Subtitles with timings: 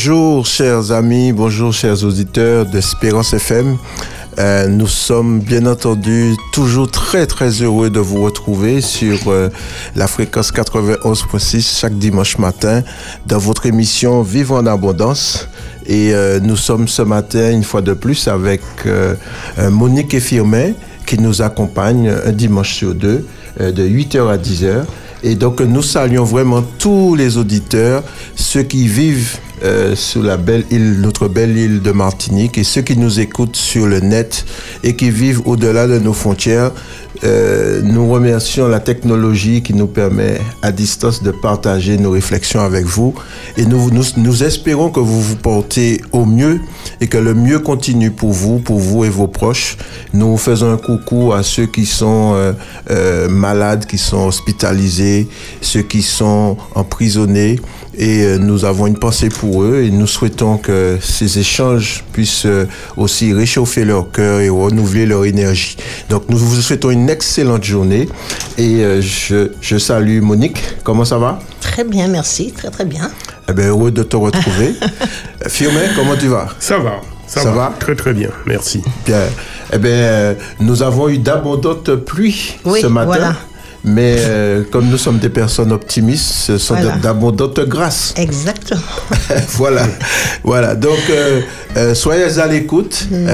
[0.00, 3.76] Bonjour chers amis, bonjour chers auditeurs d'Espérance FM.
[4.38, 9.48] Euh, nous sommes bien entendu toujours très très heureux de vous retrouver sur euh,
[9.96, 12.84] la fréquence 91.6 chaque dimanche matin
[13.26, 15.48] dans votre émission Vivre en abondance.
[15.84, 18.60] Et euh, nous sommes ce matin une fois de plus avec
[19.58, 20.74] Monique et Firmin
[21.06, 23.26] qui nous accompagne un dimanche sur deux
[23.58, 24.84] de 8h à 10h.
[25.24, 28.04] Et donc nous saluons vraiment tous les auditeurs,
[28.36, 32.82] ceux qui vivent euh, sur la belle île, notre belle île de Martinique et ceux
[32.82, 34.44] qui nous écoutent sur le net
[34.84, 36.72] et qui vivent au-delà de nos frontières.
[37.24, 42.84] Euh, nous remercions la technologie qui nous permet à distance de partager nos réflexions avec
[42.84, 43.12] vous
[43.56, 46.60] et nous, nous, nous espérons que vous vous portez au mieux
[47.00, 49.76] et que le mieux continue pour vous, pour vous et vos proches.
[50.12, 52.52] Nous faisons un coucou à ceux qui sont
[52.90, 55.28] euh, malades, qui sont hospitalisés,
[55.60, 57.58] ceux qui sont emprisonnés
[57.98, 62.46] et euh, nous avons une pensée pour eux et nous souhaitons que ces échanges puissent
[62.46, 65.76] euh, aussi réchauffer leur cœur et renouveler leur énergie.
[66.08, 68.08] Donc nous vous souhaitons une excellente journée
[68.56, 70.62] et euh, je, je salue Monique.
[70.84, 71.40] Comment ça va?
[71.60, 73.10] Très bien, merci, très très bien.
[73.48, 74.74] Eh bien, heureux de te retrouver.
[75.48, 76.48] Firmin, comment tu vas?
[76.60, 77.00] Ça va.
[77.26, 77.74] Ça, va.
[77.78, 78.82] Très très bien, merci.
[79.04, 79.20] Bien.
[79.72, 83.06] Eh bien, nous avons eu d'abondantes pluies ce matin.
[83.06, 83.34] Voilà.
[83.88, 88.12] Mais euh, comme nous sommes des personnes optimistes, ce sont d'abondantes grâces.
[88.16, 88.80] Exactement.
[89.56, 89.86] voilà,
[90.44, 90.74] voilà.
[90.74, 91.40] Donc, euh,
[91.76, 93.06] euh, soyez à l'écoute.
[93.10, 93.26] Mm.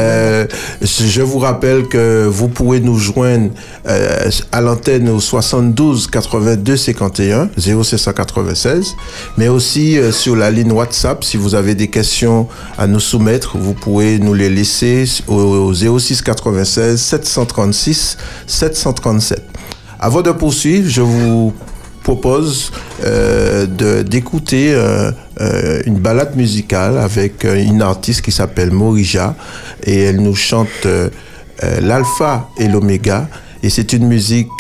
[0.83, 3.51] je vous rappelle que vous pouvez nous joindre
[4.53, 8.95] à l'antenne au 72 82 51 0696,
[9.37, 11.25] mais aussi sur la ligne WhatsApp.
[11.25, 12.47] Si vous avez des questions
[12.79, 19.54] à nous soumettre, vous pouvez nous les laisser au 06 96 736 737.
[20.05, 21.55] Avant de poursuivre, je vous
[22.03, 22.73] propose
[23.05, 29.35] euh, d'écouter euh, euh, une balade musicale avec une artiste qui s'appelle Morija
[29.83, 30.87] et elle nous chante
[31.81, 33.29] l'alpha et l'oméga
[33.63, 34.51] et c'est une musique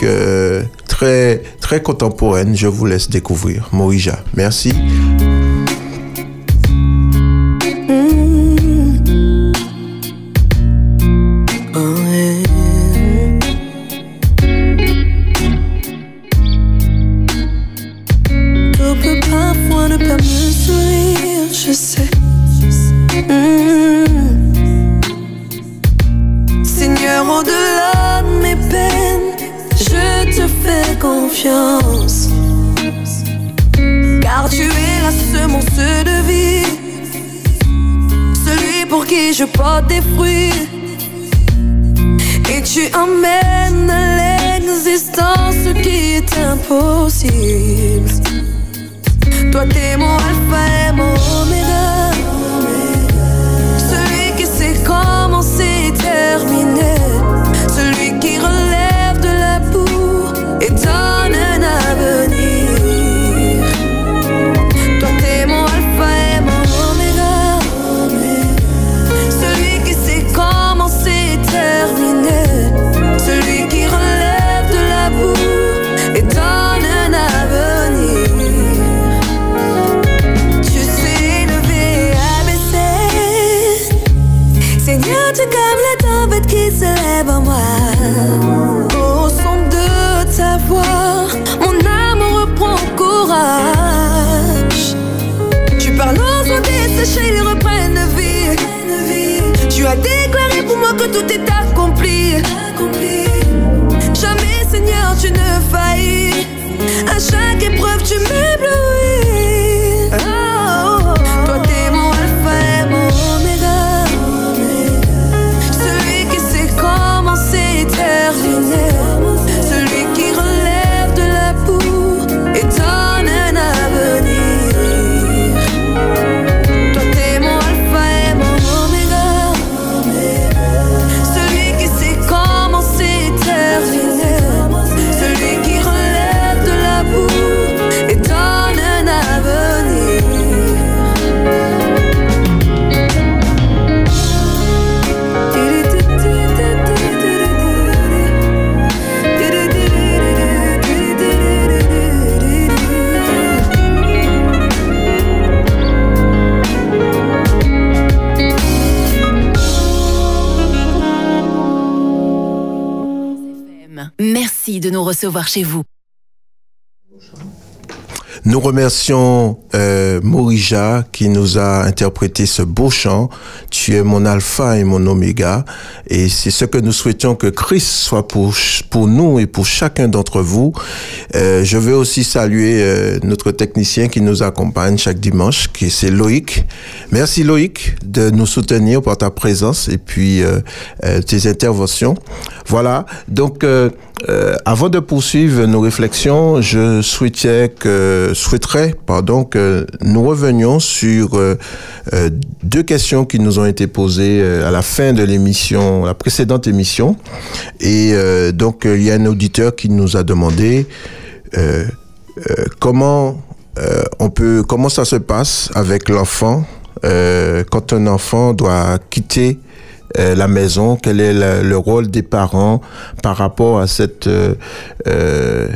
[0.89, 2.57] très très contemporaine.
[2.57, 4.21] Je vous laisse découvrir Morija.
[4.35, 4.73] Merci.
[39.37, 40.53] Je porte des fruits.
[42.53, 48.11] Et tu emmènes l'existence ce qui est impossible.
[49.51, 52.04] Toi, t'es mon alpha et mon oméga.
[165.47, 165.85] Chez vous.
[168.47, 173.31] Nous remercions euh, Morija qui nous a interprété ce beau chant.
[173.71, 175.65] Tu es mon alpha et mon oméga.
[176.09, 178.55] Et c'est ce que nous souhaitions que Christ soit pour,
[178.91, 180.75] pour nous et pour chacun d'entre vous.
[181.35, 186.11] Euh, je veux aussi saluer euh, notre technicien qui nous accompagne chaque dimanche, qui c'est
[186.11, 186.67] Loïc.
[187.13, 190.61] Merci Loïc de nous soutenir par ta présence et puis euh,
[191.27, 192.15] tes interventions.
[192.67, 193.07] Voilà.
[193.29, 193.65] Donc,
[194.35, 201.35] euh, avant de poursuivre nos réflexions, je souhaitais que, souhaiterais, pardon, que nous revenions sur
[201.35, 201.57] euh,
[202.13, 202.31] euh,
[202.63, 206.67] deux questions qui nous ont été posées euh, à la fin de l'émission, la précédente
[206.67, 207.17] émission.
[207.81, 210.87] Et euh, donc, il y a un auditeur qui nous a demandé
[212.81, 213.41] comment
[214.19, 216.65] on peut, comment ça se passe avec l'enfant
[217.03, 219.61] quand un enfant doit quitter
[220.19, 222.81] euh, la maison, quel est le rôle des parents
[223.23, 224.55] par rapport à cette, euh,
[225.09, 225.69] euh,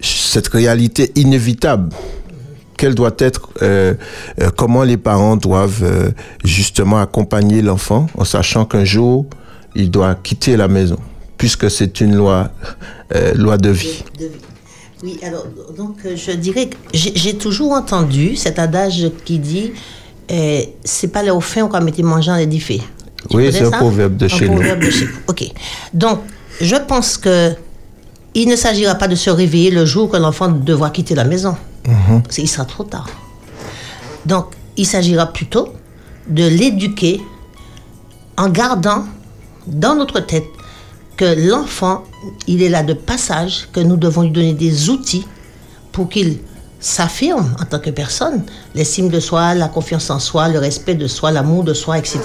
[0.00, 1.94] cette réalité inévitable?
[2.76, 3.48] Quelle doit être,
[4.54, 6.12] comment les parents doivent
[6.44, 9.24] justement accompagner l'enfant en sachant qu'un jour,
[9.74, 10.98] il doit quitter la maison,
[11.38, 12.50] puisque c'est une loi,
[13.10, 14.04] de vie?
[15.02, 19.72] Oui, alors, donc, je dirais que j'ai toujours entendu cet adage qui dit
[20.84, 22.82] c'est pas là au fin qu'on mettait manger les diffés.
[23.28, 24.54] Tu Oui, c'est un proverbe de Un chez nous.
[24.56, 25.44] proverbe de chez Ok.
[25.94, 26.20] Donc,
[26.60, 27.52] je pense que
[28.34, 31.56] il ne s'agira pas de se réveiller le jour que l'enfant devra quitter la maison.
[31.86, 32.22] Mhm.
[32.28, 33.08] C'est- Il sera trop tard.
[34.26, 34.46] Donc,
[34.76, 35.68] il s'agira plutôt
[36.28, 37.20] de l'éduquer
[38.36, 39.04] en gardant
[39.66, 40.44] dans notre tête
[41.16, 42.04] que l'enfant,
[42.46, 45.26] il est là de passage, que nous devons lui donner des outils
[45.92, 46.38] pour qu'il
[46.80, 48.42] s'affirme en tant que personne,
[48.74, 52.18] l'estime de soi, la confiance en soi, le respect de soi, l'amour de soi, etc.,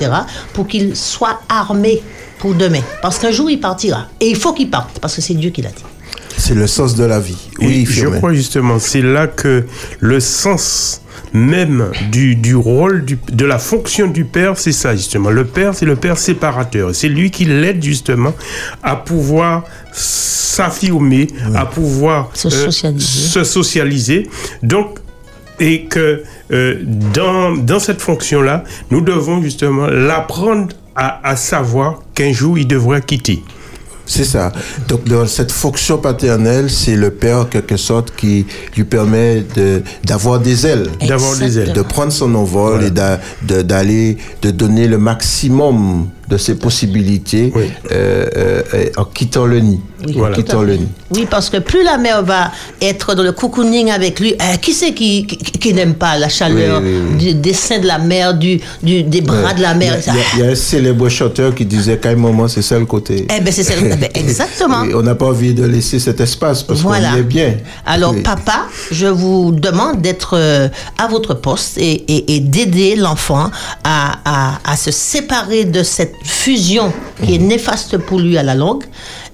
[0.53, 2.01] pour qu'il soit armé
[2.39, 2.81] pour demain.
[3.01, 4.07] Parce qu'un jour, il partira.
[4.19, 5.83] Et il faut qu'il parte, parce que c'est Dieu qui l'a dit.
[6.37, 7.37] C'est le sens de la vie.
[7.59, 9.65] Et Oui, je crois justement, c'est là que
[9.99, 11.01] le sens
[11.33, 15.29] même du, du rôle, du- de la fonction du père, c'est ça justement.
[15.29, 16.93] Le père, c'est le père séparateur.
[16.93, 18.33] C'est lui qui l'aide justement
[18.83, 19.63] à pouvoir
[19.93, 23.27] s'affirmer, à pouvoir Se socialiser.
[23.29, 24.29] se socialiser.
[24.63, 24.99] Donc,
[25.59, 26.79] et que euh,
[27.13, 33.01] dans, dans cette fonction-là, nous devons justement l'apprendre à, à savoir qu'un jour il devrait
[33.01, 33.43] quitter.
[34.11, 34.51] C'est ça.
[34.89, 39.81] Donc, dans cette fonction paternelle, c'est le père, en quelque sorte, qui lui permet de,
[40.03, 40.87] d'avoir des ailes.
[41.07, 41.71] D'avoir des ailes.
[41.71, 47.65] de prendre son envol et d'aller, de, donner le maximum de ses possibilités Oui.
[47.91, 49.79] euh, euh, euh, en quittant le nid.
[50.07, 50.35] Oui, Voilà.
[50.35, 50.87] quittant le nid.
[51.13, 52.51] Oui, parce que plus la mère va
[52.81, 56.29] être dans le cocooning avec lui, euh, qui c'est qui, qui, qui n'aime pas la
[56.29, 59.73] chaleur Oui, oui, Du, des seins de la mère, du, du, des bras de la
[59.75, 62.15] mère a, il y a- il y a un célèbre chanteur qui disait qu'à un
[62.15, 63.27] moment, c'est ça le côté.
[63.29, 63.73] Eh ben, c'est ça.
[63.79, 64.83] Ben, exactement.
[64.85, 67.09] Et on n'a pas envie de laisser cet espace parce Voilà.
[67.11, 67.53] qu'on y est bien.
[67.85, 68.21] Alors, Oui.
[68.21, 70.39] papa, je vous demande d'être
[70.97, 73.51] à votre poste et, et- et d'aider l'enfant
[73.83, 76.91] à, à- à se séparer de cette fusion
[77.23, 78.83] qui est néfaste pour lui à la longue.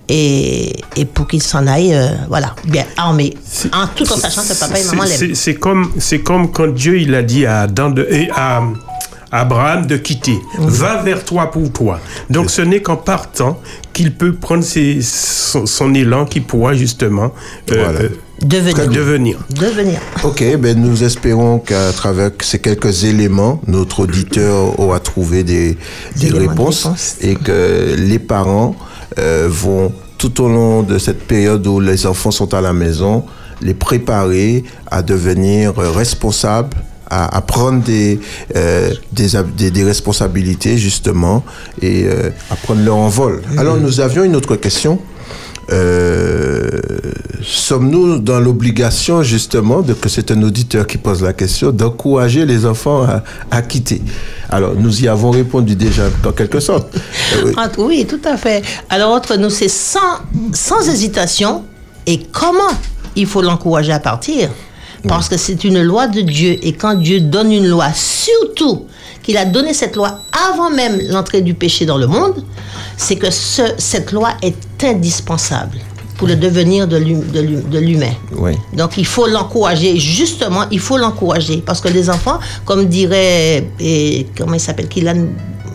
[0.10, 3.36] Et, et pour qu'il s'en aille, euh, voilà, bien armé,
[3.74, 5.36] en tout en sachant que papa et maman C'est- l'aiment.
[5.36, 8.64] c'est- comme, c'est comme quand Dieu il a dit à Adam de, et à
[9.34, 10.38] Abraham de quitter.
[10.60, 12.00] Va vers toi pour toi.
[12.30, 13.60] Donc ce n'est qu'en partant
[13.92, 17.34] qu'il peut prendre ses- son, son élan qui pourra justement
[17.74, 18.00] euh, Voilà.
[18.42, 18.88] Devenir.
[18.90, 19.38] devenir.
[19.50, 20.00] Devenir.
[20.24, 25.78] Ok, ben nous espérons qu'à travers ces quelques éléments, notre auditeur aura trouvé des,
[26.18, 27.16] des de réponses réponse.
[27.22, 28.76] et que les parents
[29.18, 33.24] euh, vont tout au long de cette période où les enfants sont à la maison,
[33.62, 36.78] les préparer à devenir responsables
[37.10, 38.20] à, à prendre des,
[38.56, 41.44] euh, des, des, des responsabilités justement
[41.82, 43.42] et euh, à prendre leur envol.
[43.58, 45.00] Alors nous avions une autre question.
[45.70, 46.80] Euh,
[47.44, 52.66] sommes-nous dans l'obligation justement de que c'est un auditeur qui pose la question d'encourager les
[52.66, 53.06] enfants
[53.52, 54.02] à, quitter?
[54.50, 56.88] Alors nous y avons répondu déjà en quelque sorte.
[57.78, 58.64] Oui, tout à fait.
[58.90, 60.20] Alors, entre nous, c'est sans,
[60.54, 61.64] sans hésitation.
[62.06, 62.74] Et comment
[63.16, 64.50] il faut l'encourager à partir?
[65.08, 66.58] Parce que c'est une loi de Dieu.
[66.62, 68.86] Et quand Dieu donne une loi, surtout
[69.24, 72.44] qu'il a donné cette loi avant même l'entrée du péché dans le monde,
[72.98, 75.78] c'est que ce, cette loi est indispensable
[76.18, 78.14] pour le devenir de l'hum- de l'hum- de l'humain.
[78.36, 78.54] Oui.
[78.74, 81.62] Donc il faut l'encourager, justement, il faut l'encourager.
[81.64, 85.28] Parce que les enfants, comme dirait, et, comment il s'appelle, Kylan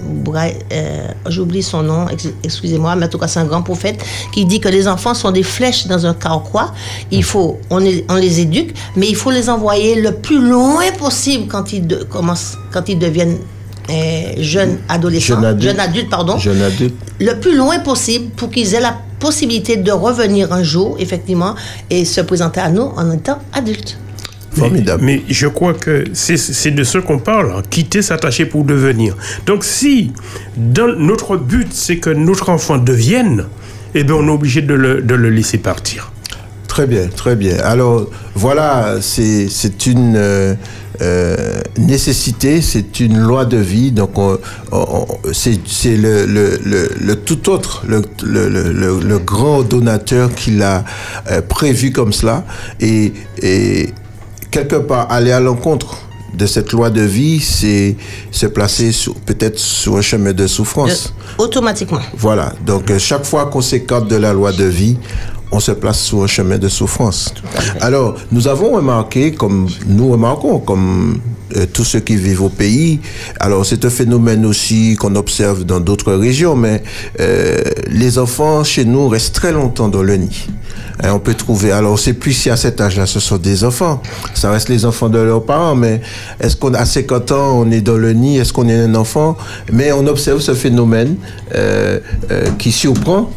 [0.05, 4.45] euh, j'oublie son nom, ex- excusez-moi, mais en tout cas c'est un grand prophète, qui
[4.45, 6.73] dit que les enfants sont des flèches dans un carquois.
[7.11, 10.91] Il faut, on, les- on les éduque, mais il faut les envoyer le plus loin
[10.99, 13.39] possible quand ils, de- commencent, quand ils deviennent
[13.91, 15.63] euh, jeunes adolescents, Jeune adulte.
[15.71, 16.95] jeunes adultes, pardon Jeune adulte.
[17.21, 21.55] le plus loin possible pour qu'ils aient la possibilité de revenir un jour, effectivement,
[21.91, 23.99] et se présenter à nous en étant adultes.
[24.55, 25.03] Formidable.
[25.05, 29.17] Mais, mais je crois que c'est- de ce qu'on parle, hein, quitter, s'attacher pour devenir.
[29.47, 30.13] Donc si
[30.57, 33.47] dans, notre but, c'est que notre enfant devienne,
[33.95, 36.13] eh bien on est obligé de le, de le laisser partir.
[36.69, 37.59] Très bien, très bien.
[37.65, 39.47] Alors voilà, c'est
[39.87, 40.55] une euh,
[41.03, 43.93] euh, nécessité, c'est une loi de vie.
[43.93, 44.39] Donc on-
[44.71, 50.85] on- on- c'est le, le, le, le tout autre, le, grand donateur qui l'a
[51.31, 52.45] euh, prévu comme cela.
[52.81, 53.91] Et, et
[54.53, 55.97] quelque part, aller à l'encontre
[56.35, 57.97] de cette loi de vie, c'est
[58.31, 58.91] se placer
[59.27, 61.13] peut-être sur un chemin de souffrance.
[61.39, 62.01] De- automatiquement.
[62.17, 62.53] Voilà.
[62.65, 64.97] Donc, euh, chaque fois qu'on s'écarte de la loi de vie,
[65.53, 67.33] on se place sur un chemin de souffrance.
[67.81, 71.21] Alors, nous avons remarqué, comme nous remarquons, comme
[71.57, 73.01] euh, tous ceux qui vivent au pays,
[73.39, 76.83] alors c'est un phénomène aussi qu'on observe dans d'autres régions, mais
[77.21, 80.49] euh, les enfants chez nous restent très longtemps dans le nid.
[81.03, 84.03] Hein, on peut trouver, alors c'est plus si à cet âge-là, ce sont des enfants.
[84.33, 86.01] Ça reste les enfants de leurs parents, mais
[86.41, 89.37] est-ce qu'on à 50 ans, on est dans le nid, est-ce qu'on est un enfant?
[89.71, 91.17] Mais on observe ce phénomène
[91.55, 92.01] euh,
[92.59, 93.31] qui surprend,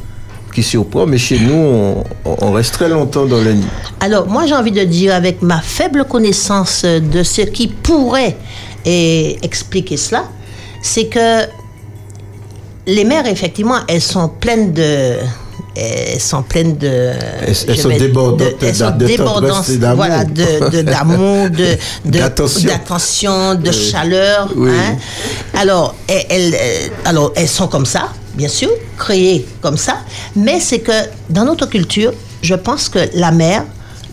[0.56, 3.68] qui surprend, mais chez nous, on, reste très longtemps dans le nid.
[4.00, 8.38] Alors, moi, j'ai envie de dire, avec ma faible connaissance de ce qui pourrait
[8.86, 10.24] eh, expliquer cela,
[10.82, 11.44] c'est que
[12.88, 15.16] les mères, effectivement, elles sont pleines de.
[15.76, 17.12] Elles sont pleines de.
[17.68, 18.86] elles sont débordantes de- Elles sont
[19.18, 19.66] débordantes,
[19.98, 21.78] voilà, de- d'amour, de,
[22.70, 23.56] D'attention.
[23.56, 24.50] de chaleur.
[24.56, 24.70] Oui.
[24.72, 24.96] hein.
[25.60, 29.98] Alors, elles, euh, alors, elles sont comme ça, bien sûr, créées comme ça,
[30.36, 30.94] mais c'est que
[31.30, 33.64] dans notre culture, je pense que la mère,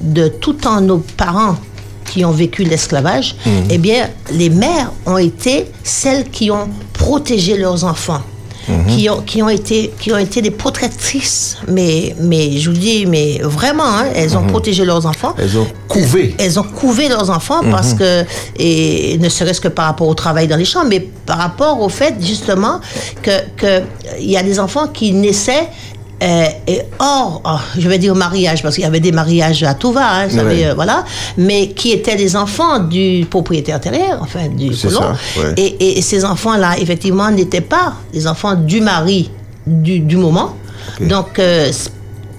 [0.00, 1.56] de tout temps nos parents
[2.10, 3.36] qui ont vécu l'esclavage,
[3.70, 8.20] eh bien, les mères ont été celles qui ont protégé leurs enfants.
[8.88, 13.06] Qui, ont, qui, ont été, qui ont été des protectrices, mais, mais je vous dis,
[13.06, 15.34] mais vraiment, hein, elles ont protégé leurs enfants.
[15.36, 16.34] Elles ont couvé.
[16.38, 18.24] Elles ont couvé leurs enfants parce que,
[18.58, 21.88] et ne serait-ce que par rapport au travail dans les champs, mais par rapport au
[21.88, 22.80] fait justement
[23.22, 23.82] que que
[24.20, 25.68] y a des enfants qui naissaient
[26.22, 29.74] euh, et hors, oh, je vais dire mariage, parce qu'il y avait des mariages à
[29.74, 30.66] tout va, hein, vous savez, Ouais.
[30.68, 31.04] euh, voilà,
[31.36, 35.00] mais qui étaient des enfants du propriétaire terrien, enfin du colon.
[35.00, 35.54] ça, ouais.
[35.80, 39.30] et, ces enfants-là, effectivement, n'étaient pas des enfants du mari
[39.66, 40.54] du, du moment.
[41.00, 41.70] Donc, euh,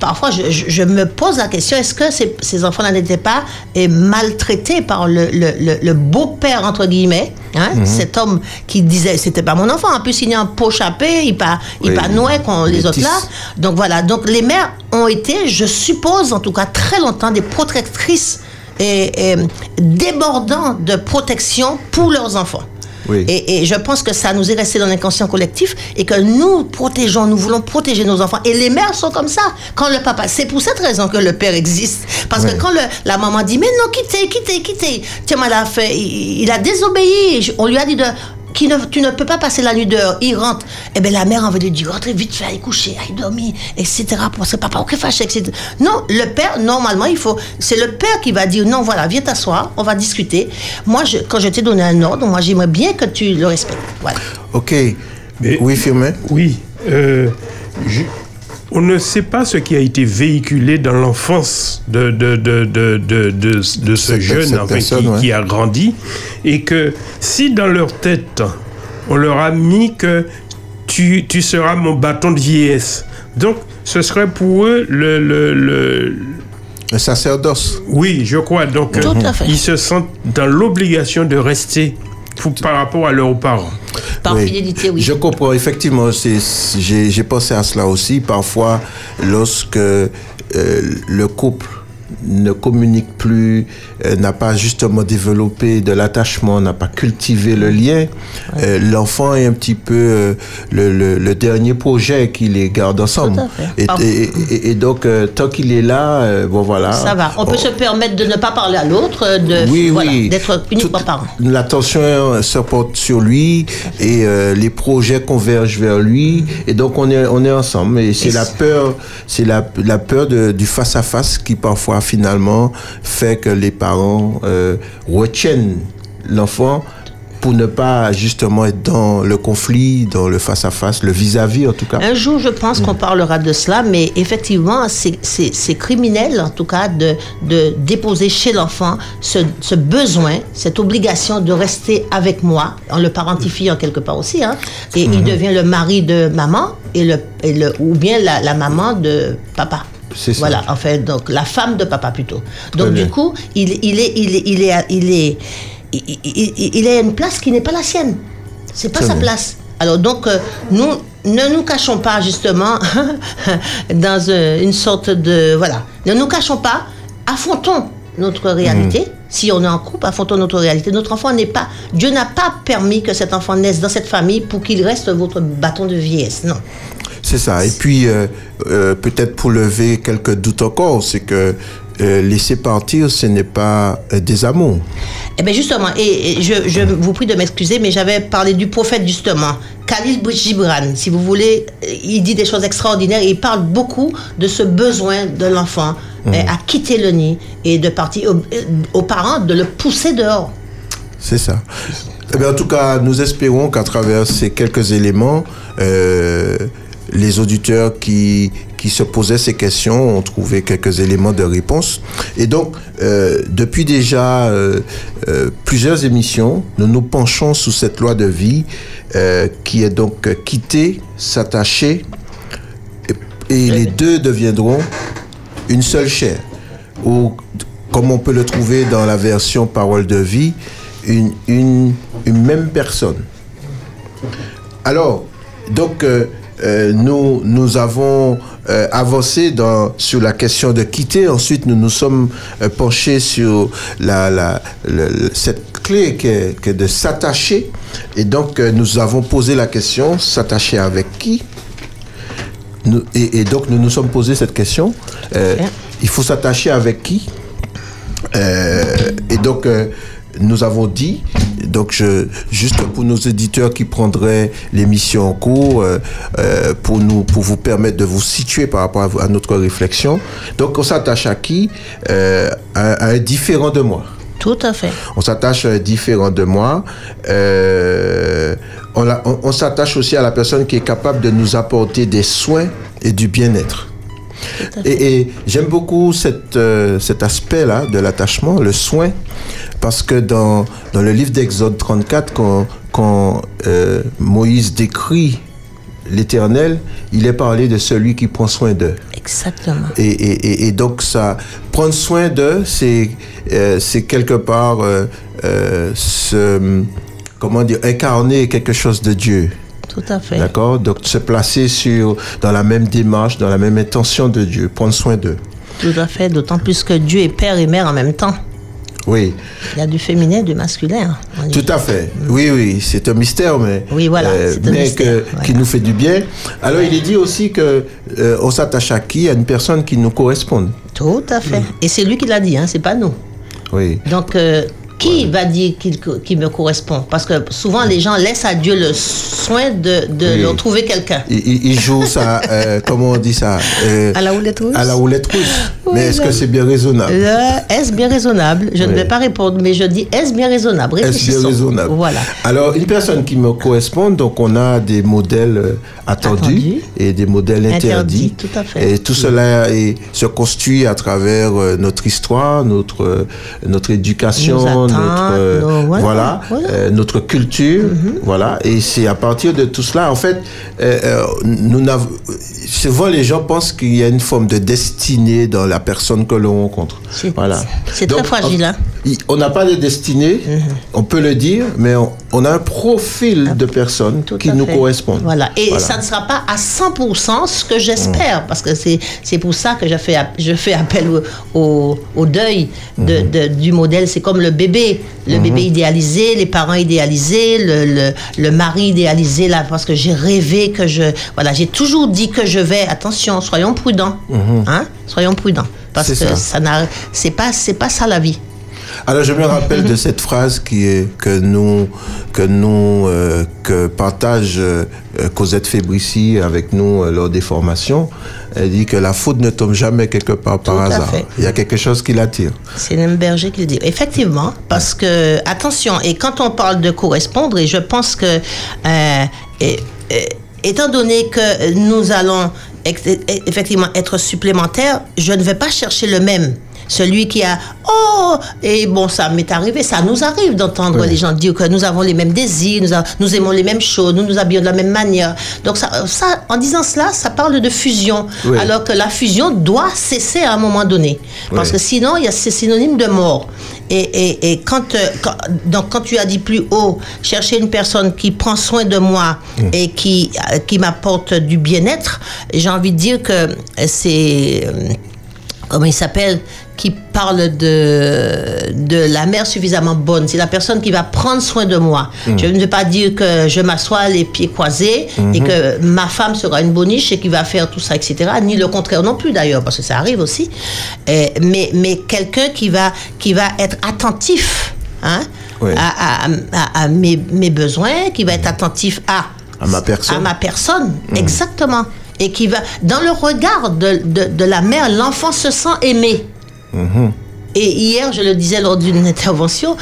[0.07, 3.43] parfois, je, je- je me pose la question est-ce que ces, ces enfants-là n'étaient pas
[3.73, 7.85] eh, maltraités par le, le- le- le beau-père, entre guillemets hein, Mhm.
[7.85, 9.87] Cet homme qui disait c'était pas mon enfant.
[9.95, 12.71] En plus, il est un pot chapé, il pas, il Oui, pas noué qu'on les
[12.81, 12.85] métis.
[12.85, 13.17] autres là.
[13.57, 14.01] Donc voilà.
[14.01, 18.41] Donc les mères ont été, je suppose, en tout cas très longtemps, des protectrices
[18.79, 19.35] et, et
[19.77, 22.63] débordant de protection pour leurs enfants.
[23.09, 23.25] Oui.
[23.27, 26.63] Et, et je pense que ça nous est resté dans l'inconscient collectif et que nous
[26.65, 28.39] protégeons, nous voulons protéger nos enfants.
[28.45, 29.41] Et les mères sont comme ça.
[29.75, 32.05] Quand le papa, c'est pour cette raison que le père existe.
[32.29, 35.01] Parce que quand le- la maman dit, mais non, quittez, quittez, quittez.
[35.25, 35.37] Tiens,
[35.91, 37.53] il, il a désobéi.
[37.57, 38.03] On lui a dit de,
[38.53, 40.15] qui ne, tu ne peux pas passer la nuit dehors.
[40.21, 40.65] Il rentre.
[40.95, 43.53] Eh bien, la mère en veut de dire, rentrez vite, fait, allez coucher, allez dormir,
[43.77, 44.05] etc.
[44.37, 45.43] Parce que papa, ok, fâché, etc.
[45.79, 49.21] Non, le père, normalement, il faut, c'est le père qui va dire, non, voilà, viens
[49.21, 50.49] t'asseoir, on va discuter.
[50.85, 53.77] Moi, je, quand je t'ai donné un ordre, moi, j'aimerais bien que tu le respectes.
[54.01, 54.19] Voilà.
[54.53, 54.73] OK.
[55.41, 56.57] Mais- oui, Firmin Oui.
[56.87, 57.29] euh,
[57.87, 58.01] je-
[58.75, 62.97] on ne sait pas ce qui a été véhiculé dans l'enfance de, de, de, de,
[62.97, 65.19] de, de- de ce Cette- jeune cette enfin, personne, qui, ouais.
[65.19, 65.95] qui a grandi.
[66.43, 68.41] Et que si dans leur tête,
[69.09, 70.25] on leur a mis que
[70.87, 73.05] tu, tu seras mon bâton de vieillesse,
[73.37, 76.15] donc ce serait pour eux le, le, le,
[76.91, 77.81] Le sacerdoce.
[77.87, 78.65] oui, je crois.
[78.65, 79.45] Donc, Tout euh, à fait.
[79.47, 81.95] ils se sentent dans l'obligation de rester
[82.37, 83.71] pour- par rapport à leurs parents.
[84.21, 84.45] Par Oui.
[84.47, 85.01] fidélité, oui.
[85.01, 88.19] Je comprends, effectivement, c'est- c'est- j'ai j'ai pensé à cela aussi.
[88.19, 88.81] Parfois,
[89.21, 90.09] lorsque euh,
[91.07, 91.67] le couple
[92.27, 93.65] ne communique plus,
[94.05, 98.05] euh, n'a pas justement développé de l'attachement, n'a pas cultivé le lien,
[98.61, 100.33] euh, l'enfant est un petit peu euh,
[100.71, 103.43] le, le- le dernier projet qui les garde ensemble.
[103.77, 106.91] Et, et- et- et donc, tant qu'il est là, bon voilà.
[106.91, 107.31] Ça va.
[107.37, 110.29] On peut se permettre de ne pas parler à l'autre, de Oui, voilà, oui.
[110.29, 111.25] d'être uniquement parent.
[111.39, 113.65] L'attention se porte sur lui
[113.99, 114.25] et
[114.55, 117.99] les projets convergent vers lui et donc on est on est ensemble.
[117.99, 118.95] Et c'est la peur,
[119.27, 123.71] c'est la, la peur de- du face à face qui parfois finalement fait que les
[123.71, 124.75] parents euh,
[125.11, 125.77] retiennent
[126.29, 126.83] l'enfant
[127.41, 131.67] pour ne pas justement être dans le conflit, dans le face à face, le vis-à-vis
[131.67, 131.99] en tout cas.
[132.01, 132.83] Un jour, je pense Mm.
[132.85, 137.09] qu'on parlera de cela, mais effectivement, c'est- criminel, en tout cas, de,
[137.53, 137.59] de
[137.91, 143.75] déposer chez l'enfant ce, ce besoin, cette obligation de rester avec moi, en le parentifiant
[143.75, 144.41] quelque part aussi.
[144.43, 144.55] Hein,
[144.95, 145.13] et Mm-hmm.
[145.17, 147.17] il devient le mari de maman, et le,
[147.47, 149.81] et le, ou bien la, la maman de papa.
[150.15, 150.39] C'est ça.
[150.39, 152.41] Voilà, en fait, donc la femme de papa plutôt.
[152.75, 153.03] Donc bien.
[153.03, 155.37] du coup, il, il est, il est, il est, il est,
[155.93, 158.17] il, est à une place qui n'est pas la sienne.
[158.73, 159.21] C'est pas Très sa bien.
[159.21, 159.57] place.
[159.79, 160.37] Alors donc, euh,
[160.71, 160.87] nous,
[161.25, 162.79] ne nous cachons pas justement
[163.93, 166.83] dans euh, une sorte de, voilà, ne nous cachons pas,
[167.25, 169.01] affrontons notre réalité.
[169.01, 169.11] Mm.
[169.29, 170.91] Si on est en couple, affrontons notre réalité.
[170.91, 174.41] Notre enfant n'est pas, Dieu n'a pas permis que cet enfant naisse dans cette famille
[174.41, 176.43] pour qu'il reste votre bâton de vieillesse.
[176.43, 176.55] Non.
[177.23, 177.65] C'est ça.
[177.65, 178.27] Et puis, euh,
[178.67, 181.55] euh, peut-être pour lever quelques doutes encore, c'est que
[182.01, 184.79] euh, laisser partir, ce n'est pas des amours.
[185.37, 188.67] Eh bien justement, et, et je, je vous prie de m'excuser, mais j'avais parlé du
[188.67, 189.53] prophète justement,
[189.87, 191.65] Khalil Gibran, si vous voulez,
[192.03, 195.95] il dit des choses extraordinaires et il parle beaucoup de ce besoin de l'enfant
[196.31, 198.41] eh, à quitter le nid et de partir aux,
[198.93, 200.51] aux parents de le pousser dehors.
[201.19, 201.61] C'est ça.
[202.33, 205.43] Eh bien, en tout cas, nous espérons qu'à travers ces quelques éléments,
[205.79, 206.57] euh,
[207.13, 212.01] les auditeurs qui, qui se posaient ces questions ont trouvé quelques éléments de réponse.
[212.37, 214.81] Et donc, euh, depuis déjà euh,
[215.27, 218.65] euh, plusieurs émissions, nous nous penchons sous cette loi de vie
[219.63, 222.03] qui est donc quitter, s'attacher,
[223.47, 224.79] et, et les deux deviendront
[225.69, 226.39] une seule chair.
[227.05, 227.33] Ou,
[227.91, 230.53] comme on peut le trouver dans la version parole de vie,
[231.05, 231.93] une, une,
[232.25, 233.17] une même personne.
[234.83, 235.25] Alors,
[235.69, 236.03] donc,
[236.61, 238.37] euh, nous, nous avons
[238.69, 241.27] euh, avancé dans, sur la question de quitter.
[241.27, 242.29] Ensuite, nous nous sommes
[242.61, 243.69] euh, penchés sur
[243.99, 244.61] la, la,
[245.33, 247.71] cette clé qui est, de s'attacher.
[248.15, 251.43] Et donc, nous avons posé la question, s'attacher avec qui?
[252.85, 254.93] Nous- et, et donc, nous nous sommes posé cette question.
[256.01, 257.27] Il faut s'attacher avec qui?
[258.35, 259.67] Et donc,
[260.39, 261.23] nous avons dit,
[261.67, 265.99] donc je, juste pour nos éditeurs qui prendraient l'émission en cours, euh,
[266.39, 270.19] euh, pour, nous, pour vous permettre de vous situer par rapport à, à notre réflexion,
[270.57, 271.69] donc on s'attache à qui?
[272.09, 274.03] Euh, à, à un différent de moi.
[274.39, 274.89] Tout à fait.
[275.15, 276.83] On s'attache à un différent de moi.
[277.29, 278.55] Euh,
[278.95, 282.05] on la- on- on s'attache aussi à la personne qui est capable de nous apporter
[282.05, 282.67] des soins
[283.01, 283.87] et du bien-être.
[284.85, 289.11] Et, et j'aime beaucoup cette, euh, cet aspect-là de l'attachement, le soin,
[289.81, 295.39] parce que dans, dans le livre d'Exode 34, quand, quand euh, Moïse décrit
[296.09, 296.79] l'Éternel,
[297.11, 298.95] il est parlé de celui qui prend soin d'eux.
[299.15, 299.87] Exactement.
[299.97, 301.37] Et, et, et, et donc, ça,
[301.71, 303.09] prendre soin d'eux, c'est
[303.51, 305.05] euh, c'est quelque part euh,
[305.43, 306.83] euh, se,
[307.39, 309.51] comment dire, incarner quelque chose de Dieu.
[309.87, 310.37] Tout à fait.
[310.37, 310.79] D'accord?
[310.79, 314.93] Donc, se placer sur, dans la même démarche, dans la même intention de Dieu, prendre
[314.93, 315.37] soin d'eux.
[315.79, 316.29] Tout à fait.
[316.29, 318.33] D'autant plus que Dieu est père et mère en même temps.
[319.05, 319.33] Oui,
[319.75, 321.17] Il y a du féminin et du masculin.
[321.45, 322.09] Y- tout à fait.
[322.29, 323.85] Oui, oui, c'est un mystère, mais.
[323.91, 325.45] Oui, voilà, c'est un mais mystère, que- voilà.
[325.45, 326.21] qui nous fait du bien.
[326.61, 327.83] Alors, il est dit aussi que
[328.17, 329.27] euh, on s'attache à qui?
[329.27, 330.69] À une personne qui nous corresponde.
[330.93, 331.61] Tout à fait.
[331.81, 333.13] Et c'est lui qui l'a dit, hein, c'est pas nous.
[333.73, 333.99] Oui.
[334.09, 334.63] Donc, euh,
[335.03, 337.05] qui va dire qu'il qui me correspond?
[337.09, 340.41] Parce que souvent, les gens laissent à Dieu le soin de, de Oui.
[340.41, 341.23] leur trouver quelqu'un.
[341.29, 343.59] Il, il- il joue ça, euh, comment on dit ça?
[343.85, 345.71] Euh, À la roulette russe À la roulette russe.
[345.91, 347.11] Mais est-ce que c'est bien raisonnable?
[347.13, 348.69] Euh, Est-ce bien raisonnable?
[348.73, 350.99] Je ne vais pas répondre, mais je dis est-ce bien raisonnable?
[350.99, 351.93] Est-ce bien raisonnable?
[351.93, 352.19] Voilà.
[352.45, 355.73] Alors, une personne qui me correspond, donc on a des modèles euh,
[356.07, 358.33] attendus et des modèles interdits.
[358.37, 358.93] Tout à fait.
[358.93, 363.27] Et tout cela est- se construit à travers euh, notre histoire, notre,
[363.67, 366.67] notre éducation, notre, nos- voilà, voilà, voilà.
[366.69, 367.83] euh, notre culture.
[368.23, 368.57] Voilà.
[368.63, 370.37] Et c'est à partir de tout cela, en fait,
[370.81, 371.83] euh, nous.
[372.67, 376.35] Souvent, les gens pensent qu'il y a une forme de destinée dans la personne que
[376.35, 377.01] l'on rencontre.
[377.11, 377.57] C'est- Voilà.
[377.93, 378.75] c'est très fragile, hein.
[379.27, 380.39] On n'a pas de destinée,
[380.93, 384.75] on peut le dire, mais on, on a un profil de personnes qui nous fait.
[384.77, 385.21] correspondent.
[385.23, 385.49] Voilà.
[385.57, 385.83] Et Voilà.
[385.83, 389.75] ça ne sera pas à 100% ce que j'espère, parce que c'est c'est pour ça
[389.75, 393.29] que je fais, je fais appel au, au, au deuil de, Mhm.
[393.31, 394.07] de- du modèle.
[394.07, 395.01] C'est comme le bébé.
[395.25, 400.11] Le bébé idéalisé, les parents idéalisés, le, le, le mari idéalisé, là, parce que j'ai
[400.13, 401.03] rêvé que je.
[401.35, 402.81] Voilà, j'ai toujours dit que je vais.
[402.87, 404.17] Attention, soyons prudents.
[404.67, 404.85] Hein?
[405.07, 405.67] Soyons prudents.
[405.93, 406.35] Parce que ça.
[406.35, 406.87] ça n'a.
[407.11, 408.39] C'est pas, c'est pas ça la vie.
[409.07, 411.87] Alors je me rappelle de cette phrase qui est que nous
[412.31, 414.85] que nous euh, que partage euh,
[415.33, 418.09] Cosette Fébrici avec nous euh, lors des formations.
[418.55, 421.09] Elle dit que la faute ne tombe jamais quelque part par Tout hasard.
[421.09, 421.25] fait.
[421.39, 422.51] Il y a quelque chose qui l'attire.
[422.75, 423.79] C'est Lemberger qui le dit.
[423.81, 428.39] Effectivement, parce que, attention, et quand on parle de correspondre, et je pense que,
[428.85, 429.79] et-
[430.11, 430.29] et-
[430.63, 432.51] étant donné que nous allons
[432.85, 436.55] effectivement être supplémentaires, je ne vais pas chercher le même.
[436.89, 441.07] Celui qui a oh et bon ça m'est arrivé, ça nous arrive d'entendre Oui.
[441.07, 443.79] les gens dire que nous avons les mêmes désirs, nous, a- nous aimons les mêmes
[443.79, 445.33] choses, nous nous habillons de la même manière.
[445.63, 448.57] Donc ça, ça en disant cela, ça parle de fusion, Oui.
[448.59, 451.19] alors que la fusion doit cesser à un moment donné,
[451.55, 451.73] parce Oui.
[451.75, 453.47] que sinon il y a c'est synonyme de mort.
[453.89, 457.69] Et, et, et quand, euh, quand- donc quand tu as dit plus haut, chercher une
[457.69, 459.37] personne qui prend soin de moi
[459.71, 462.19] et qui, euh, qui m'apporte du bien-être,
[462.53, 464.93] j'ai envie de dire que c'est, euh,
[465.67, 466.39] comment il s'appelle,
[466.75, 470.27] qui parle de, de la mère suffisamment bonne.
[470.27, 472.09] C'est la personne qui va prendre soin de moi.
[472.25, 476.35] Je ne veux pas dire que je m'assois les pieds croisés et que ma femme
[476.35, 478.31] sera une boniche et qui va faire tout ça, etc.
[478.41, 480.49] Ni le contraire non plus d'ailleurs, parce que ça arrive aussi.
[481.09, 485.21] Euh, mais mais quelqu'un qui va, qui va être attentif hein,
[485.61, 485.71] Oui.
[485.77, 489.25] à, à- à- à mes, mes besoins, qui va être attentif à,
[489.61, 490.17] À ma personne.
[490.17, 491.83] à ma personne, exactement.
[492.19, 496.25] Et qui va, dans le regard de, de, de la mère, l'enfant se sent aimé.
[497.55, 499.77] Et hier, je le disais lors d'une intervention,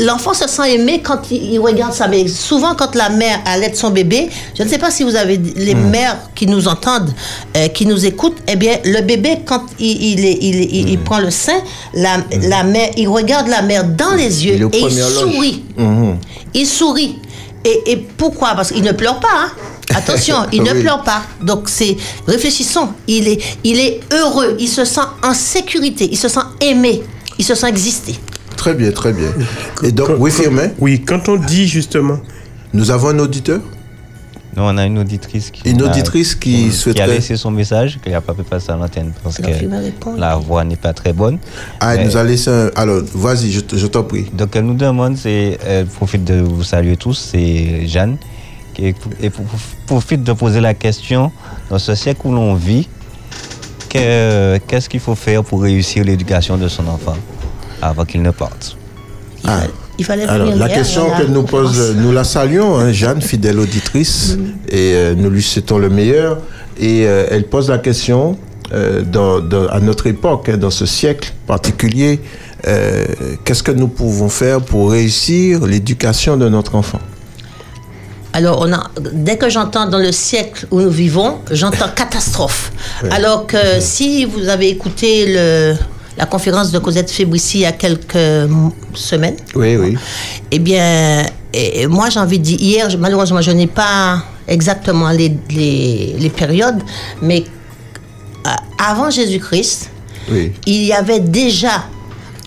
[0.00, 2.28] l'enfant se sent aimé quand il, regarde sa mère.
[2.28, 5.74] Souvent, quand la mère allait son bébé, je ne sais pas si vous avez les
[5.74, 7.10] mères qui nous entendent,
[7.56, 10.88] euh, qui nous écoutent, eh bien, le bébé, quand il, il, est- il, est- il-
[10.90, 11.58] il prend le sein,
[11.94, 14.96] la, la mère, il regarde la mère dans les yeux et il
[15.32, 15.64] sourit.
[15.78, 16.16] Mhm.
[16.52, 17.16] Il sourit.
[17.64, 18.50] Et, et pourquoi?
[18.54, 19.28] Parce qu'il ne pleure pas.
[19.34, 19.50] hein.
[19.94, 20.80] Attention, il ne Oui.
[20.82, 21.22] pleure pas.
[21.42, 21.96] Donc c'est
[22.26, 22.88] réfléchissons.
[23.06, 24.56] Il est, il est heureux.
[24.58, 26.08] Il se sent en sécurité.
[26.10, 27.02] Il se sent aimé.
[27.38, 28.14] Il se sent exister.
[28.56, 29.28] Très bien, très bien.
[29.82, 32.18] Et donc, Quand- oui, quand- Firmin, Oui, quand on dit justement,
[32.74, 33.60] nous avons un auditeur
[34.56, 37.52] Nous, on a une auditrice qui, Une a- auditrice qui qui a souhaiterait- laissé son
[37.52, 40.92] message, qu'elle n'a pas pu passer à l'antenne parce Alors, que la voix n'est pas
[40.92, 41.38] très bonne.
[41.78, 42.70] Ah, elle Mais- nous a laissé un...
[42.74, 44.24] Alors, vas-y, je, te- je t'en prie.
[44.32, 48.16] Donc elle nous demande, c'est, elle profite de vous saluer tous, c'est Jeanne,
[48.78, 49.44] et pour- pour-
[49.86, 51.32] profite de poser la question,
[51.70, 52.88] dans ce siècle où l'on vit,
[53.88, 57.16] que- qu'est-ce qu'il faut faire pour réussir l'éducation de son enfant
[57.82, 58.76] avant qu'il ne parte?
[59.44, 59.58] Il, Ah.
[59.60, 63.58] fallait, il fallait Alors, la question qu'elle nous pose, nous la saluons, hein, Jeanne, fidèle
[63.58, 64.36] auditrice,
[64.68, 66.38] et euh, nous lui souhaitons le meilleur.
[66.78, 68.36] Et euh, elle pose la question,
[68.72, 72.20] euh, dans, dans- à notre époque, hein, dans ce siècle particulier,
[72.66, 73.04] euh,
[73.44, 77.00] qu'est-ce que nous pouvons faire pour réussir l'éducation de notre enfant?
[78.32, 82.70] Alors, on a, dès que j'entends dans le siècle où nous vivons, j'entends catastrophe.
[83.10, 85.74] Alors que si vous avez écouté le,
[86.16, 88.48] la conférence de Cosette Fébrici il y a quelques
[88.94, 89.96] semaines, Oui, oui.
[90.50, 95.36] eh bien, et- moi j'ai envie de dire, hier, malheureusement, je n'ai pas exactement les,
[95.50, 96.82] les, les périodes,
[97.22, 97.44] mais
[98.46, 99.90] euh, avant Jésus-Christ,
[100.30, 100.52] oui.
[100.66, 101.84] il y avait déjà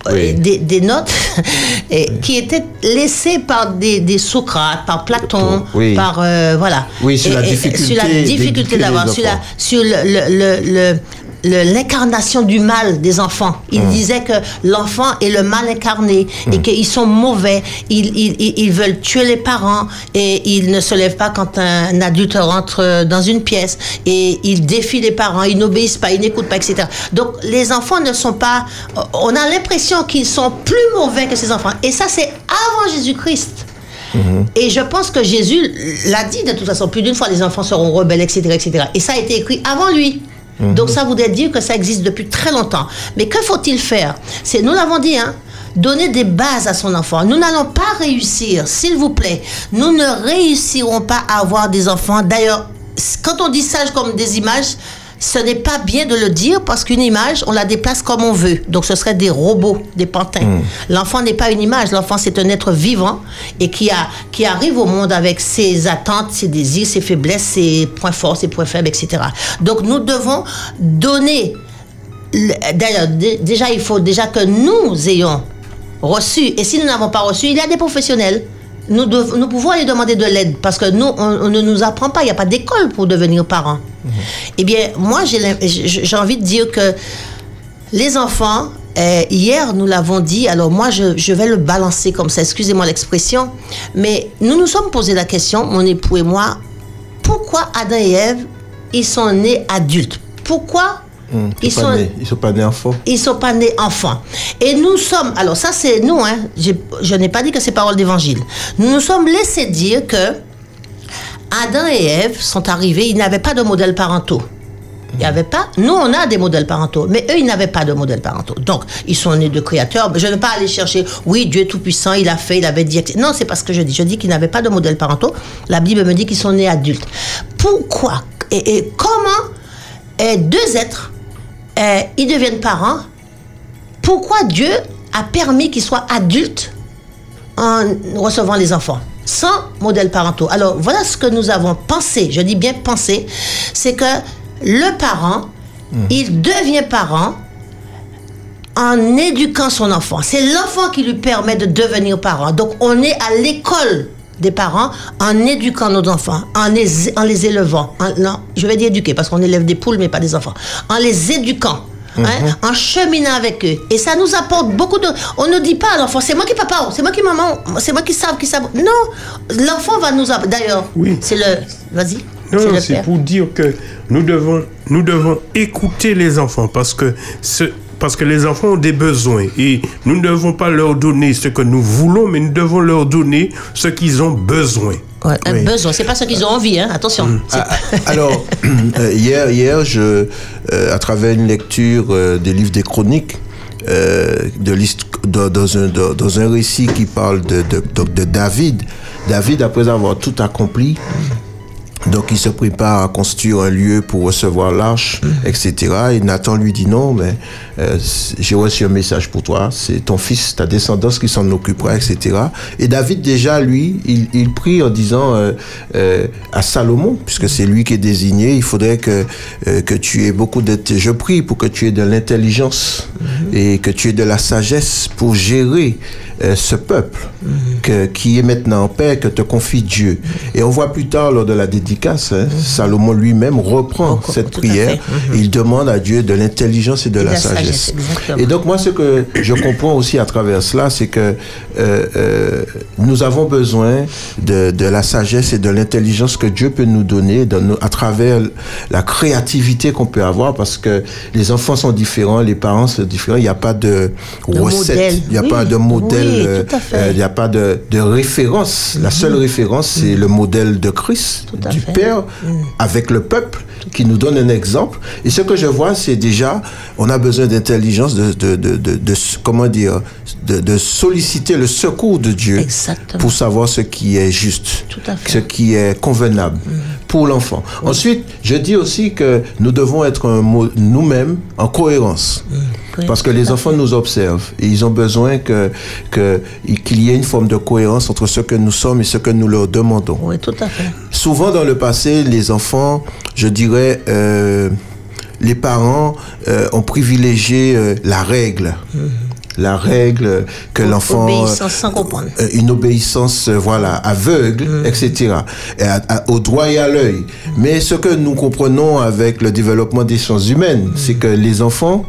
[0.10, 0.34] Oui.
[0.34, 1.12] des, des notes
[1.92, 5.94] et, qui étaient laissées par des, des Socrates, par Platon, Oui.
[5.94, 6.88] par euh, voilà.
[7.02, 10.74] Oui, sur la difficulté sur la difficulté d'avoir, sur la, sur le, le- le- le-
[10.74, 11.00] le-
[11.44, 13.56] l'incarnation du mal des enfants.
[13.72, 13.90] Il Hum.
[13.90, 16.62] disait que l'enfant est le mal incarné et Hum.
[16.62, 17.64] qu'ils sont mauvais.
[17.90, 22.00] Ils, ils, ils- veulent tuer les parents et ils ne se lèvent pas quand un
[22.02, 26.48] adulte rentre dans une pièce et ils défient les parents, ils n'obéissent pas, ils n'écoutent
[26.50, 26.84] pas, etc.
[27.12, 28.66] Donc les enfants ne sont pas...
[29.14, 31.72] On a l'impression qu'ils sont plus mauvais que ces enfants.
[31.84, 33.66] Et ça, c'est avant Jésus-Christ.
[34.56, 35.72] Et je pense que Jésus
[36.08, 38.86] l'a dit de toute façon, plus d'une fois, les enfants seront rebelles, etc., etc.
[38.94, 40.22] Et ça a été écrit avant lui.
[40.62, 42.88] Donc ça voudrait dire que ça existe depuis très longtemps.
[43.18, 44.16] Mais que faut-il faire?
[44.44, 45.34] C'est, nous l'avons dit, hein,
[45.76, 47.24] donner des bases à son enfant.
[47.24, 49.42] Nous n'allons pas réussir, s'il vous plaît.
[49.72, 52.22] Nous ne réussirons pas à avoir des enfants.
[52.22, 52.70] D'ailleurs,
[53.24, 54.76] quand on dit sage comme des images,
[55.24, 58.34] ce n'est pas bien de le dire parce qu'une image, on la déplace comme on
[58.34, 58.60] veut.
[58.68, 60.40] Donc ce serait des robots, des pantins.
[60.90, 63.20] L'enfant n'est pas une image, l'enfant c'est un être vivant
[63.60, 67.86] et qui, a, qui arrive au monde avec ses attentes, ses désirs, ses faiblesses, ses
[67.86, 69.22] points forts, ses points faibles, etc.
[69.62, 70.44] Donc nous devons
[70.80, 71.54] donner...
[72.34, 75.44] le- D'ailleurs, dé- déjà, il faut déjà que nous ayons
[76.02, 76.46] reçu.
[76.58, 78.44] Et si nous n'avons pas reçu, il y a des professionnels.
[78.92, 82.22] Nous, pouvons aller demander de l'aide parce que nous, on, on ne nous apprend pas.
[82.22, 83.80] Il n'y a pas d'école pour devenir parent.
[84.58, 86.94] Eh bien, moi, j'ai envie de dire que
[87.94, 92.30] les enfants, euh, hier, nous l'avons dit, alors moi, je, je vais le balancer comme
[92.30, 93.50] ça, excusez-moi l'expression,
[93.96, 96.58] mais nous nous sommes posé la question, mon époux et moi,
[97.24, 98.46] pourquoi Adam et Ève,
[98.94, 100.20] ils sont nés adultes?
[100.44, 101.02] Pourquoi
[101.34, 102.96] Hum, ils sont sont pas nés, ils sont pas nés enfants.
[103.06, 104.22] ils sont pas nés enfants.
[104.60, 107.72] Et nous sommes, alors ça c'est nous, hein, j'ai- je n'ai pas dit que c'est
[107.72, 108.40] parole d'évangile.
[108.78, 110.36] Nous nous sommes laissés dire que
[111.64, 114.42] Adam et Ève sont arrivés, ils n'avaient pas de modèles parentaux.
[115.14, 115.68] Il n'y avait pas.
[115.78, 118.56] Nous, on a des modèles parentaux, mais eux, ils n'avaient pas de modèles parentaux.
[118.56, 120.10] Donc, ils sont nés de créateurs.
[120.18, 122.86] Je ne vais pas aller chercher, oui, Dieu est tout-puissant, il a fait, il avait
[122.86, 123.04] dit.
[123.18, 123.94] Non, c'est pas ce que je dis.
[123.94, 125.34] Je dis qu'ils n'avaient pas de modèles parentaux.
[125.68, 127.06] La Bible me dit qu'ils sont nés adultes.
[127.58, 129.50] Pourquoi et, et comment
[130.18, 131.12] eh, deux êtres,
[131.78, 133.00] eh, ils deviennent parents
[134.02, 134.70] pourquoi Dieu
[135.14, 136.74] a permis qu'ils soient adultes
[137.58, 137.84] en
[138.16, 139.00] recevant les enfants?
[139.26, 140.48] Sans modèle parentaux.
[140.52, 143.28] Alors voilà ce que nous avons pensé, je dis bien pensé,
[143.74, 144.06] c'est que
[144.64, 145.50] le parent,
[146.10, 147.36] il devient parent
[148.76, 150.22] en éduquant son enfant.
[150.22, 152.52] C'est l'enfant qui lui permet de devenir parent.
[152.52, 154.10] Donc on est à l'école
[154.42, 157.96] des parents en éduquant nos enfants, en les, en les élevant.
[158.00, 160.54] En- non, je vais dire éduquer parce qu'on élève des poules mais pas des enfants.
[160.90, 161.86] En les éduquant.
[162.18, 162.24] hein,
[162.62, 163.78] en cheminant avec eux.
[163.90, 165.08] Et ça nous apporte beaucoup de...
[165.38, 167.94] On ne dit pas à l'enfant, c'est moi qui papa, c'est moi qui maman, c'est
[167.94, 168.68] moi qui savent, qui savent.
[168.76, 170.26] Non, l'enfant va nous...
[170.48, 171.18] D'ailleurs, Oui.
[171.22, 171.44] c'est le...
[171.94, 172.18] Vas-y.
[172.52, 173.74] Non, c'est non, pour dire que
[174.10, 177.64] nous devons, nous devons écouter les enfants parce que, ce,
[178.02, 181.48] parce que les enfants ont des besoins et nous ne devons pas leur donner ce
[181.48, 184.96] que nous voulons, mais nous devons leur donner ce qu'ils ont besoin.
[185.24, 185.64] Ouais, un Oui.
[185.64, 185.94] besoin.
[185.94, 186.90] C'est pas ce qu'ils ont envie, hein.
[186.92, 187.40] Attention.
[187.48, 188.44] C'est Ah, ah, Alors,
[189.00, 190.26] euh, hier, hier je,
[190.74, 193.38] euh, à travers une lecture euh, des livres des chroniques,
[193.88, 194.76] euh, de
[195.28, 198.82] dans, dans un, dans, dans un récit qui parle de, de, de- de David,
[199.30, 200.98] David, après avoir tout accompli,
[202.08, 205.94] donc il se prépare à construire un lieu pour recevoir l'arche, etc.
[206.14, 207.36] Et Nathan lui dit non, mais
[207.80, 207.98] euh,
[208.40, 212.38] j'ai reçu un message pour toi, c'est ton fils, ta descendance qui s'en occupera, etc.
[212.80, 215.54] Et David déjà, lui, il, il prie en disant euh,
[215.96, 219.26] euh, à Salomon, puisque c'est lui qui est désigné, il faudrait que,
[219.66, 220.78] que tu aies beaucoup de...
[220.96, 223.10] Je prie pour que tu aies de l'intelligence
[223.54, 225.98] et que tu aies de la sagesse pour gérer
[226.44, 227.20] euh, ce peuple
[227.82, 230.20] que- qui est maintenant en paix, que te confie Dieu.
[230.56, 234.92] Et on voit plus tard, lors de la dédicace, hein, Salomon lui-même reprend cette prière.
[234.92, 235.00] fait.
[235.38, 237.94] Il demande à Dieu de l'intelligence et de Et la, la sagesse.
[238.38, 241.36] Et donc moi, ce que je comprends aussi à travers cela, c'est que
[241.80, 242.64] euh, euh,
[242.98, 244.06] nous avons besoin
[244.42, 247.90] de, de la sagesse et de l'intelligence que Dieu peut nous donner dans nos- à
[247.90, 248.40] travers
[248.90, 253.38] la créativité qu'on peut avoir, parce que les enfants sont différents, les parents sont différents.
[253.38, 254.12] Il n'y a pas de,
[254.48, 256.64] De recette, il n'y a Oui, pas de modèle, euh,
[256.94, 258.98] euh, il n'y a pas de, de référence.
[259.02, 261.94] La seule référence, c'est le modèle de Christ, du fait.
[261.94, 262.24] Père,
[262.80, 263.64] avec le peuple,
[263.94, 265.00] qui nous donne un exemple.
[265.26, 266.62] Et ce que je vois, c'est déjà,
[266.98, 269.14] on a besoin d'intelligence, de, de, de, de,
[269.44, 270.02] comment dire,
[270.46, 273.20] de, solliciter le secours de Dieu Exactement.
[273.20, 274.86] pour savoir ce qui est juste,
[275.28, 276.60] ce qui est convenable
[277.08, 277.64] pour l'enfant.
[277.84, 280.42] Ensuite, je dis aussi que nous devons être
[280.76, 282.46] nous-mêmes en cohérence.
[283.08, 285.72] Parce que les enfants nous observent et ils ont besoin que,
[286.12, 286.42] que,
[286.84, 289.30] qu'il y ait une forme de cohérence entre ce que nous sommes et ce que
[289.30, 290.18] nous leur demandons.
[290.22, 290.90] Oui, tout à fait.
[291.10, 293.04] Souvent dans le passé, les enfants,
[293.36, 294.70] je dirais, euh,
[295.40, 296.16] les parents
[296.48, 298.76] euh, ont privilégié euh, la règle.
[299.58, 301.26] La règle que l'enfant...
[301.26, 302.30] Obéissance sans comprendre.
[302.54, 305.36] une obéissance voilà aveugle etc
[305.78, 307.26] et à- à- au doigt et à l'œil
[307.58, 312.06] mais ce que nous comprenons avec le développement des sciences humaines c'est que les enfants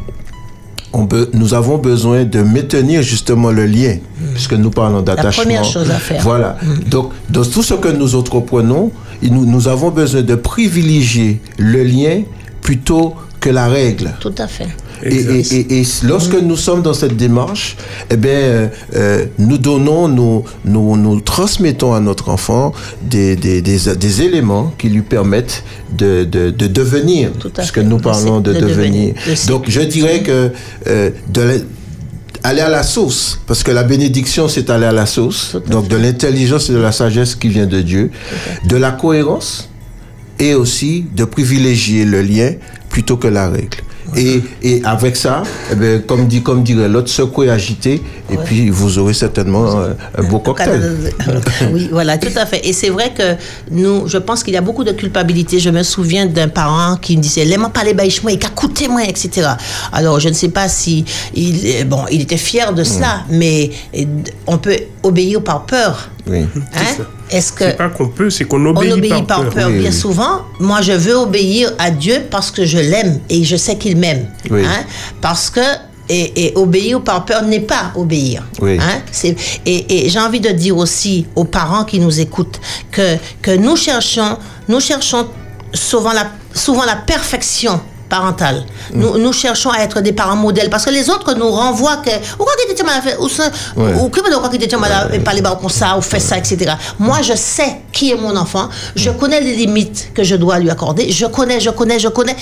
[0.93, 3.97] be- nous avons besoin de maintenir justement le lien
[4.33, 6.21] puisque nous parlons d'attachement première chose à faire.
[6.21, 6.57] voilà
[6.89, 8.91] donc dans tout ce que nous entreprenons
[9.23, 12.23] nous, nous avons besoin de privilégier le lien
[12.61, 14.67] plutôt que la règle Tout à fait.
[15.03, 17.75] Et, et- et- et lorsque nous sommes dans cette démarche,
[18.09, 23.61] eh bien, euh, euh, nous donnons, nous, nous, nous transmettons à notre enfant des, des,
[23.61, 25.63] des, des éléments qui lui permettent
[25.97, 27.83] de, de, de devenir, puisque fait.
[27.83, 29.13] nous parlons de, De devenir.
[29.13, 29.13] devenir.
[29.43, 30.51] De Donc, je dirais que
[30.87, 31.53] euh, de la-
[32.45, 35.55] aller à la source, parce que la bénédiction, c'est aller à la source.
[35.69, 38.11] Donc, de l'intelligence et de la sagesse qui vient de Dieu,
[38.67, 39.69] de la cohérence
[40.39, 42.51] et aussi de privilégier le lien
[42.89, 43.77] plutôt que la règle.
[44.15, 48.69] Et, et avec ça, eh ben, comme, dit, comme dirait l'autre, secouer, agiter, et puis
[48.69, 51.11] vous aurez certainement euh, un beau cocktail.
[51.73, 52.67] Oui, voilà, tout à fait.
[52.67, 53.35] Et c'est vrai que
[53.71, 55.59] nous, je pense qu'il y a beaucoup de culpabilité.
[55.59, 58.87] Je me souviens d'un parent qui me disait, l'aimant pas les baïches, moi, et coûté
[58.87, 59.49] moi, etc.
[59.91, 63.71] Alors, je ne sais pas si il, est- bon, il était fier de cela, mais
[63.97, 64.03] euh,
[64.47, 66.09] on peut obéir par peur.
[66.27, 66.45] Oui.
[66.73, 67.03] Hein?
[67.29, 69.89] Est-ce que C'est pas qu'on peut, c'est qu'on on obéit, obéit par, peur, Oui, bien
[69.91, 69.95] oui.
[69.95, 70.41] souvent.
[70.59, 74.27] Moi, je veux obéir à Dieu parce que je l'aime et je sais qu'il m'aime.
[74.49, 74.63] Oui.
[74.65, 74.83] Hein?
[75.21, 75.61] Parce que
[76.09, 78.43] et, et obéir par peur n'est pas obéir.
[78.61, 78.77] Oui.
[78.79, 79.01] Hein?
[79.23, 79.35] Et,
[80.05, 82.59] et j'ai envie de dire aussi aux parents qui nous écoutent
[82.91, 84.37] que, que nous cherchons,
[84.67, 85.27] nous cherchons
[85.73, 87.79] souvent la, souvent la perfection
[88.17, 88.59] parentale.
[88.93, 88.99] Mm.
[88.99, 92.11] Nous, nous cherchons à être des parents modèles parce que les autres nous renvoient que
[95.63, 96.73] ou ça ou fait ça etc.
[97.07, 98.65] Moi je sais qui est mon enfant,
[99.03, 99.17] je Mm.
[99.21, 102.35] connais les limites que je dois lui accorder, je connais, je connais, je connais,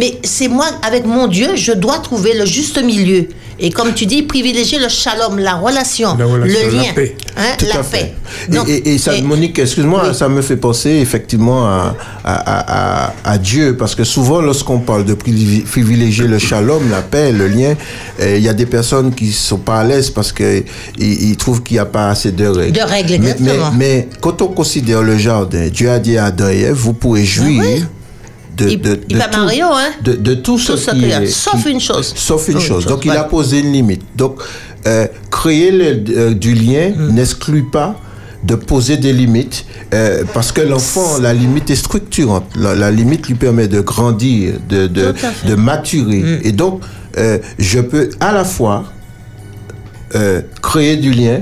[0.00, 3.22] mais c'est moi avec mon Dieu, je dois trouver le juste milieu
[3.58, 7.16] Et comme tu dis, privilégier le shalom, la relation, La relation, le la lien, paix.
[7.38, 7.98] hein, Tout la à fait.
[7.98, 8.14] paix.
[8.50, 10.14] Et- Donc, et, et ça, et- Monique, excuse-moi, Oui.
[10.14, 14.80] ça me fait penser effectivement à, à, à, à- à Dieu, parce que souvent, lorsqu'on
[14.80, 17.74] parle de privi- privilégier le shalom, la paix, le lien,
[18.20, 20.62] euh, il y a des personnes qui sont pas à l'aise parce que
[20.98, 22.72] ils, trouvent qu'il n'y a pas assez de règles.
[22.72, 23.70] De règles, mais, mais, exactement.
[23.76, 27.24] mais quand on considère le jardin, Dieu a dit à Adam et Ève, vous pourrez
[27.24, 27.62] jouir.
[27.64, 27.84] Ah oui.
[28.56, 29.90] De, Il- de, il de va tout, Mario, hein.
[30.02, 32.12] de, de tout ce Tout ce qui est- sauf qui- une chose.
[32.14, 32.66] Sauf une Sauf une chose.
[32.68, 33.16] chose, Donc il ouais.
[33.16, 34.02] a posé une limite.
[34.16, 34.40] Donc
[34.86, 37.14] euh, créer le- euh, du lien Mm.
[37.14, 37.96] n'exclut pas
[38.44, 42.44] de poser des limites euh, parce que l'enfant, la limite est structurante.
[42.56, 45.12] La, la limite lui permet de grandir, de, de,
[45.46, 46.20] de maturer.
[46.20, 46.38] Mm.
[46.44, 46.80] Et donc,
[47.18, 48.84] euh, je peux à la fois
[50.14, 51.38] euh, créer du lien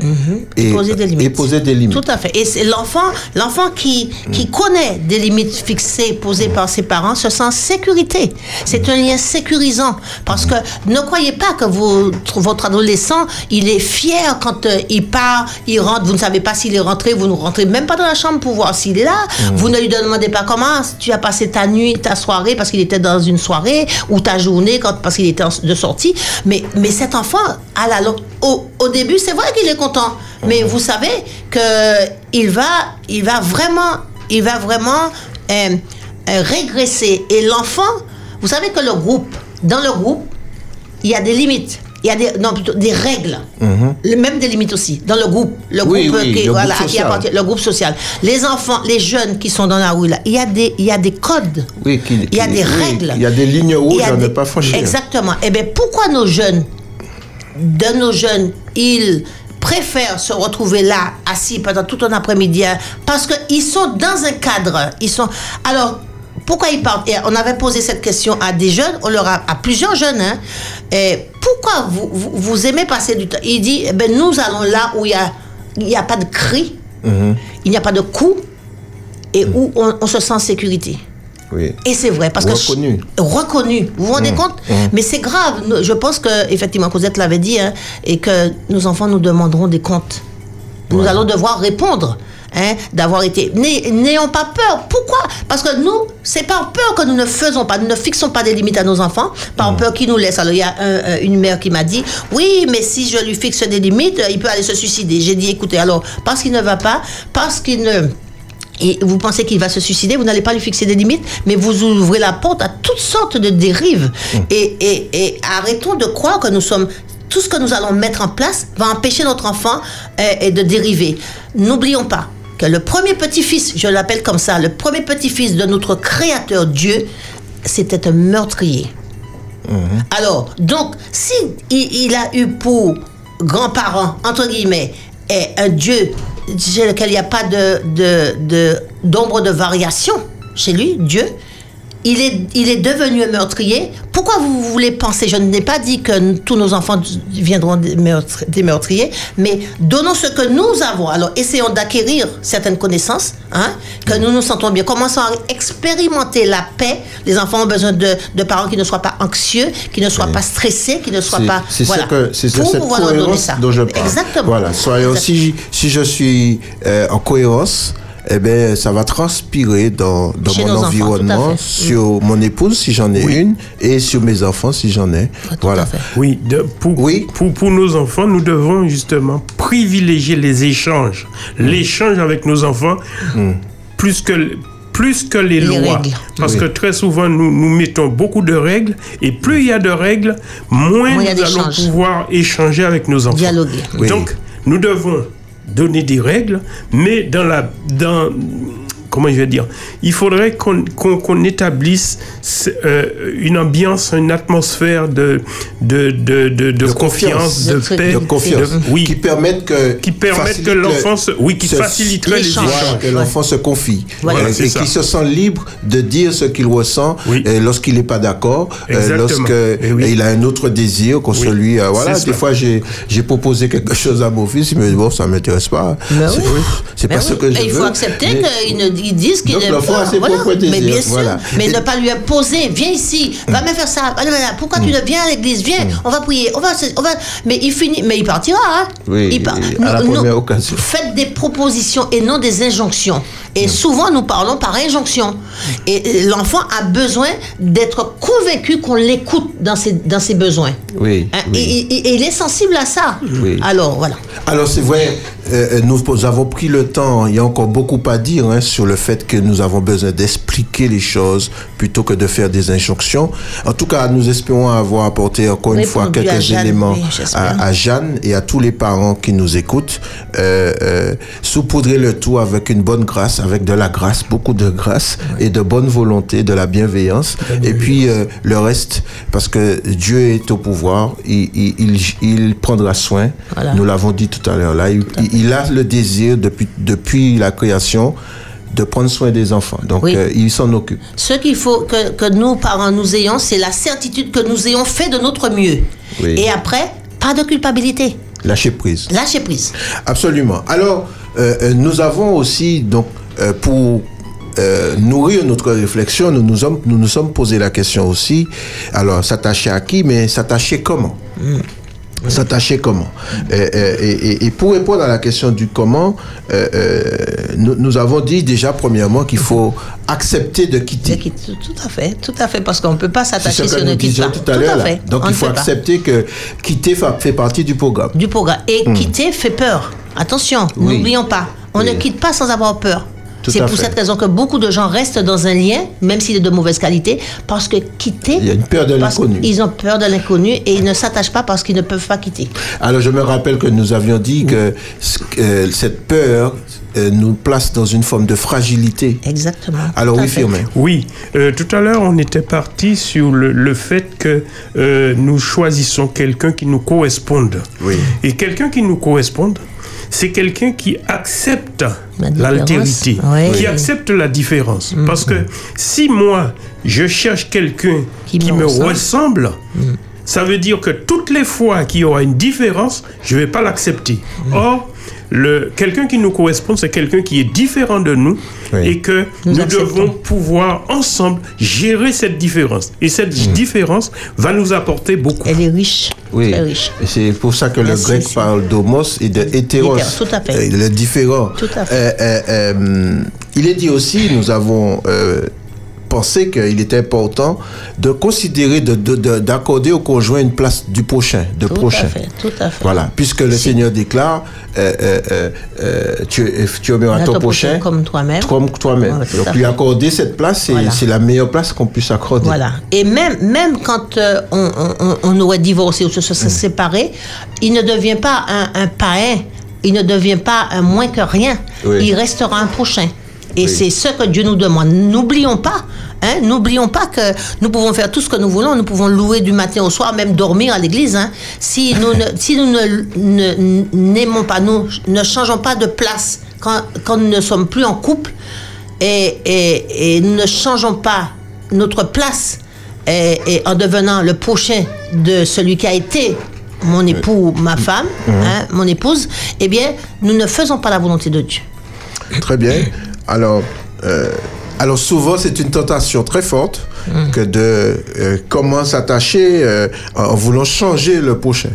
[0.56, 1.26] et, poser des limites.
[1.26, 1.98] et poser des limites.
[2.00, 2.30] Tout à fait.
[2.36, 7.30] Et c'est l'enfant, l'enfant qui, qui connaît des limites fixées, posées par ses parents, se
[7.30, 8.32] sent en sécurité.
[8.64, 9.96] C'est un lien sécurisant.
[10.24, 10.54] Parce que
[10.86, 15.80] ne croyez pas que vous- votre adolescent, il est fier quand euh, il part, il
[15.80, 18.14] rentre, vous ne savez pas s'il est rentré, vous ne rentrez même pas dans la
[18.14, 19.20] chambre pour voir s'il est là.
[19.54, 22.80] Vous ne lui demandez pas comment tu as passé ta nuit, ta soirée, parce qu'il
[22.80, 26.14] était dans une soirée, ou ta journée quand, parce qu'il était en- de sortie.
[26.44, 27.38] Mais, mais cet enfant,
[27.74, 30.14] à la, lo- au, au début, c'est vrai qu'il est content.
[30.46, 31.08] Mais vous savez
[31.50, 31.58] que
[32.32, 33.92] il va, il va vraiment,
[34.30, 35.10] il va vraiment
[35.50, 35.68] euh,
[36.28, 37.22] euh, régresser.
[37.30, 37.82] Et l'enfant,
[38.40, 40.26] vous savez que le groupe, dans le groupe,
[41.02, 41.80] il y a des limites.
[42.02, 43.38] Il y a des, non, plutôt des règles.
[44.04, 45.00] Le- Même des limites aussi.
[45.06, 45.56] Dans le groupe.
[45.70, 47.06] Le groupe, Oui, oui, qui, le voilà, groupe à qui social.
[47.06, 47.94] appartient- le groupe social.
[48.22, 50.84] Les enfants, les jeunes qui sont dans la rue, là, il y a des, il
[50.84, 51.64] y a des codes.
[51.82, 53.12] Oui, qui- il y a des règles.
[53.16, 54.76] il y a des lignes rouges à ne pas franchir.
[54.76, 55.32] Exactement.
[55.42, 56.64] Eh bien, pourquoi nos jeunes,
[57.56, 59.24] de nos jeunes, ils
[59.60, 64.32] préfèrent se retrouver là, assis pendant tout un après-midi, hein, parce qu'ils sont dans un
[64.32, 64.90] cadre.
[65.00, 65.28] Ils sont.
[65.64, 66.00] Alors,
[66.46, 67.08] pourquoi ils partent?
[67.08, 70.20] Et On avait posé cette question à des jeunes, on leur a, à plusieurs jeunes.
[70.20, 70.38] Hein,
[70.92, 73.38] et pourquoi vous, vous, vous aimez passer du temps?
[73.42, 75.32] Il dit, eh ben, nous allons là où il n'y a,
[75.92, 78.42] y a pas de cri, il n'y a pas de coups,
[79.32, 80.98] et où on, on se sent en sécurité.
[81.52, 81.72] Oui.
[81.84, 83.00] Et c'est vrai, parce Reconnu.
[83.16, 83.22] que...
[83.22, 83.88] Reconnu.
[83.96, 84.56] Vous vous rendez compte
[84.92, 85.62] Mais c'est grave.
[85.82, 87.72] Je pense que, effectivement, Cosette l'avait dit, hein,
[88.04, 90.22] et que nos enfants nous demanderont des comptes.
[90.90, 92.18] Nous allons devoir répondre.
[92.56, 93.50] Hein, d'avoir été.
[93.56, 94.84] N'ay- N'ayons pas peur.
[94.88, 95.18] Pourquoi?
[95.48, 98.44] Parce que nous, c'est par peur que nous ne faisons pas, nous ne fixons pas
[98.44, 100.38] des limites à nos enfants, par peur qu'ils nous laissent.
[100.38, 103.34] Alors, il y a un- une mère qui m'a dit Oui, mais si je lui
[103.34, 105.20] fixe des limites, il peut aller se suicider.
[105.20, 107.02] J'ai dit Écoutez, alors, parce qu'il ne va pas,
[107.32, 108.06] parce qu'il ne
[108.80, 111.54] et vous pensez qu'il va se suicider, vous n'allez pas lui fixer des limites, mais
[111.56, 114.10] vous ouvrez la porte à toutes sortes de dérives.
[114.50, 116.88] Et, et- et arrêtons de croire que nous sommes
[117.28, 119.80] tout ce que nous allons mettre en place va empêcher notre enfant
[120.20, 121.18] euh, et de dériver.
[121.56, 125.96] N'oublions pas que le premier petit-fils, je l'appelle comme ça, le premier petit-fils de notre
[125.96, 127.06] Créateur Dieu,
[127.64, 128.86] c'était un meurtrier.
[130.16, 131.32] Alors, donc, si
[131.70, 132.94] il, il a eu pour
[133.40, 134.92] grands-parents, entre guillemets,
[135.30, 136.12] et un Dieu
[136.58, 140.14] chez lequel il n'y a pas de, de, de- d'ombre de variation
[140.54, 141.24] chez lui, Dieu,
[142.04, 143.90] il est, il est devenu un meurtrier.
[144.12, 145.26] Pourquoi vous voulez penser?
[145.28, 150.14] Je n'ai pas dit que tous nos enfants viendront des, meurtri- des meurtriers, mais donnons
[150.14, 151.08] ce que nous avons.
[151.08, 153.72] Alors, essayons d'acquérir certaines connaissances, hein,
[154.06, 154.84] que nous nous sentons bien.
[154.84, 156.98] Commençons à expérimenter la paix.
[157.26, 160.28] Les enfants ont besoin de, de parents qui ne soient pas anxieux, qui ne soient
[160.28, 161.62] pas stressés, qui ne soient pas.
[161.68, 163.56] C'est voilà, que c'est pour cette pouvoir donner ça.
[163.60, 164.06] dont je parle.
[164.06, 164.44] Exactement.
[164.46, 167.94] Voilà, soyons si si je suis euh, en cohérence.
[168.30, 171.62] Eh bien, ça va transpirer dans, mon enfants, environnement, fait.
[171.62, 175.28] sur mon épouse si j'en ai une, et sur mes enfants si j'en ai.
[175.60, 175.86] voilà.
[176.16, 177.26] Oui, de- pour, Oui.
[177.34, 181.26] Pour, pour nos enfants, nous devons justement privilégier les échanges.
[181.58, 182.96] L'échange avec nos enfants,
[183.98, 184.52] plus que,
[184.94, 185.98] plus que les, Les lois.
[185.98, 186.16] règles.
[186.38, 186.60] Parce Oui.
[186.60, 189.90] que très souvent, nous, nous mettons beaucoup de règles, et plus il y a de
[189.90, 190.36] règles,
[190.70, 193.36] moins nous allons pouvoir échanger avec nos enfants.
[193.36, 193.82] Dialoguer.
[193.98, 194.08] Oui.
[194.08, 194.34] Donc,
[194.64, 195.26] nous devons
[195.66, 196.60] donner des règles,
[196.92, 197.70] mais dans la...
[197.98, 198.30] Dans,
[199.14, 199.66] Comment je vais dire?
[200.02, 202.18] Il faudrait qu'on qu'on- qu'on établisse
[202.84, 203.04] euh,
[203.38, 205.40] une ambiance, une atmosphère de,
[205.80, 210.10] de, de, de, de confiance, De paix, de confiance, de- oui, qui permettent que qui
[210.10, 212.64] permettent que le- l'enfant se, oui, qui faciliterait les échanges.
[212.66, 214.80] Voilà, que l'enfant se confie Voilà, Euh, et ça.
[214.80, 217.44] qu'il se sent libre de dire ce qu'il ressent Oui.
[217.46, 219.52] euh, lorsqu'il n'est pas d'accord, euh, lorsque
[219.96, 220.10] oui.
[220.10, 221.38] il a un autre désir qu'on Oui.
[221.46, 221.78] celui.
[221.78, 222.32] euh, voilà, des ça.
[222.32, 225.68] fois j'ai j'ai proposé quelque chose à mon fils, il me dit bon ça m'intéresse
[225.68, 226.28] pas, Ben
[226.96, 227.38] c'est Ben pas ce oui.
[227.38, 227.78] que je Et il veux.
[227.78, 228.26] faut accepter
[228.66, 230.04] qu'ils ne- ils disent qu'ils l'enfant pas.
[230.18, 230.36] Voilà.
[230.70, 231.10] Mais bien sûr.
[231.12, 231.38] voilà.
[231.56, 232.68] Mais Et- ne pas lui imposer.
[232.68, 233.38] Viens ici.
[233.48, 234.14] Va me faire ça.
[234.58, 235.62] Pourquoi tu ne viens à l'église?
[235.62, 235.86] Viens.
[236.04, 236.50] On va prier.
[236.54, 237.10] On va, se- on va.
[237.44, 238.02] Mais il finit.
[238.02, 238.58] Mais il partira.
[238.66, 238.88] Hein.
[239.06, 240.76] Oui, il part- à la Nous- nous- première occasion.
[240.76, 243.22] Faites des propositions et non des injonctions.
[243.56, 245.36] Et souvent, nous parlons par injonction.
[245.86, 247.28] Et l'enfant a besoin
[247.60, 250.72] d'être convaincu qu'on l'écoute dans ses, dans ses besoins.
[250.98, 251.58] Oui, Hein, oui.
[251.58, 253.18] Et, et- et il est sensible à ça.
[253.42, 253.58] Oui.
[253.62, 254.16] Alors, voilà.
[254.46, 255.16] Alors c'est vrai,
[255.52, 258.86] euh, nous avons pris le temps, il y a encore beaucoup à dire hein, sur
[258.86, 263.30] le fait que nous avons besoin d'expliquer les choses plutôt que de faire des injonctions.
[263.64, 267.02] En tout cas, nous espérons avoir apporté encore une fois à quelques Jeanne, éléments oui,
[267.34, 270.00] à, à Jeanne et à tous les parents qui nous écoutent.
[270.38, 274.70] Euh, euh, saupoudrer le tout avec une bonne grâce, avec de la grâce, beaucoup de
[274.70, 277.36] grâce et de bonne volonté, de la bienveillance.
[277.62, 282.54] Et puis euh, le reste, parce que Dieu est au pouvoir, il, il, il, il
[282.56, 283.30] prendra soin.
[283.54, 283.74] Voilà.
[283.74, 284.90] Nous l'avons dit tout à l'heure là.
[284.90, 288.14] Il, il a le désir depuis, depuis la création
[288.74, 289.78] de prendre soin des enfants.
[289.84, 290.14] Donc Oui.
[290.16, 291.00] euh, il s'en occupe.
[291.14, 294.84] Ce qu'il faut que, que nous, parents, nous ayons, c'est la certitude que nous ayons
[294.84, 295.78] fait de notre mieux.
[296.22, 296.34] Oui.
[296.38, 296.90] Et après,
[297.20, 298.16] pas de culpabilité.
[298.44, 299.06] Lâcher prise.
[299.12, 299.72] Lâcher prise.
[300.06, 300.62] Absolument.
[300.68, 303.06] Alors, euh, euh, nous avons aussi, donc,
[303.40, 304.02] euh, pour
[304.58, 308.46] euh, nourrir notre réflexion, nous nous, sommes, nous nous sommes posé la question aussi,
[308.92, 311.16] alors, s'attacher à qui, mais s'attacher comment?
[312.26, 313.08] S'attacher comment?
[313.50, 316.16] Et, et- et pour répondre à la question du comment,
[316.52, 317.02] euh, euh,
[317.58, 319.74] nous, nous avons dit déjà premièrement qu'il faut
[320.08, 321.18] accepter de quitter.
[321.18, 323.96] quitte- Tout, à fait, tout à fait, parce qu'on ne peut pas s'attacher ne nous
[323.98, 324.28] quitte pas.
[324.28, 324.82] tout à l'heure.
[325.06, 325.52] Donc on il faut pas.
[325.52, 326.24] accepter que
[326.62, 328.10] quitter fa- fait partie du programme.
[328.14, 328.60] du programme.
[328.68, 329.92] Et quitter fait peur.
[330.16, 330.66] Attention.
[330.78, 330.96] Oui.
[330.98, 331.48] n'oublions pas.
[331.74, 331.86] On Oui.
[331.86, 333.06] ne quitte pas sans avoir peur.
[333.50, 333.76] C'est pour fait.
[333.84, 336.78] cette raison que beaucoup de gens restent dans un lien, même s'il est de mauvaise
[336.78, 338.36] qualité, parce que quitter.
[338.38, 339.38] Il y a une peur de l'inconnu.
[339.42, 342.18] Ils ont peur de l'inconnu et ils ne s'attachent pas parce qu'ils ne peuvent pas
[342.18, 342.48] quitter.
[342.80, 344.74] Alors je me rappelle que nous avions dit que
[345.38, 346.54] euh, cette peur
[346.96, 349.18] euh, nous place dans une forme de fragilité.
[349.26, 349.78] Exactement.
[349.96, 350.28] Alors oui.
[350.28, 350.58] Firmin.
[350.76, 354.44] Oui, euh, tout à l'heure, on était parti sur le, le fait que
[354.76, 357.60] euh, nous choisissons quelqu'un qui nous corresponde.
[357.80, 357.96] Oui.
[358.22, 359.58] Et quelqu'un qui nous corresponde,
[360.14, 361.84] c'est quelqu'un qui accepte
[362.36, 363.50] l'altérité, Oui.
[363.52, 364.94] qui accepte la différence.
[365.06, 365.34] Parce que
[365.76, 366.52] si moi,
[366.84, 368.88] je cherche quelqu'un Qui qui, me ressemble.
[368.88, 369.50] ressemble,
[370.24, 373.46] ça veut dire que toutes les fois qu'il y aura une différence, je ne vais
[373.48, 374.18] pas l'accepter.
[374.52, 374.88] Or,
[375.30, 378.38] le, quelqu'un qui nous correspond, c'est quelqu'un qui est différent de nous
[378.72, 378.86] Oui.
[378.88, 382.92] et que Nous devons pouvoir ensemble gérer cette différence.
[383.00, 385.46] Et cette différence va nous apporter beaucoup.
[385.48, 386.10] Elle est riche.
[386.32, 386.50] Oui.
[386.50, 386.90] Très riche.
[387.02, 389.96] Et c'est pour ça que le Merci, grec c'est- parle d'homos et de hétéros.
[389.96, 390.56] Hétéros, tout à fait.
[390.72, 391.50] Euh, Le différent.
[391.56, 391.94] Tout à fait.
[391.94, 393.22] Euh, euh, euh,
[393.56, 395.42] il est dit aussi, nous avons euh,
[396.14, 397.58] pensé qu'il était important
[397.98, 402.06] de considérer, de- de- de- d'accorder au conjoint une place du prochain, de Tout prochain.
[402.06, 402.28] à fait.
[402.40, 402.82] Tout à fait.
[402.82, 404.44] Voilà, puisque le Seigneur déclare,
[404.78, 405.50] euh, euh, euh,
[405.82, 406.40] euh, tu,
[406.82, 408.44] tu aimeras ton ton prochain prochain comme toi-même.
[408.44, 409.18] Comme toi-même.
[409.18, 410.90] Ouais, Donc lui accorder cette place, c'est Voilà.
[411.14, 412.46] la meilleure place qu'on puisse accorder.
[412.46, 412.70] Voilà.
[412.92, 417.10] Et même, même quand euh, on, on- on aurait divorcé ou se se séparé,
[417.60, 419.38] il ne devient pas un, un païen,
[419.82, 421.54] il ne devient pas un moins que rien.
[421.84, 421.96] Oui.
[422.06, 423.08] Il restera un prochain.
[423.56, 423.68] Et Oui.
[423.68, 424.88] c'est ce que Dieu nous demande.
[424.88, 425.84] N'oublions pas,
[426.22, 427.20] hein, n'oublions pas que
[427.60, 428.74] nous pouvons faire tout ce que nous voulons.
[428.74, 431.14] Nous pouvons louer du matin au soir, même dormir à l'église.
[431.16, 431.30] hein.
[431.60, 436.82] Si nous ne, si nous ne- n'aimons pas, nous ne changeons pas de place quand,
[437.04, 438.32] quand nous ne sommes plus en couple
[439.00, 441.30] et, et- et nous ne changeons pas
[441.72, 442.58] notre place
[443.06, 446.36] et, et en devenant le prochain de celui qui a été
[446.82, 449.28] mon époux, ma femme, hein, mon épouse,
[449.60, 449.92] eh bien,
[450.22, 451.60] nous ne faisons pas la volonté de Dieu.
[452.40, 452.74] Très bien.
[453.26, 453.62] Alors,
[454.04, 454.30] euh,
[454.78, 457.30] alors souvent, c'est une tentation très forte Mm.
[457.32, 457.60] que de
[458.18, 461.68] euh, comment s'attacher euh, en voulant changer le prochain.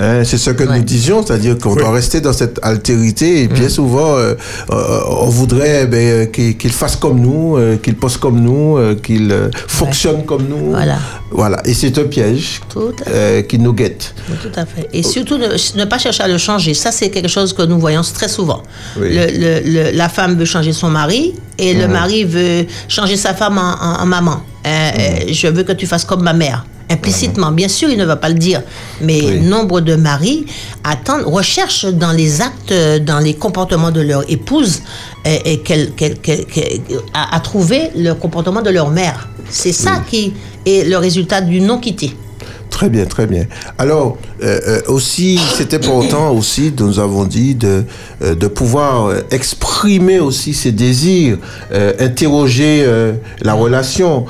[0.00, 0.68] Hein, c'est ce que Mm.
[0.68, 0.74] Ouais.
[0.76, 0.78] Mm.
[0.78, 4.34] nous disions, c'est-à-dire qu'on doit rester dans cette altérité et bien souvent euh,
[4.70, 8.76] euh, on voudrait ben, euh, qu'il qu'il fasse comme nous, euh, qu'il pense comme nous,
[8.76, 10.70] euh, qu'il euh, fonctionne comme nous.
[10.70, 10.98] Voilà.
[11.30, 11.60] Voilà.
[11.64, 13.10] Et c'est un piège Tout à fait.
[13.14, 14.14] euh, qui nous guette.
[14.42, 14.88] Tout à fait.
[14.92, 15.48] Et surtout, ne,
[15.80, 16.74] ne pas chercher à le changer.
[16.74, 18.62] Ça, c'est quelque chose que nous voyons très souvent.
[18.98, 19.08] Oui.
[19.16, 23.32] Le- le- le- la femme veut changer son mari et le mari veut changer sa
[23.34, 24.42] femme en, en- en maman.
[24.66, 26.64] Euh, euh, je veux que tu fasses comme ma mère.
[26.92, 28.62] Implicitement, bien sûr, il ne va pas le dire,
[29.00, 29.40] mais Oui.
[29.40, 30.44] nombre de maris
[30.84, 32.74] attendent, recherchent dans les actes,
[33.04, 34.82] dans les comportements de leur épouse,
[35.26, 36.44] euh, et qu'elle- qu'elle- qu'elle-
[37.14, 39.28] à, à trouver le comportement de leur mère.
[39.48, 40.34] C'est ça qui
[40.66, 42.14] est le résultat du non quitté.
[42.70, 43.44] Très bien, très bien.
[43.78, 47.84] Alors, euh, euh, aussi, c'est important aussi, nous avons dit, de,
[48.22, 51.36] euh, de pouvoir exprimer aussi ses désirs,
[52.00, 52.86] interroger
[53.42, 54.24] la relation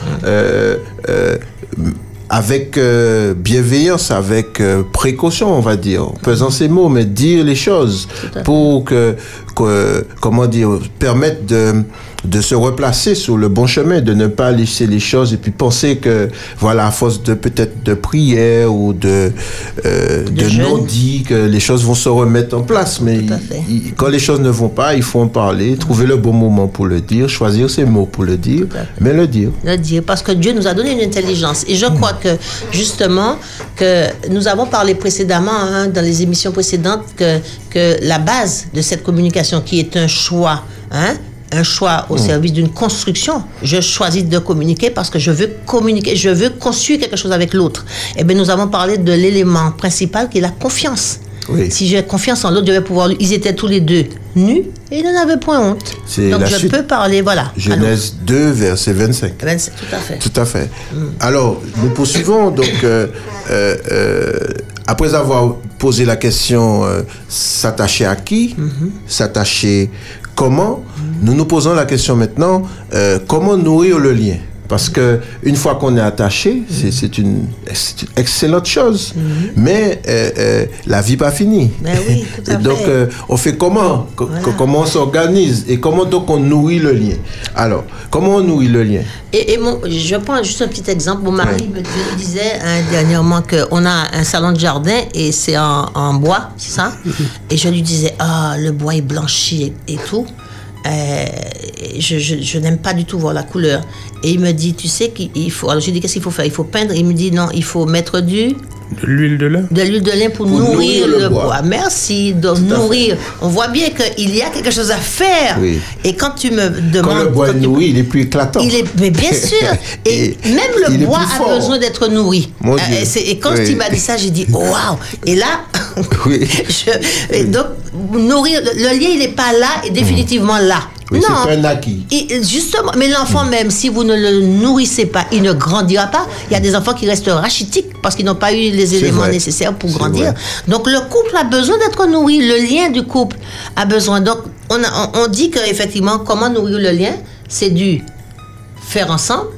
[2.33, 7.55] avec euh, bienveillance, avec euh, précaution, on va dire, pesant ces mots, mais dire les
[7.55, 8.09] choses
[8.43, 9.15] pour que,
[9.55, 11.85] que comment dire, permettre de
[12.25, 15.51] de se replacer sur le bon chemin, de ne pas laisser les choses et puis
[15.51, 19.33] penser que, voilà, à force de peut-être de prière ou de,
[19.85, 20.31] euh, de,
[20.63, 23.01] non-dit, que les choses vont se remettre en place.
[23.01, 23.33] Mais il-
[23.87, 26.69] il- quand les choses ne vont pas, il faut en parler, trouver le bon moment
[26.69, 28.67] pour le dire, choisir ses mots pour le dire,
[29.01, 29.51] mais le dire.
[29.65, 31.65] le dire parce que Dieu nous a donné une intelligence.
[31.69, 32.37] Et je crois que
[32.71, 33.37] justement
[33.77, 37.39] que nous avons parlé précédemment hein, dans les émissions précédentes que
[37.71, 41.15] que la base de cette communication qui est un choix hein
[41.53, 43.43] un choix au service d'une construction.
[43.63, 47.55] Je choisis de communiquer parce que je veux communiquer, je veux construire quelque chose avec
[47.55, 47.85] l'autre.
[48.17, 51.21] Eh bien, nous avons parlé de l'élément principal qui est la confiance.
[51.49, 51.71] Oui.
[51.71, 53.11] Si j'ai confiance en l'autre, je vais pouvoir.
[53.19, 54.05] Ils étaient tous les deux
[54.37, 55.97] nus et ils n'en avaient point honte.
[56.31, 56.73] Donc je suite.
[56.73, 57.53] peux parler, voilà.
[57.57, 59.43] Genèse 2, verset 25.
[59.43, 60.19] Alors, 27, tout à fait.
[60.19, 60.71] Tout à fait.
[61.21, 62.51] Alors, nous poursuivons.
[62.51, 63.09] Donc, euh,
[63.51, 64.33] euh, euh,
[64.87, 66.83] après avoir posé la question
[67.29, 68.57] s'attacher à qui,
[69.07, 69.91] s'attacher
[70.35, 70.85] comment,
[71.23, 72.63] nous nous posons la question maintenant
[72.95, 74.37] euh, comment nourrir le lien?
[74.69, 77.45] Parce que une fois qu'on est attaché, c'est- c'est une,
[77.75, 79.13] c'est une excellente chose.
[79.55, 81.71] Mais euh, euh, la vie pas finie.
[81.83, 82.89] Ben oui, tout à donc, fait.
[82.89, 84.07] euh, on fait comment?
[84.17, 84.41] Voilà.
[84.57, 85.67] Comment on s'organise?
[85.69, 87.17] Et comment donc on nourrit le lien?
[87.55, 89.03] Alors, comment on nourrit le lien?
[89.35, 91.23] Et, et mon, je prends juste un petit exemple.
[91.23, 91.69] Mon mari Oui.
[91.75, 96.15] me dis- disait hein, dernièrement qu'on a un salon de jardin et c'est en, en
[96.15, 96.93] bois, c'est ça?
[97.51, 100.25] Et je lui disais, ah, le bois est blanchi et, et tout.
[100.87, 101.27] Euh,
[101.99, 103.83] je je, n'aime pas du tout voir la couleur.
[104.23, 105.71] Et il me dit, tu sais qu'il il faut...
[105.71, 106.45] Alors j'ai dit, qu'est-ce qu'il faut faire?
[106.45, 106.95] Il faut peindre.
[106.95, 108.55] Il me dit, non, il faut mettre du...
[109.01, 109.63] De l'huile de lin.
[109.71, 111.45] De l'huile de lin pour, Pour nourrir, nourrir le le bois.
[111.45, 111.63] bois.
[111.63, 112.61] Merci fait.
[112.61, 113.17] nourrir.
[113.41, 115.57] On voit bien qu'il y a quelque chose à faire.
[115.61, 115.81] Oui.
[116.05, 117.13] Et quand tu me demandes...
[117.13, 118.61] Quand le bois quand est tu- nourri, il est plus éclatant.
[118.61, 119.67] il est, mais bien sûr.
[120.05, 121.55] Et, Et même le bois a fort.
[121.57, 122.51] besoin d'être nourri.
[122.61, 122.97] Mon Euh, Dieu.
[123.01, 123.65] et, c'est- et quand Oui.
[123.69, 124.99] il m'a dit ça, j'ai dit waouh.
[125.27, 125.47] Et là,
[126.27, 126.49] Oui.
[126.69, 127.67] je- et donc
[128.13, 130.81] nourrir le, le lien, il n'est pas là et définitivement là.
[131.13, 131.45] Oui, c'est non.
[131.45, 132.07] pas un acquis.
[132.11, 136.27] Et justement, mais l'enfant même, si vous ne le nourrissez pas, il ne grandira pas.
[136.51, 139.21] Il y a des enfants qui restent rachitiques parce qu'ils n'ont pas eu les éléments
[139.23, 139.31] vrai.
[139.33, 140.33] nécessaires pour grandir.
[140.33, 140.35] vrai.
[140.69, 142.39] Donc le couple a besoin d'être nourri.
[142.41, 143.37] Le lien du couple
[143.77, 144.21] a besoin.
[144.21, 144.39] Donc
[144.71, 147.13] on, a- on, dit qu'effectivement, comment nourrir le lien
[147.49, 148.03] C'est du
[148.87, 149.49] faire ensemble,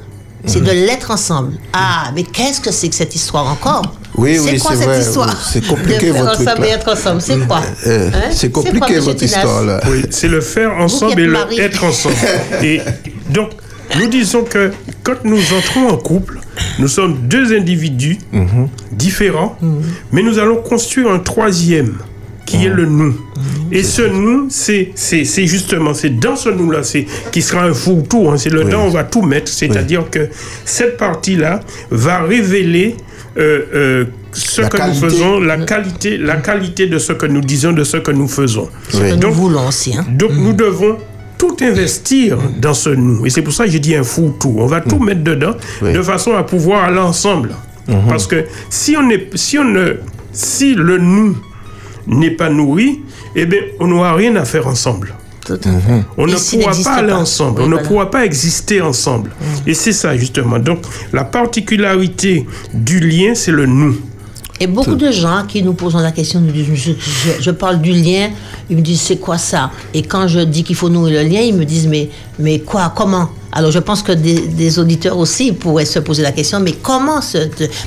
[0.46, 0.66] c'est Mhm.
[0.66, 1.52] de l'être ensemble.
[1.72, 3.82] Ah, mais qu'est-ce que c'est que cette histoire encore?
[4.16, 5.34] Oui, c'est oui, quoi c'est cette vrai, histoire oui.
[5.52, 6.74] C'est compliqué, de faire votre ensemble truc, et là.
[6.76, 7.20] être ensemble.
[7.20, 8.20] C'est quoi Euh, Hein?
[8.30, 9.80] c'est compliqué votre histoire là.
[9.90, 12.14] Oui, c'est le faire ensemble et le être ensemble.
[12.62, 12.80] Et
[13.30, 13.50] donc,
[13.98, 14.70] nous disons que
[15.02, 16.38] quand nous entrons en couple,
[16.78, 18.68] nous sommes deux individus Mhm.
[18.92, 19.58] différents,
[20.12, 21.98] mais nous allons construire un troisième
[22.46, 23.16] qui est le nous.
[23.72, 27.72] Et ce nous, c'est c'est- c'est justement, c'est dans ce nous-là, c'est qui sera un
[27.74, 30.28] fourre-tout, hein, c'est le dedans, on va tout mettre, c'est-à-dire que
[30.64, 31.60] cette partie-là
[31.90, 32.96] va révéler
[33.36, 35.00] euh, euh, ce La que qualité.
[35.00, 38.28] nous faisons, la qualité, la qualité de ce que nous disons, de ce que nous
[38.28, 38.68] faisons.
[38.88, 39.10] Ce que Oui.
[39.12, 39.96] nous Donc, voulons aussi.
[39.96, 40.04] hein.
[40.08, 40.98] donc nous devons
[41.38, 43.26] tout investir dans ce nous.
[43.26, 44.54] Et c'est pour ça que j'ai dit un fou tout.
[44.58, 45.92] On va tout mettre dedans Oui.
[45.92, 47.50] de façon à pouvoir aller ensemble.
[48.08, 49.94] Parce que si on est, si on ne,
[50.32, 51.36] si le nous
[52.06, 53.00] n'est pas nourri,
[53.36, 55.12] eh bien, on n'aura rien à faire ensemble.
[55.46, 56.04] Fait.
[56.16, 57.18] On ne pourra pas aller pas.
[57.18, 59.30] ensemble, Oui, on ne pourra pas exister ensemble.
[59.66, 60.58] Et c'est ça justement.
[60.58, 60.80] Donc
[61.12, 63.96] la particularité du lien, c'est le nous.
[64.60, 67.80] Et beaucoup de gens qui nous posent la question nous disent je, je- je parle
[67.80, 68.30] du lien,
[68.70, 69.70] ils me disent c'est quoi ça?
[69.92, 72.92] Et quand je dis qu'il faut nourrir le lien, ils me disent mais, mais quoi,
[72.96, 73.28] comment?
[73.50, 77.20] Alors je pense que des, des auditeurs aussi pourraient se poser la question mais comment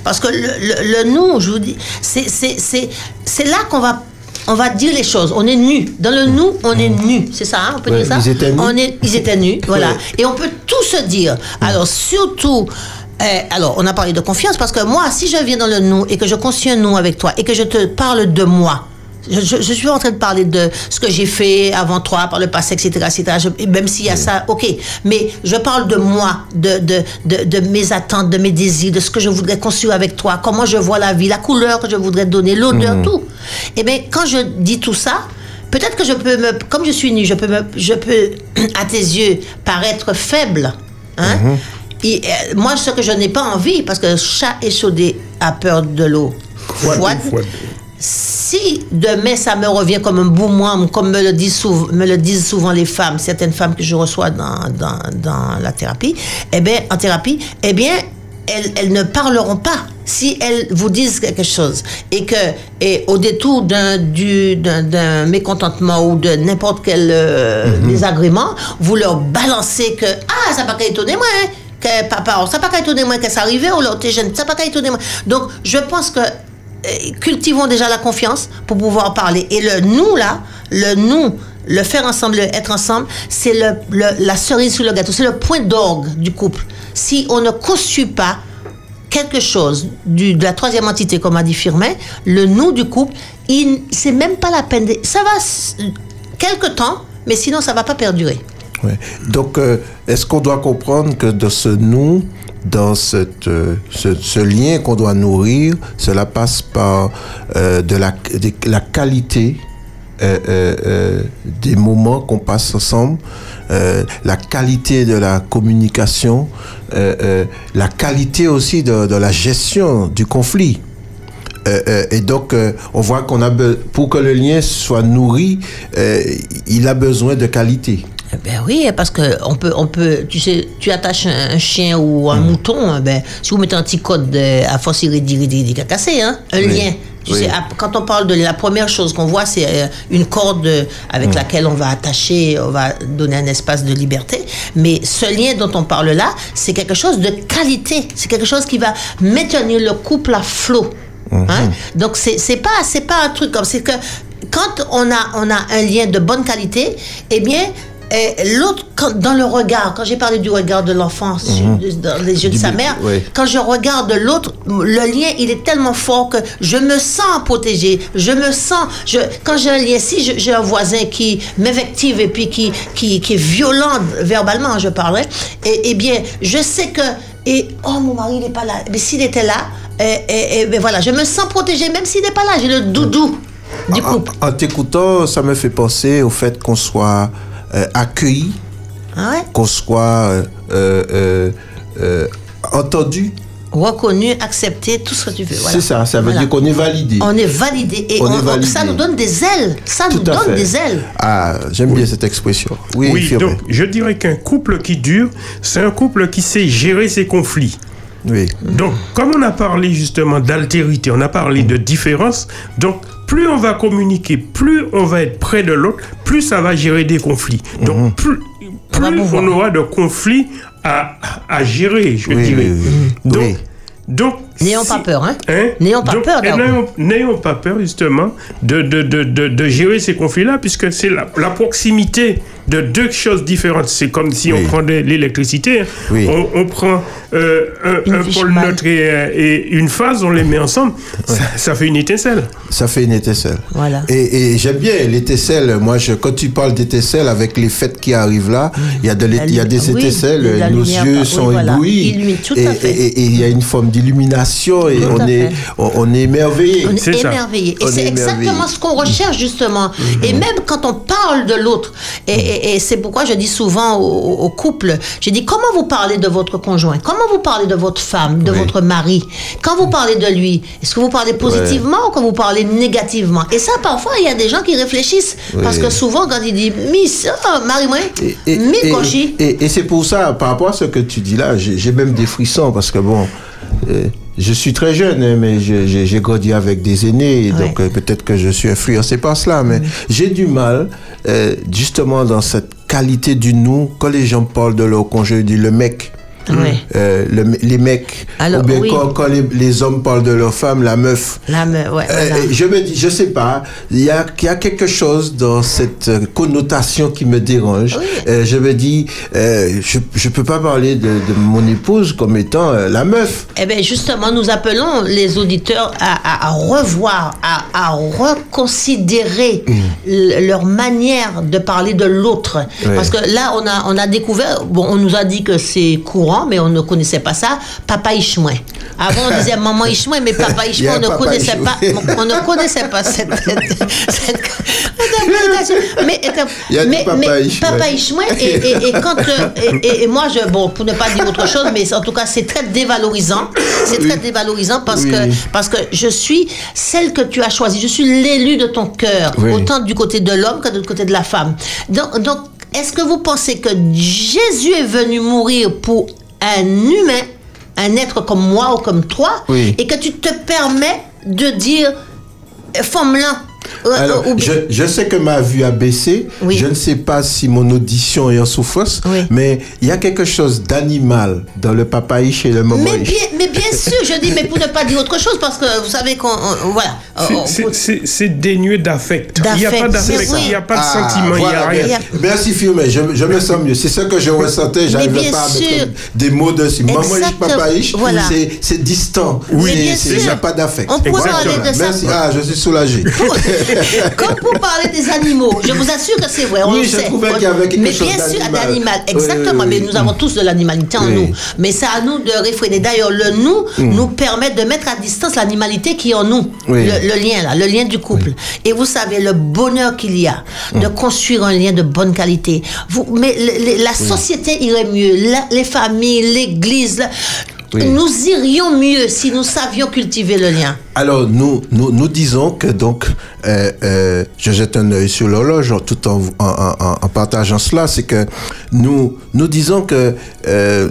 [0.04, 2.90] Parce que le, le, le nous, je vous dis, c'est- c'est c'est-
[3.24, 4.04] c'est là qu'on va.
[4.48, 5.34] On va dire les choses.
[5.36, 5.94] On est nus.
[6.00, 7.30] Dans le nous, on est nus.
[7.34, 8.60] C'est ça, hein, on peut Ouais, dire ça ils étaient nus.
[8.62, 9.88] On est, ils étaient nus, voilà.
[9.90, 9.98] Ouais.
[10.20, 11.36] Et on peut tout se dire.
[11.62, 12.68] Alors, surtout,
[13.22, 15.80] euh, alors, on a parlé de confiance parce que moi, si je viens dans le
[15.80, 18.44] nous et que je construis un nous avec toi et que je te parle de
[18.44, 18.88] moi,
[19.30, 22.28] je, je- je suis en train de parler de ce que j'ai fait avant toi,
[22.30, 22.90] par le passé, etc.
[23.08, 23.38] etc.
[23.40, 24.66] Je- même s'il y a ça, ok.
[25.06, 29.00] Mais je parle de moi, de, de, de, de mes attentes, de mes désirs, de
[29.00, 31.90] ce que je voudrais construire avec toi, comment je vois la vie, la couleur que
[31.90, 33.24] je voudrais donner, l'odeur, tout.
[33.76, 35.22] Et bien, quand je dis tout ça,
[35.70, 38.32] Peut-être que je peux me, comme je suis nue, je peux me, je peux,
[38.82, 40.74] à tes yeux, paraître faible.
[41.18, 41.58] Hein?
[42.06, 45.82] Et euh, moi, ce que je n'ai pas envie, parce que chat échaudé a peur
[45.84, 46.34] de l'eau
[46.94, 47.20] froide.
[47.28, 47.46] Froide.
[48.50, 52.18] Si demain ça me revient comme un boomerang, comme me le disent souvent, me le
[52.18, 56.16] disent souvent les femmes, certaines femmes que je reçois dans, dans, dans la thérapie,
[56.54, 57.92] eh bien, en thérapie, eh bien,
[58.48, 59.80] elles, elles ne parleront pas.
[60.06, 62.38] Si elles vous disent quelque chose et que
[62.80, 69.18] et au détour d'un du d'un mécontentement ou de n'importe quel euh, désagrément vous leur
[69.18, 71.48] balancez que ah ça n'a pas qu'à étonner moi hein,
[71.82, 74.48] que papa ça pas qu'à étonner moi que ça arrivait ou l'autre jeune ça n'a
[74.48, 75.00] pas qu'à étonner moi.
[75.26, 76.22] Donc je pense que
[77.20, 81.34] cultivons déjà la confiance pour pouvoir parler et le nous là le nous
[81.70, 85.38] le faire ensemble, le être ensemble, c'est le, la cerise sur le gâteau, c'est le
[85.38, 86.66] point d'orgue du couple.
[86.94, 88.38] Si on ne conçut pas
[89.10, 91.90] quelque chose du, de la troisième entité, comme a dit Firmin,
[92.26, 93.14] le nous du couple,
[93.92, 94.88] c'est même pas la peine.
[95.04, 95.76] ça va s-
[96.38, 98.40] quelque temps, mais sinon ça va pas perdurer.
[99.28, 102.24] Donc, euh, est-ce qu'on doit comprendre que dans ce nous,
[102.66, 107.12] dans euh, ce, lien qu'on doit nourrir, cela passe par
[107.56, 107.82] euh,
[108.66, 109.58] la, qualité
[111.62, 113.20] des moments qu'on passe ensemble,
[113.70, 116.48] la qualité de la communication,
[116.92, 120.82] la qualité aussi de, la gestion du conflit.
[122.12, 122.56] Et donc,
[122.96, 123.52] on voit qu'on a
[123.92, 125.60] pour que le lien soit nourri,
[126.66, 128.04] il a besoin de qualité.
[128.34, 131.58] Eh Ben oui, parce que on peut, on peut, tu sais, tu attaches un, un
[131.58, 135.04] chien ou un mouton, eh ben, si vous mettez un petit code de, à force
[135.04, 136.68] il dit cassé, hein, un Oui.
[136.68, 136.94] lien.
[137.24, 137.40] Tu Oui.
[137.40, 140.70] sais, quand on parle de la première chose qu'on voit, c'est euh, une corde
[141.10, 141.36] avec Mm.
[141.36, 144.46] laquelle on va attacher, on va donner un espace de liberté.
[144.76, 148.08] Mais ce lien dont on parle là, c'est quelque chose de qualité.
[148.16, 150.90] C'est quelque chose qui va maintenir le couple à flot.
[151.32, 151.72] Hein?
[151.96, 153.92] Donc c'est c'est pas c'est pas un truc comme c'est que
[154.50, 156.96] quand on a on a un lien de bonne qualité,
[157.30, 157.64] eh bien
[158.14, 158.86] euh, l'autre
[159.16, 161.64] dans le regard, quand j'ai parlé du regard de l'enfant sur-
[162.02, 162.56] dans les yeux de.
[162.56, 163.22] Du sa mère, oui.
[163.34, 168.00] quand je regarde l'autre, le lien il est tellement fort que je me sens protégée,
[168.16, 172.28] je me sens, je, quand j'ai un lien, si j'ai un voisin qui m'invective et
[172.28, 175.24] puis qui, qui, qui est violent verbalement, je parlerai,
[175.66, 177.02] et, eh bien je sais que
[177.46, 179.54] et oh mon mari il n'est pas là, mais s'il était là,
[180.00, 182.68] et, et- et, ben voilà, je me sens protégée même s'il n'est pas là, j'ai
[182.68, 183.38] le doudou
[183.90, 184.32] du En, couple.
[184.42, 187.30] en t'écoutant, ça me fait penser au fait qu'on soit
[187.94, 188.52] accueilli,
[189.16, 189.44] Ah ouais?
[189.54, 191.52] qu'on soit euh, euh, euh,
[192.02, 192.28] euh,
[192.72, 193.32] entendu.
[193.70, 195.56] Reconnu, accepté, tout ce que tu veux.
[195.58, 195.72] voilà.
[195.76, 196.40] C'est ça, ça veut Voilà.
[196.40, 197.20] dire qu'on est validé.
[197.22, 198.66] On est validé et On on- est on- validé.
[198.68, 199.76] ça nous donne des ailes.
[199.84, 200.56] Ça nous Tout donne fait.
[200.56, 201.04] des ailes.
[201.20, 202.78] Ah, j'aime bien cette expression.
[202.96, 205.30] Oui, donc je dirais qu'un couple qui dure,
[205.62, 207.78] c'est un couple qui sait gérer ses conflits.
[208.26, 208.48] Oui.
[208.62, 212.48] Donc, comme on a parlé justement d'altérité, on a parlé de différence,
[212.78, 216.76] donc plus on va communiquer, plus on va être près de l'autre, plus ça va
[216.76, 217.62] gérer des conflits.
[217.84, 218.40] Donc, plus,
[218.96, 219.44] On va plus pouvoir.
[219.44, 220.48] on aura de conflits
[220.84, 221.18] à,
[221.48, 222.68] à gérer, je Oui, dirais.
[222.72, 223.32] oui, oui.
[223.32, 223.56] Donc, Oui.
[224.08, 225.36] donc, N'ayons si- pas peur, hein?
[225.48, 225.70] Hein?
[225.80, 226.86] N'ayons pas Donc, peur, et Darou.
[226.98, 228.34] N'ayons pas peur, justement,
[228.64, 233.12] de, de, de, de, de gérer ces conflits-là, puisque c'est la, la proximité de deux
[233.12, 233.88] choses différentes.
[233.88, 234.60] C'est comme si Oui.
[234.64, 235.82] on prenait l'électricité.
[235.82, 235.86] hein.
[236.12, 236.28] Oui.
[236.30, 237.02] On, on prend
[237.34, 240.94] euh, un, un pôle neutre et, euh, et une phase, on les met ensemble,
[241.26, 242.44] ça, ça fait une étincelle.
[242.70, 243.58] Ça fait une étincelle.
[243.74, 244.04] Voilà.
[244.10, 245.78] Et, et j'aime bien l'étincelle.
[245.80, 249.16] Moi, je, quand tu parles d'étincelle, avec les fêtes qui arrivent là, il y a,
[249.16, 250.42] de il y a des oui, étincelles,
[250.72, 251.74] nos yeux oui, sont voilà.
[251.74, 252.08] éblouis.
[252.10, 254.47] Illumine, tout et il y a une forme d'illumination
[254.90, 256.88] et on est, on, on est émerveillé.
[256.90, 257.30] On est ça.
[257.30, 257.78] émerveillé.
[257.82, 259.92] Et c'est est exactement ce qu'on recherche, justement.
[260.24, 261.94] Et même quand on parle de l'autre,
[262.28, 265.84] et, et- et c'est pourquoi je dis souvent aux, aux couples, je dis comment vous
[265.86, 266.98] parlez de votre conjoint?
[267.04, 268.58] Comment vous parlez de votre femme, de Oui.
[268.60, 269.24] votre mari?
[269.62, 273.44] Quand vous parlez de lui, est-ce que vous parlez positivement ou quand vous parlez négativement?
[273.52, 275.38] Et ça, parfois, il y a des gens qui réfléchissent.
[275.64, 279.36] Parce que souvent, quand il dit Miss, oh, Marie-moi, Et, et- et- Kochi.
[279.40, 281.92] et- et c'est pour ça, par rapport à ce que tu dis là, j'ai j'ai
[281.92, 283.28] même des frissons parce que bon,
[283.90, 284.06] euh,
[284.38, 287.60] je suis très jeune, hein, mais j'ai grandi avec des aînés, Ouais.
[287.68, 290.90] donc euh, peut-être que je suis influencé par cela, mais j'ai du mal,
[291.28, 295.46] euh, justement, dans cette qualité du nous, quand les gens parlent de leur conjoint, ils
[295.46, 296.12] disent le mec.
[296.50, 296.78] Ouais.
[296.96, 298.90] euh, le- les mecs, Alors, ou bien oui.
[298.90, 302.28] quand, quand les, les hommes parlent de leur femme, la meuf, La me- ouais, euh,
[302.30, 302.36] voilà.
[302.52, 306.08] je me dis, je sais pas, il y a, y a quelque chose dans cette
[306.08, 307.98] euh, connotation qui me dérange.
[308.00, 308.06] Oui.
[308.28, 312.72] Euh, je me dis, je, je peux pas parler de, de mon épouse comme étant
[312.72, 313.48] la meuf.
[313.62, 317.90] Eh bien, justement, nous appelons les auditeurs à, à- à revoir, à, à
[318.62, 319.64] reconsidérer
[320.08, 322.58] l- leur manière de parler de l'autre.
[322.86, 322.96] Ouais.
[322.96, 326.00] Parce que là, on a, on a découvert, bon, on nous a dit que c'est
[326.06, 328.54] courant, mais on ne connaissait pas ça, papa Ichouin.
[329.00, 331.64] Avant, on disait maman Ichouin, mais papa Ichouin, on ne papa connaissait Ichouin.
[331.64, 331.78] pas,
[332.22, 333.30] on ne connaissait pas cette.
[336.06, 337.70] Mais, papa mais Ichouin.
[337.72, 341.28] papa Ichouin, et, et, et quand, euh, et, moi, je, bon, pour ne pas dire
[341.28, 343.50] autre chose, mais en tout cas, c'est très dévalorisant.
[343.86, 345.12] C'est très dévalorisant parce, Oui.
[345.12, 345.18] que,
[345.52, 347.80] parce que je suis celle que tu as choisie.
[347.82, 349.52] Je suis l'élu de ton cœur, Oui.
[349.54, 351.56] autant du côté de l'homme que du côté de la femme.
[351.90, 352.38] Donc, donc
[352.74, 356.08] est-ce que vous pensez que Jésus est venu mourir pour
[356.42, 357.26] un humain,
[357.78, 359.76] un être comme moi ou comme toi, Oui.
[359.78, 361.94] et que tu te permets de dire,
[362.78, 362.84] Euh,
[363.96, 366.28] Alors, euh, ou bien- je, je sais que ma vue a baissé.
[366.42, 366.58] Oui.
[366.58, 369.26] Je ne sais pas si mon audition est en souffrance, Oui.
[369.30, 373.48] mais il y a quelque chose d'animal dans le papaïche et le mais bien, mais
[373.48, 376.16] bien sûr, je dis, mais pour ne pas dire autre chose, parce que vous savez
[376.16, 376.28] qu'on.
[376.28, 376.98] on- Voilà.
[377.46, 377.72] C'est- On-
[378.06, 379.40] c'est- dénué d'affect.
[379.56, 381.50] Il n'y a pas D'affect, il n'y a pas de Ah, sentiment, il n'y a
[381.50, 381.86] voilà, rien.
[381.86, 382.00] bien.
[382.22, 383.74] Merci Fiume, je, je me sens mieux.
[383.74, 384.88] C'est ce que je ressentais.
[384.90, 385.62] J'arrivais pas à sûr.
[385.72, 386.84] mettre des mots dessus.
[386.84, 387.48] Mamoïche, Exactement.
[387.50, 388.22] papaïche, Voilà.
[388.62, 389.40] c'est- distant.
[389.52, 389.72] Oui.
[390.06, 390.90] Il n'y a pas d'affect.
[390.94, 391.84] On pourrait parler de ça.
[391.86, 392.06] Merci.
[392.10, 393.04] Ah, je suis soulagé.
[394.18, 396.90] Comme pour parler des animaux, je vous assure que c'est vrai, on Oui, le je
[396.98, 397.04] sait.
[397.04, 399.02] trouvais qu'il y avait quelque mais chose bien sûr, d'animal.
[399.08, 399.64] exactement.
[399.64, 399.80] oui, oui.
[399.82, 401.30] Mais nous avons tous de l'animalité en nous.
[401.58, 402.80] Mais c'est à nous de réfréner.
[402.80, 406.52] D'ailleurs, le nous nous permet de mettre à distance l'animalité qui est en nous.
[406.68, 408.32] Le, le lien là, le lien du couple.
[408.66, 410.44] Et vous savez le bonheur qu'il y a
[410.76, 412.62] de construire un lien de bonne qualité.
[412.90, 417.04] Vous, mais le- le- la société irait mieux, la- les familles, l'Église.
[417.74, 417.86] Oui.
[417.90, 420.78] Nous irions mieux si nous savions cultiver le lien.
[420.96, 423.06] Alors, nous, nous, nous disons que donc,
[423.46, 426.46] euh, euh, je jette un œil sur l'horloge tout en, en,
[426.80, 428.26] en- en partageant cela, c'est que
[428.72, 430.16] nous, nous disons que
[430.48, 430.90] euh,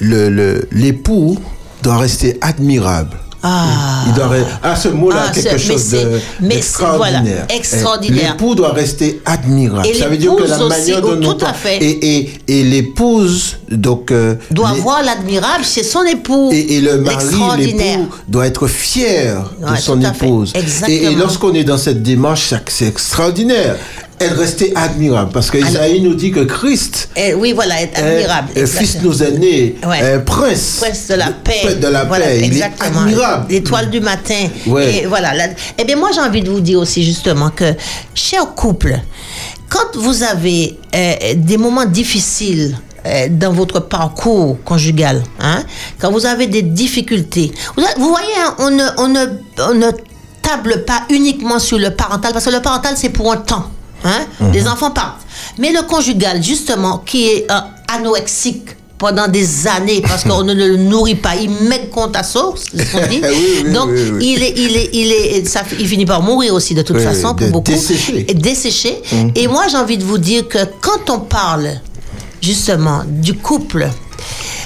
[0.00, 1.38] le- le- l'époux
[1.82, 3.16] doit rester admirable.
[3.48, 4.04] Ah.
[4.08, 4.30] Il doit
[4.62, 7.22] ah, ce mot-là Ah, quelque chose de- d'extraordinaire.
[7.22, 8.24] voilà, extraordinaire.
[8.24, 9.86] Euh, L'époux doit rester admirable.
[9.86, 11.76] Et Ça veut dire que la manière oh, dont nous tout à fait.
[11.78, 14.10] Et, et, et l'épouse, donc.
[14.10, 16.50] euh, doit les- voir l'admirable chez son époux.
[16.52, 20.52] et, et le mari, l'époux, doit être fier de son à épouse.
[20.88, 23.76] Et, lorsqu'on est dans cette démarche, c'est extraordinaire.
[24.18, 28.48] Elle restait admirable parce que Isaïe nous dit que Christ, oui, voilà, est- admirable.
[28.56, 30.14] est fils nous est né, Ouais.
[30.14, 31.74] un prince, Prince de la paix.
[31.74, 32.40] de la Voilà, paix.
[32.44, 33.46] Il est admirable.
[33.50, 34.48] L'étoile du matin.
[34.66, 35.02] Ouais.
[35.02, 35.34] Et voilà.
[35.34, 35.48] la-
[35.78, 37.74] Eh bien, moi, j'ai envie de vous dire aussi, justement, que,
[38.14, 38.98] cher couple,
[39.68, 45.62] quand vous avez euh, des moments difficiles, euh, dans votre parcours conjugal, hein,
[46.00, 49.26] quand vous avez des difficultés, vous, voyez, hein, on, ne, on, ne,
[49.70, 49.90] on ne
[50.40, 53.66] table pas uniquement sur le parental, parce que le parental, c'est pour un temps.
[54.06, 54.50] Hein?
[54.52, 55.20] Les enfants partent.
[55.58, 57.54] Mais le conjugal, justement, qui est euh,
[57.88, 62.64] anorexique pendant des années parce qu'on ne le nourrit pas, il met compte à sauce,
[62.92, 63.20] qu'on dit.
[63.30, 66.54] Oui, oui, Donc, oui, il est, il est, il est, ça, il finit par mourir
[66.54, 67.72] aussi de toute façon pour beaucoup.
[67.72, 68.24] desséché.
[68.30, 69.02] Et desséché.
[69.34, 71.68] Et moi, j'ai envie de vous dire que quand on parle
[72.40, 73.88] justement du couple,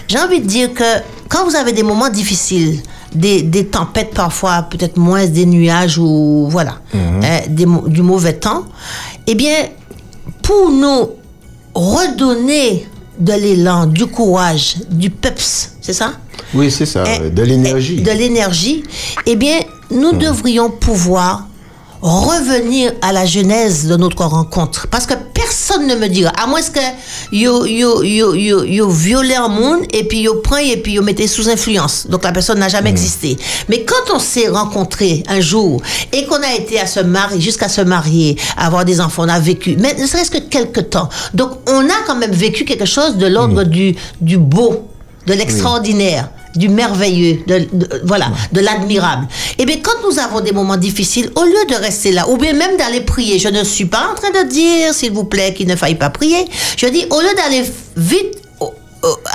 [0.09, 0.85] j'ai envie de dire que
[1.29, 2.81] quand vous avez des moments difficiles,
[3.15, 8.35] des, des tempêtes parfois, peut-être moins des nuages ou voilà, hein, des mau- du mauvais
[8.35, 8.65] temps,
[9.27, 9.69] eh bien,
[10.43, 11.11] pour nous
[11.75, 12.87] redonner
[13.19, 16.13] de l'élan, du courage, du peps, c'est ça?
[16.55, 17.97] Oui, c'est ça, eh, de l'énergie.
[17.99, 18.83] eh, De l'énergie.
[19.27, 19.61] Eh bien,
[19.91, 21.47] nous devrions pouvoir
[22.03, 24.87] revenir à la genèse de notre rencontre.
[24.89, 26.81] Parce que personne ne me dira, à moins que
[27.33, 31.03] yo, yo, yo, yo, yo violé un monde et puis yo prend et puis yo
[31.03, 32.07] mettez sous influence.
[32.07, 33.37] Donc la personne n'a jamais existé.
[33.69, 35.83] Mais quand on s'est rencontré un jour
[36.13, 39.41] et qu'on a été à se marier, jusqu'à se marier, avoir des enfants, on a
[39.41, 41.09] vécu, mais ne serait-ce que quelques temps.
[41.35, 44.89] Donc on a quand même vécu quelque chose de l'ordre du, du beau,
[45.27, 47.69] de l'extraordinaire, du merveilleux, de,
[48.05, 49.27] voilà, de l'admirable.
[49.59, 52.53] Et bien, quand nous avons des moments difficiles, au lieu de rester là, ou bien
[52.53, 55.69] même d'aller prier, je ne suis pas en train de dire, s'il vous plaît, qu'il
[55.69, 56.47] ne faille pas prier.
[56.77, 57.65] Je dis, au lieu d'aller
[57.97, 58.73] vite oh,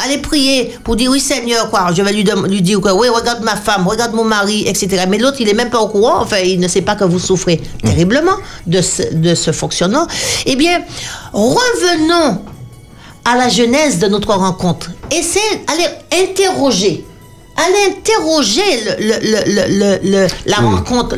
[0.04, 3.44] aller prier pour dire oui Seigneur quoi je vais lui, lui dire que oui regarde
[3.44, 6.38] ma femme regarde mon mari etc mais l'autre il est même pas au courant enfin
[6.38, 10.08] il ne sait pas que vous souffrez terriblement de ce, de ce fonctionnement
[10.46, 10.82] eh bien
[11.34, 12.42] revenons
[13.26, 14.92] à la genèse de notre rencontre.
[15.12, 15.88] Essayez, allez
[16.24, 17.04] interroger.
[17.58, 20.76] Allez interroger le, le- le- le- le- la Oui.
[20.76, 21.16] rencontre,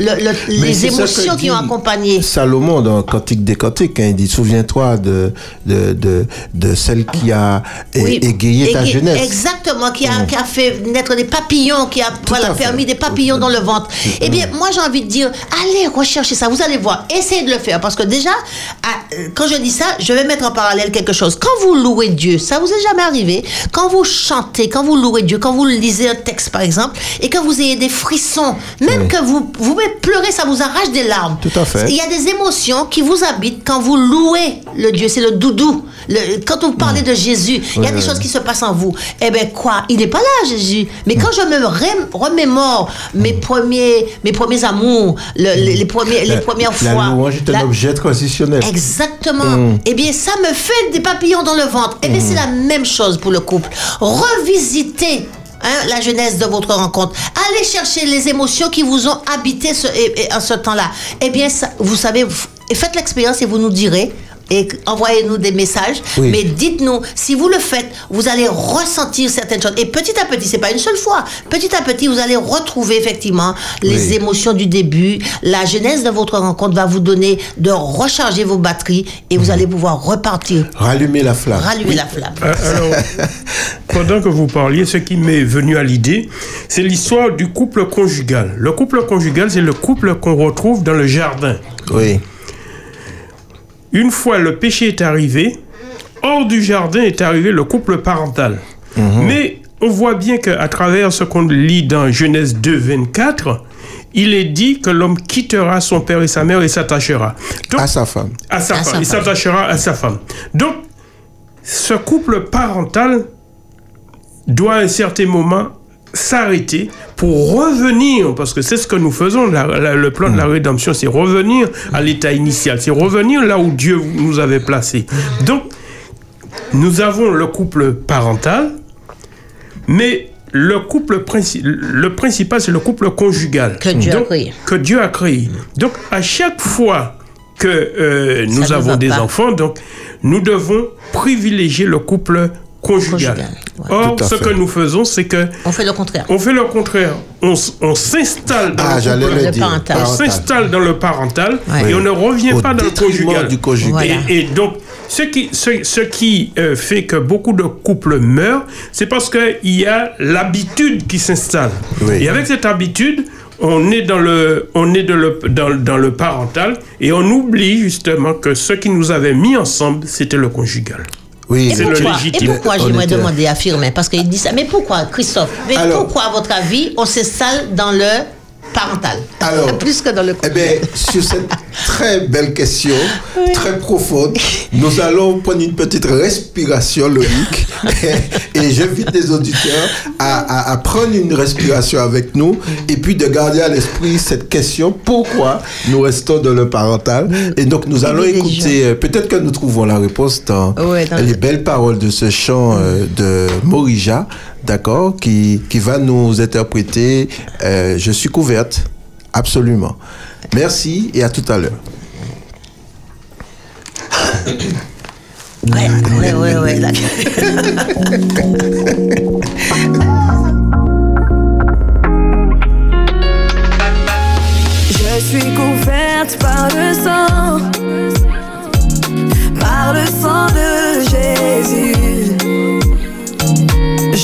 [0.47, 2.21] les émotions qui ont accompagné.
[2.21, 5.33] Salomon dans Cantique des Cantiques, hein, il dit Souviens-toi de,
[5.65, 7.63] de, de, de celle qui a
[7.95, 9.23] Oui, égayé ta éga- jeunesse.
[9.25, 13.39] Exactement, qui a, qui a fait naître des papillons, qui a voilà, permis des papillons
[13.39, 13.87] dans le ventre.
[14.21, 15.31] Eh bien, moi, j'ai envie de dire,
[15.63, 16.49] allez rechercher ça.
[16.49, 17.81] Vous allez voir, essayez de le faire.
[17.81, 21.35] Parce que déjà, euh, quand je dis ça, je vais mettre en parallèle quelque chose.
[21.39, 25.23] Quand vous louez Dieu, ça vous est jamais arrivé, quand vous chantez, quand vous louez
[25.23, 29.03] Dieu, quand vous lisez un texte, par exemple, et que vous ayez des frissons, même
[29.03, 29.07] Oui.
[29.07, 31.37] que vous, vous pouvez pleurer, ça vous arrache des larmes.
[31.41, 31.85] Tout à fait.
[31.89, 35.07] Il y a des émotions qui vous habitent quand vous louez le Dieu.
[35.07, 35.85] C'est le doudou.
[36.09, 38.73] Le- quand vous parlez de Jésus, il y a des choses qui se passent en
[38.73, 38.93] vous.
[39.21, 39.83] Eh bien, quoi?
[39.89, 40.87] Il n'est pas là, Jésus.
[41.05, 46.21] Mais quand je me rem- remémore mes premiers, mes premiers amours, le- les, les premiers,
[46.21, 47.05] les La- premières la fois.
[47.13, 48.61] louange est un la- objet transitionnel.
[48.67, 49.77] Exactement.
[49.85, 51.97] Eh bien, ça me fait des papillons dans le ventre.
[52.03, 53.69] Eh bien, c'est la même chose pour le couple.
[53.99, 55.27] Revisitez
[55.61, 57.13] hein, la genèse de votre rencontre.
[57.49, 59.71] Allez chercher les émotions qui vous ont habité
[60.35, 60.91] en ce temps-là.
[61.21, 61.47] Eh bien,
[61.79, 64.13] vous savez, vous- faites l'expérience et vous nous direz
[64.49, 65.97] et envoyez-nous des messages.
[66.17, 66.29] Oui.
[66.31, 69.73] Mais dites-nous, si vous le faites, vous allez ressentir certaines choses.
[69.77, 71.23] Et petit à petit, c'est pas une seule fois.
[71.49, 74.13] Petit à petit, vous allez retrouver effectivement les Oui.
[74.15, 75.19] émotions du début.
[75.43, 79.43] La genèse de votre rencontre va vous donner de recharger vos batteries et Mhm.
[79.43, 81.59] vous allez pouvoir repartir, Rallumer la flamme.
[81.59, 82.33] rallumer la flamme.
[82.43, 83.29] Euh, Alors,
[83.87, 86.29] pendant que vous parliez, ce qui m'est venu à l'idée,
[86.69, 88.53] c'est l'histoire du couple conjugal.
[88.57, 91.55] Le couple conjugal, c'est le couple qu'on retrouve dans le jardin.
[91.91, 92.19] Oui.
[93.91, 95.57] Une fois le péché est arrivé,
[96.21, 98.59] hors du jardin est arrivé le couple parental.
[98.97, 103.63] Mais on voit bien qu'à travers ce qu'on lit dans Genèse 2, 24,
[104.15, 107.35] il est dit que l'homme quittera son père et sa mère et s'attachera.
[107.69, 108.31] Donc, À sa femme.
[108.49, 108.85] à sa À femme.
[108.85, 109.19] sa Il femme.
[109.19, 110.17] s'attachera à sa femme.
[110.55, 110.73] Donc,
[111.61, 113.25] ce couple parental
[114.47, 115.67] doit à un certain moment
[116.13, 120.37] s'arrêter pour revenir, parce que c'est ce que nous faisons, la- la- le plan de
[120.37, 125.05] la rédemption, c'est revenir à l'état initial, c'est revenir là où Dieu nous avait placés.
[125.45, 125.63] Donc,
[126.73, 128.71] nous avons le couple parental,
[129.87, 133.77] mais le couple princi- le principal, c'est le couple conjugal.
[133.79, 134.53] Que Dieu a créé.
[134.65, 135.49] Que Dieu a créé.
[135.77, 137.15] Donc, à chaque fois
[137.59, 139.19] que euh, nous avons des pas.
[139.21, 139.77] enfants, donc,
[140.23, 142.49] nous devons privilégier le couple
[142.87, 143.11] conjugal.
[143.35, 143.85] Conjugal, ouais.
[143.89, 144.45] Or, ce fait.
[144.45, 146.25] que nous faisons, c'est que On fait le contraire.
[146.29, 147.13] on fait le contraire.
[147.41, 148.99] On, s'installe dans Ah,
[150.71, 151.91] dans le parental Ouais.
[151.91, 153.47] et on ne revient Au pas dans le conjugal.
[153.47, 153.91] du conjugal.
[153.93, 154.05] Voilà.
[154.29, 154.73] Et, et donc,
[155.07, 159.57] ce qui, ce, ce qui euh, fait que beaucoup de couples meurent, c'est parce qu'il
[159.79, 161.71] y a l'habitude qui s'installe.
[162.01, 162.23] Oui.
[162.23, 163.25] Et avec cette habitude,
[163.59, 167.79] on est, dans le, on est de le- dans, dans le parental et on oublie
[167.79, 171.03] justement que ce qui nous avait mis ensemble, c'était le conjugal.
[171.49, 171.69] Oui.
[171.71, 172.49] Et C'est le pourquoi, légitime.
[172.51, 174.51] et pourquoi j'aimerais demander à Firmin Parce qu'il dit ça.
[174.51, 175.49] Mais pourquoi, Christophe?
[175.67, 178.03] Mais Alors- pourquoi, à votre avis, on s'installe dans le
[178.73, 179.17] parental.
[179.41, 181.49] Alors, Plus que dans le Eh bien, sur cette
[181.85, 182.95] très belle question,
[183.53, 184.37] très profonde,
[184.73, 187.67] nous allons prendre une petite respiration, Loïc,
[188.53, 189.87] et, et j'invite les auditeurs
[190.19, 192.57] à, à- à prendre une respiration avec nous
[192.89, 194.91] et puis de garder à l'esprit cette question.
[194.91, 197.29] Pourquoi nous restons dans le parental?
[197.57, 201.33] Et donc, nous allons écouter, euh, peut-être que nous trouvons la réponse dans, les le-
[201.35, 204.27] belles paroles de ce chant euh, de Morija,
[204.67, 207.29] d'accord, qui, qui va nous interpréter
[207.63, 208.83] euh, Je suis couverte,
[209.33, 209.95] absolument.
[210.53, 211.79] Merci et à tout à l'heure.
[215.73, 215.89] Ouais,
[216.19, 216.79] ouais, ouais, ouais.
[216.79, 216.91] là.
[224.91, 227.59] Je suis couverte par le sang,
[229.59, 232.16] par le sang de Jésus.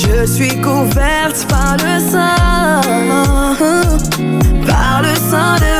[0.06, 2.80] Je suis couverte par le sang,
[4.66, 5.73] par le sang de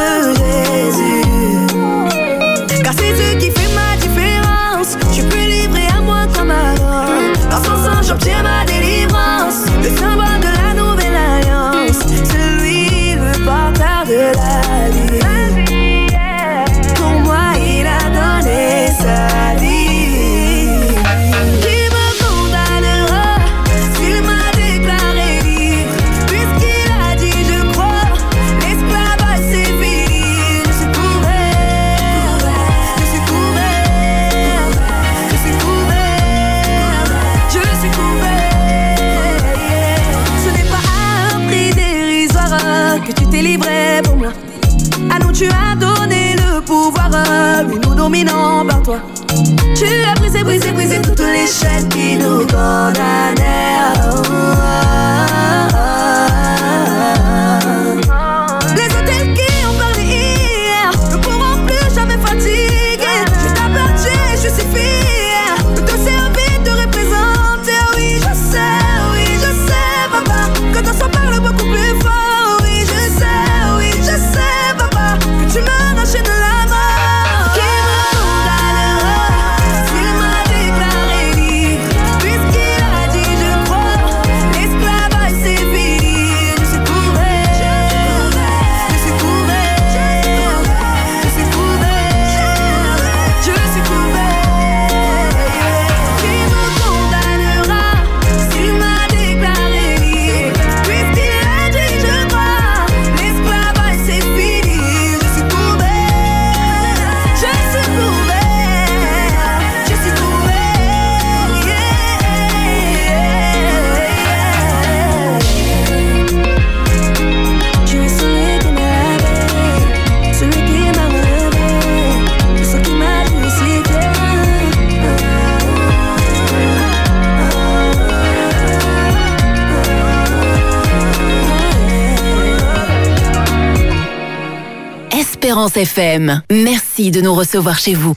[135.65, 136.43] Espérance FM.
[136.51, 138.15] Merci de nous recevoir chez vous.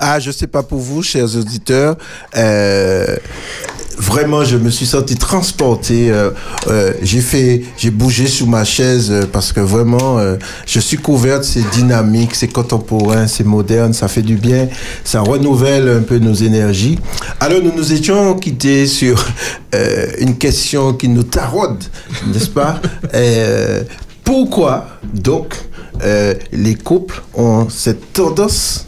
[0.00, 1.96] Ah, je sais pas pour vous, chers auditeurs.
[2.36, 3.16] Euh,
[3.96, 6.10] vraiment, je me suis senti transporté.
[6.10, 6.30] Euh,
[6.68, 11.44] euh, j'ai fait, j'ai bougé sous ma chaise parce que vraiment, euh, je suis couverte.
[11.44, 14.68] C'est dynamique, c'est contemporain, c'est moderne, ça fait du bien,
[15.04, 16.98] ça renouvelle un peu nos énergies.
[17.38, 19.24] Alors, nous nous étions quittés sur
[19.74, 21.84] euh, une question qui nous taraude,
[22.26, 22.80] n'est-ce pas?
[23.14, 23.84] Euh,
[24.24, 25.54] Pourquoi donc
[26.06, 28.86] euh, les couples ont cette tendance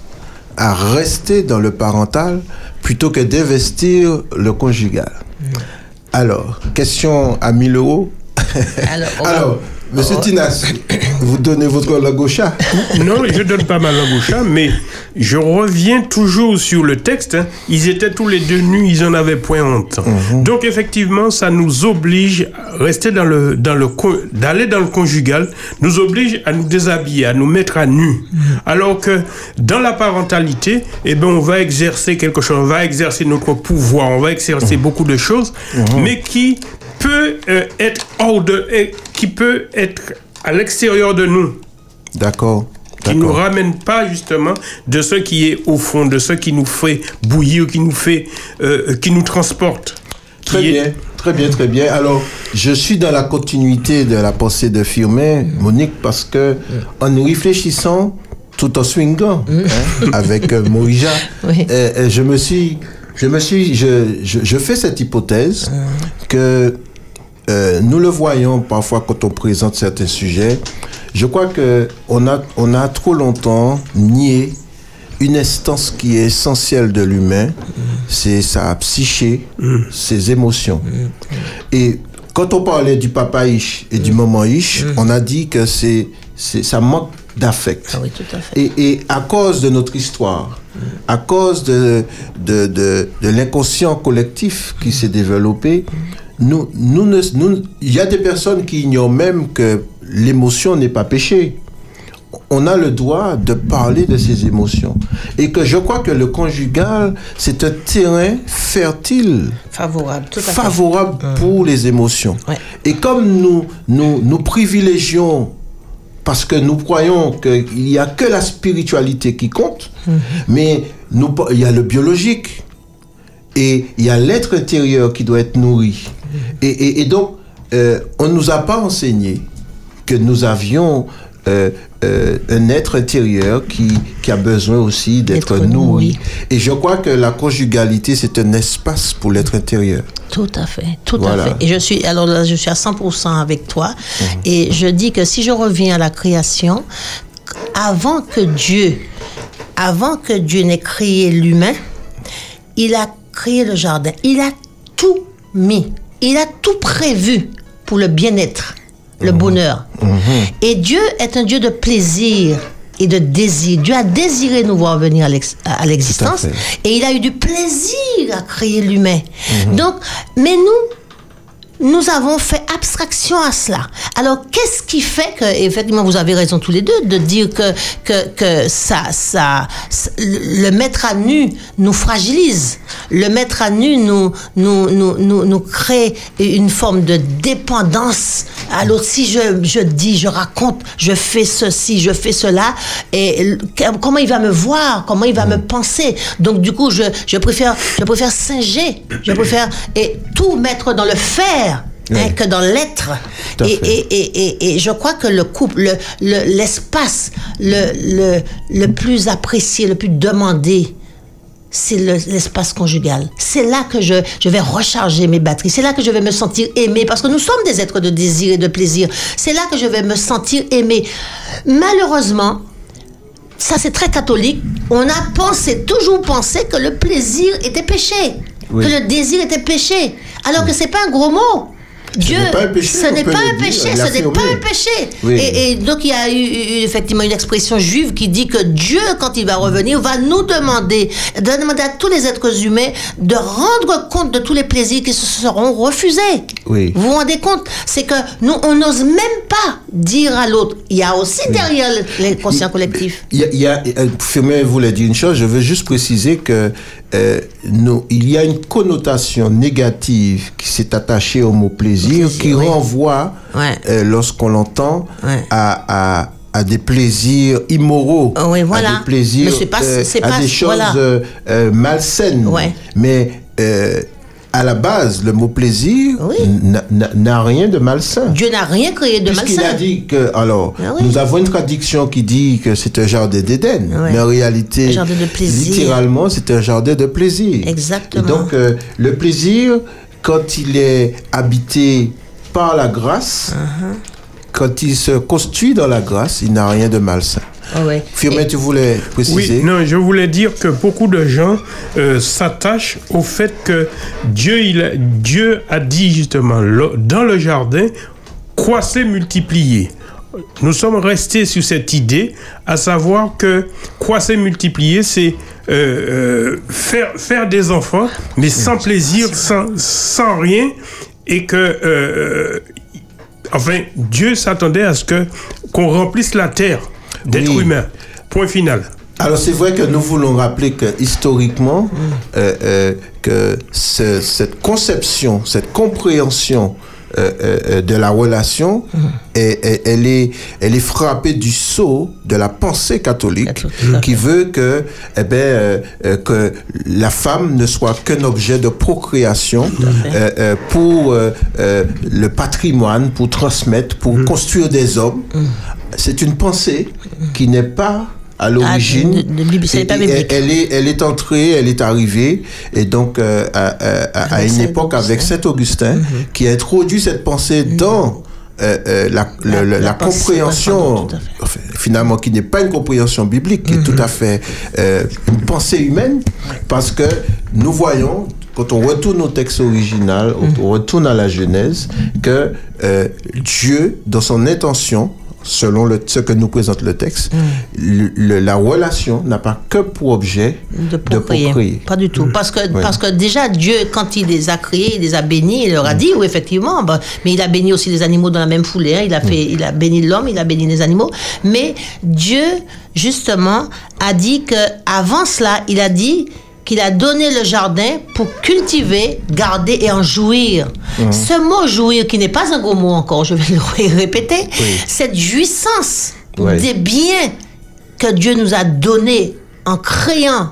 [0.56, 2.40] à rester dans le parental
[2.82, 5.12] plutôt que d'investir le conjugal.
[6.12, 8.12] Alors, question à 1000 euros.
[8.90, 9.58] Alors, Alors,
[9.92, 10.16] Monsieur.
[10.20, 10.64] Tinas,
[11.20, 12.56] vous donnez votre langue au chat
[13.04, 14.70] Non, je donne pas ma langue au chat, mais
[15.16, 17.34] je reviens toujours sur le texte.
[17.34, 17.46] hein.
[17.68, 19.98] Ils étaient tous les deux nus, ils en avaient point honte.
[20.44, 23.88] Donc effectivement, ça nous oblige à rester dans le dans le
[24.32, 25.50] d'aller dans le conjugal,
[25.80, 28.22] nous oblige à nous déshabiller, à nous mettre à nu.
[28.64, 29.20] Alors que
[29.58, 34.10] dans la parentalité, eh ben on va exercer quelque chose, on va exercer notre pouvoir,
[34.10, 35.52] on va exercer beaucoup de choses,
[36.02, 36.58] mais qui
[37.00, 40.14] peut euh, être hors de, et qui peut être
[40.44, 41.54] à l'extérieur de nous
[42.14, 42.66] D'accord.
[43.04, 44.54] qui ne nous ramène pas justement
[44.86, 48.26] de ce qui est au fond, de ce qui nous fait bouillir, qui nous fait,
[48.60, 49.94] euh, qui nous transporte.
[50.44, 51.92] Très est- bien, très bien, très bien.
[51.92, 52.22] Alors,
[52.54, 56.56] je suis dans la continuité de la pensée de Firmin, Monique, parce que
[57.00, 58.16] en y réfléchissant,
[58.56, 59.64] tout en swingant hein,
[60.12, 61.10] avec euh, Moïja,
[61.44, 61.66] Oui.
[61.70, 62.78] euh, euh, je me suis,
[63.14, 65.70] je me suis, je, je, je fais cette hypothèse
[66.28, 66.74] que
[67.48, 70.58] euh, nous le voyons parfois quand on présente certains sujets.
[71.14, 74.52] Je crois que on a, on a trop longtemps nié
[75.20, 77.48] une instance qui est essentielle de l'humain,
[78.08, 79.48] c'est sa psyché,
[79.90, 80.80] ses émotions.
[81.72, 81.98] Et
[82.34, 86.06] quand on parlait du papa Ish et du maman Ish, on a dit que c'est,
[86.36, 87.90] c'est, ça manque d'affect.
[87.94, 88.60] Ah oui, tout à fait.
[88.60, 90.60] Et, et à cause de notre histoire,
[91.08, 92.04] à cause de,
[92.38, 95.84] de, de, de l'inconscient collectif qui s'est développé,
[96.40, 100.88] nous, nous ne- nous- il y a des personnes qui ignorent même que l'émotion n'est
[100.88, 101.58] pas péché.
[102.50, 104.96] On a le droit de parler de ses émotions.
[105.38, 110.52] Et que je crois que le conjugal, c'est un terrain fertile Favorable, tout à fait.
[110.52, 112.36] favorable pour les émotions.
[112.46, 112.56] Ouais.
[112.84, 115.50] Et comme nous, nous, nous privilégions,
[116.24, 119.90] parce que nous croyons qu'il n'y a que la spiritualité qui compte,
[120.46, 122.62] mais nous, il y a le biologique
[123.56, 126.10] et il y a l'être intérieur qui doit être nourri.
[126.62, 127.36] Et, et- et donc,
[127.74, 129.42] euh, on ne nous a pas enseigné
[130.06, 131.06] que nous avions
[131.46, 131.70] euh,
[132.04, 133.88] euh, un être intérieur qui,
[134.22, 135.68] qui a besoin aussi d'être nourri.
[135.72, 136.18] nourri.
[136.50, 140.02] Et je crois que la conjugalité, c'est un espace pour l'être intérieur.
[140.30, 141.44] Tout à fait, tout Voilà.
[141.44, 141.64] à fait.
[141.64, 143.94] Et je suis, alors là, je suis à 100% avec toi.
[144.44, 146.84] Et je dis que si je reviens à la création,
[147.74, 148.98] avant que Dieu,
[149.76, 151.72] avant que Dieu n'ait créé l'humain,
[152.76, 154.10] il a créé le jardin.
[154.22, 154.50] Il a
[154.96, 155.20] tout
[155.54, 155.92] mis.
[156.20, 157.50] Il a tout prévu
[157.86, 158.74] pour le bien-être,
[159.20, 159.86] le bonheur.
[160.62, 162.58] Et Dieu est un Dieu de plaisir
[163.00, 163.80] et de désir.
[163.80, 166.46] Dieu a désiré nous voir venir à l'ex- à l'existence
[166.84, 169.20] et il a eu du plaisir à créer l'humain.
[169.72, 169.94] Donc,
[170.36, 170.97] mais nous,
[171.80, 173.86] nous avons fait abstraction à cela.
[174.16, 177.72] Alors, qu'est-ce qui fait que, effectivement, vous avez raison tous les deux de dire que,
[178.04, 179.68] que, que ça, ça,
[180.18, 182.78] le mettre à nu nous fragilise.
[183.10, 188.84] Le mettre à nu nous, nous, nous, nous, nous crée une forme de dépendance à
[188.84, 189.04] l'autre.
[189.04, 192.74] Si je, je dis, je raconte, je fais ceci, je fais cela,
[193.12, 193.56] et
[194.00, 196.16] comment il va me voir, comment il va me penser?
[196.40, 201.04] Donc, du coup, je, je préfère, je préfère singer, je préfère et tout mettre dans
[201.04, 201.67] le faire
[202.10, 202.34] hein, Oui.
[202.34, 203.10] que dans l'être.
[203.64, 207.30] Et, et, et, et, je crois que le couple, le- le- l'espace
[207.60, 210.94] le, le, le plus apprécié, le plus demandé,
[211.70, 213.28] c'est le- l'espace conjugal.
[213.38, 215.70] C'est là que je, je vais recharger mes batteries.
[215.70, 217.04] C'est là que je vais me sentir aimé.
[217.04, 219.08] Parce que nous sommes des êtres de désir et de plaisir.
[219.36, 221.04] C'est là que je vais me sentir aimé.
[221.66, 222.60] Malheureusement,
[223.58, 224.62] ça c'est très catholique.
[224.90, 228.14] On a pensé, toujours pensé que le plaisir était péché.
[228.70, 228.84] Oui.
[228.84, 230.14] Que le désir était péché.
[230.44, 231.68] Alors que c'est pas un gros mot.
[232.18, 235.08] Dieu, n'est pas un péché, ce n'est pas un péché, ce n'est pas un péché.
[235.22, 235.34] Oui.
[235.34, 239.00] Et, et donc il y a eu, effectivement une expression juive qui dit que Dieu,
[239.20, 242.88] quand il va revenir, va nous demander, de demander à tous les êtres humains
[243.18, 246.20] de rendre compte de tous les plaisirs qui se seront refusés.
[246.66, 246.92] Oui.
[246.94, 247.66] Vous vous rendez compte?
[247.86, 250.76] C'est que nous, on n'ose même pas dire à l'autre.
[250.90, 253.24] Il y a aussi derrière le- les conscients collectifs.
[253.30, 256.36] Il y a, il y a euh, voulait dire une chose, je veux juste préciser
[256.36, 256.72] que
[257.14, 262.42] euh, nous, il y a une connotation négative qui s'est attachée au mot plaisir, Plaisir,
[262.42, 262.66] qui oui.
[262.66, 263.76] renvoie, Ouais.
[263.88, 265.44] euh, lorsqu'on l'entend, Ouais.
[265.50, 268.96] à, à, à des plaisirs immoraux, oui, voilà.
[268.96, 271.70] à des plaisirs, pas- euh, à des choses voilà.
[271.72, 272.46] malsaines.
[272.46, 272.74] Ouais.
[272.96, 273.42] Mais
[274.52, 276.36] à la base, le mot plaisir Oui.
[277.14, 278.26] n'a- rien de malsain.
[278.30, 279.62] Dieu n'a rien créé de malsain.
[279.70, 281.02] a dit que, alors, Ah oui.
[281.04, 284.12] nous avons une traduction qui dit que c'est un jardin d'Éden, Ouais.
[284.12, 285.72] mais en réalité, Un jardin de plaisir.
[285.74, 287.66] littéralement, c'est un jardin de plaisir.
[287.66, 288.24] Exactement.
[288.24, 289.80] Et donc, euh, le plaisir,
[290.22, 292.12] quand il est habité
[292.52, 293.96] par la grâce, Uh-huh.
[294.52, 297.42] quand il se construit dans la grâce, il n'a rien de malsain.
[297.74, 298.02] Ah ouais.
[298.14, 301.58] Firmin, tu voulais préciser Oui, non, je voulais dire que beaucoup de gens
[301.96, 303.88] euh, s'attachent au fait que
[304.24, 307.86] Dieu, il a, Dieu a dit justement le- dans le jardin,
[308.56, 309.90] croissez, multiplier.
[310.62, 312.34] Nous sommes restés sur cette idée,
[312.66, 313.66] à savoir que
[313.98, 315.34] croissez, multiplier, c'est
[315.68, 320.70] euh, euh, faire, faire des enfants, mais sans plaisir, sans, sans rien,
[321.26, 322.60] et que euh,
[323.52, 325.26] enfin, Dieu s'attendait à ce que
[325.72, 326.80] qu'on remplisse la terre
[327.26, 327.62] d'êtres Oui.
[327.62, 327.86] humains.
[328.30, 328.82] Point final.
[329.20, 331.90] Alors c'est vrai que nous voulons rappeler que historiquement,
[332.36, 332.92] euh, euh,
[333.22, 336.76] que ce- cette conception, cette compréhension
[337.16, 338.84] euh, de la relation,
[339.34, 343.64] est- est- elle, est, elle est frappée du sceau de la pensée catholique,
[344.02, 344.84] qui veut que,
[345.16, 345.80] eh ben,
[346.22, 346.52] que
[346.84, 349.70] la femme ne soit qu'un objet de procréation
[350.14, 355.22] euh, euh, pour euh, euh, le patrimoine, pour transmettre, pour construire des hommes.
[355.96, 356.88] C'est une pensée
[357.34, 358.06] qui n'est pas
[358.38, 359.10] à l'origine.
[359.84, 360.32] pas et- biblique.
[360.32, 364.48] elle, est, elle est entrée, elle est arrivée, et donc euh, à, à- à- une
[364.48, 365.36] Saint époque avec Augustin.
[365.42, 365.98] Saint Augustin,
[366.32, 368.22] qui a introduit cette pensée dans
[368.60, 371.06] euh, euh, la, La- la la pensée, compréhension,
[371.42, 374.40] enfin, finalement, qui n'est pas une compréhension biblique, qui est tout à fait
[374.78, 376.22] euh, une pensée humaine,
[376.68, 377.04] parce que
[377.54, 378.26] nous voyons,
[378.56, 381.88] quand on retourne au texte original, on- on retourne à la Genèse,
[382.22, 382.52] que
[382.84, 383.08] euh,
[383.44, 385.10] Dieu, dans son intention,
[385.42, 387.32] selon le, ce que nous présente le texte,
[387.76, 390.58] le- le- la relation n'a pas que pour objet
[390.90, 391.44] de procréer.
[391.44, 391.82] procréer.
[391.86, 392.28] Pas du tout.
[392.32, 392.82] Parce que, Oui.
[392.82, 395.86] parce que déjà, Dieu, quand il les a créés, il les a bénis, il leur
[395.86, 398.64] a dit, oui, effectivement, bah, mais il a béni aussi les animaux dans la même
[398.64, 398.94] foulée.
[398.96, 399.02] hein.
[399.06, 401.10] Il, a fait, il a béni l'homme, il a béni les animaux.
[401.44, 402.42] Mais Dieu,
[402.94, 403.68] justement,
[404.00, 406.26] a dit que avant cela, il a dit
[406.68, 410.68] qu'il a donné le jardin pour cultiver, garder et en jouir.
[411.10, 414.46] Ce mot jouir, qui n'est pas un gros mot encore, je vais le répéter,
[414.86, 416.60] cette jouissance Oui.
[416.60, 417.30] des biens
[417.98, 420.50] que Dieu nous a donnés en créant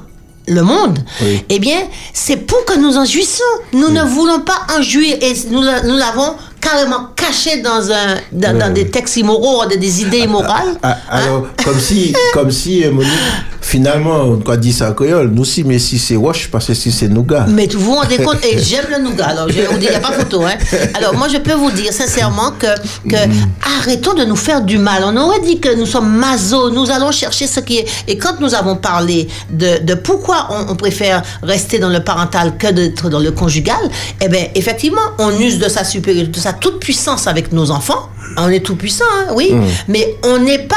[0.48, 1.44] le monde, Oui.
[1.50, 1.80] eh bien,
[2.14, 3.42] c'est pour que nous en jouissons.
[3.74, 8.58] Nous ne voulons pas en jouir et nous, nous l'avons carrément caché dans, un, dans,
[8.58, 8.74] dans Oui.
[8.74, 10.74] des textes immoraux, des, des idées immorales.
[10.82, 13.10] Ah, alors, comme si, comme si, euh, Monique,
[13.60, 16.74] finalement, on a dit ça en créole, nous si, mais si c'est wash, parce que
[16.74, 17.46] si c'est nougat.
[17.48, 19.96] Mais vous vous rendez compte, et j'aime le nougat, alors je- on dit, il n'y
[19.96, 20.42] a pas photo.
[20.44, 20.54] Hein.
[20.94, 22.66] Alors moi je peux vous dire sincèrement que,
[23.08, 23.16] que
[23.80, 25.02] arrêtons de nous faire du mal.
[25.04, 27.86] On aurait dit que nous sommes maso, nous allons chercher ce qui est...
[28.08, 32.56] Et quand nous avons parlé de, de pourquoi on, on préfère rester dans le parental
[32.58, 33.76] que d'être dans le conjugal,
[34.20, 38.08] eh bien effectivement, on use de sa supériorité, de sa toute puissance avec nos enfants.
[38.38, 39.54] On est tout puissant, hein, oui,
[39.88, 40.76] mais on n'est pas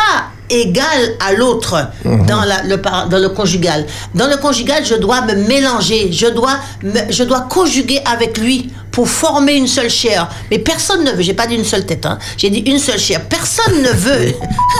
[0.51, 3.85] égal à l'autre dans, la- le, dans le conjugal.
[4.15, 8.71] Dans le conjugal, je dois me mélanger, je dois, me- je dois conjuguer avec lui
[8.91, 10.27] pour former une seule chair.
[10.49, 12.97] Mais personne ne veut, j'ai pas dit une seule tête, hein, j'ai dit une seule
[12.99, 13.21] chair.
[13.25, 14.33] Personne ne veut,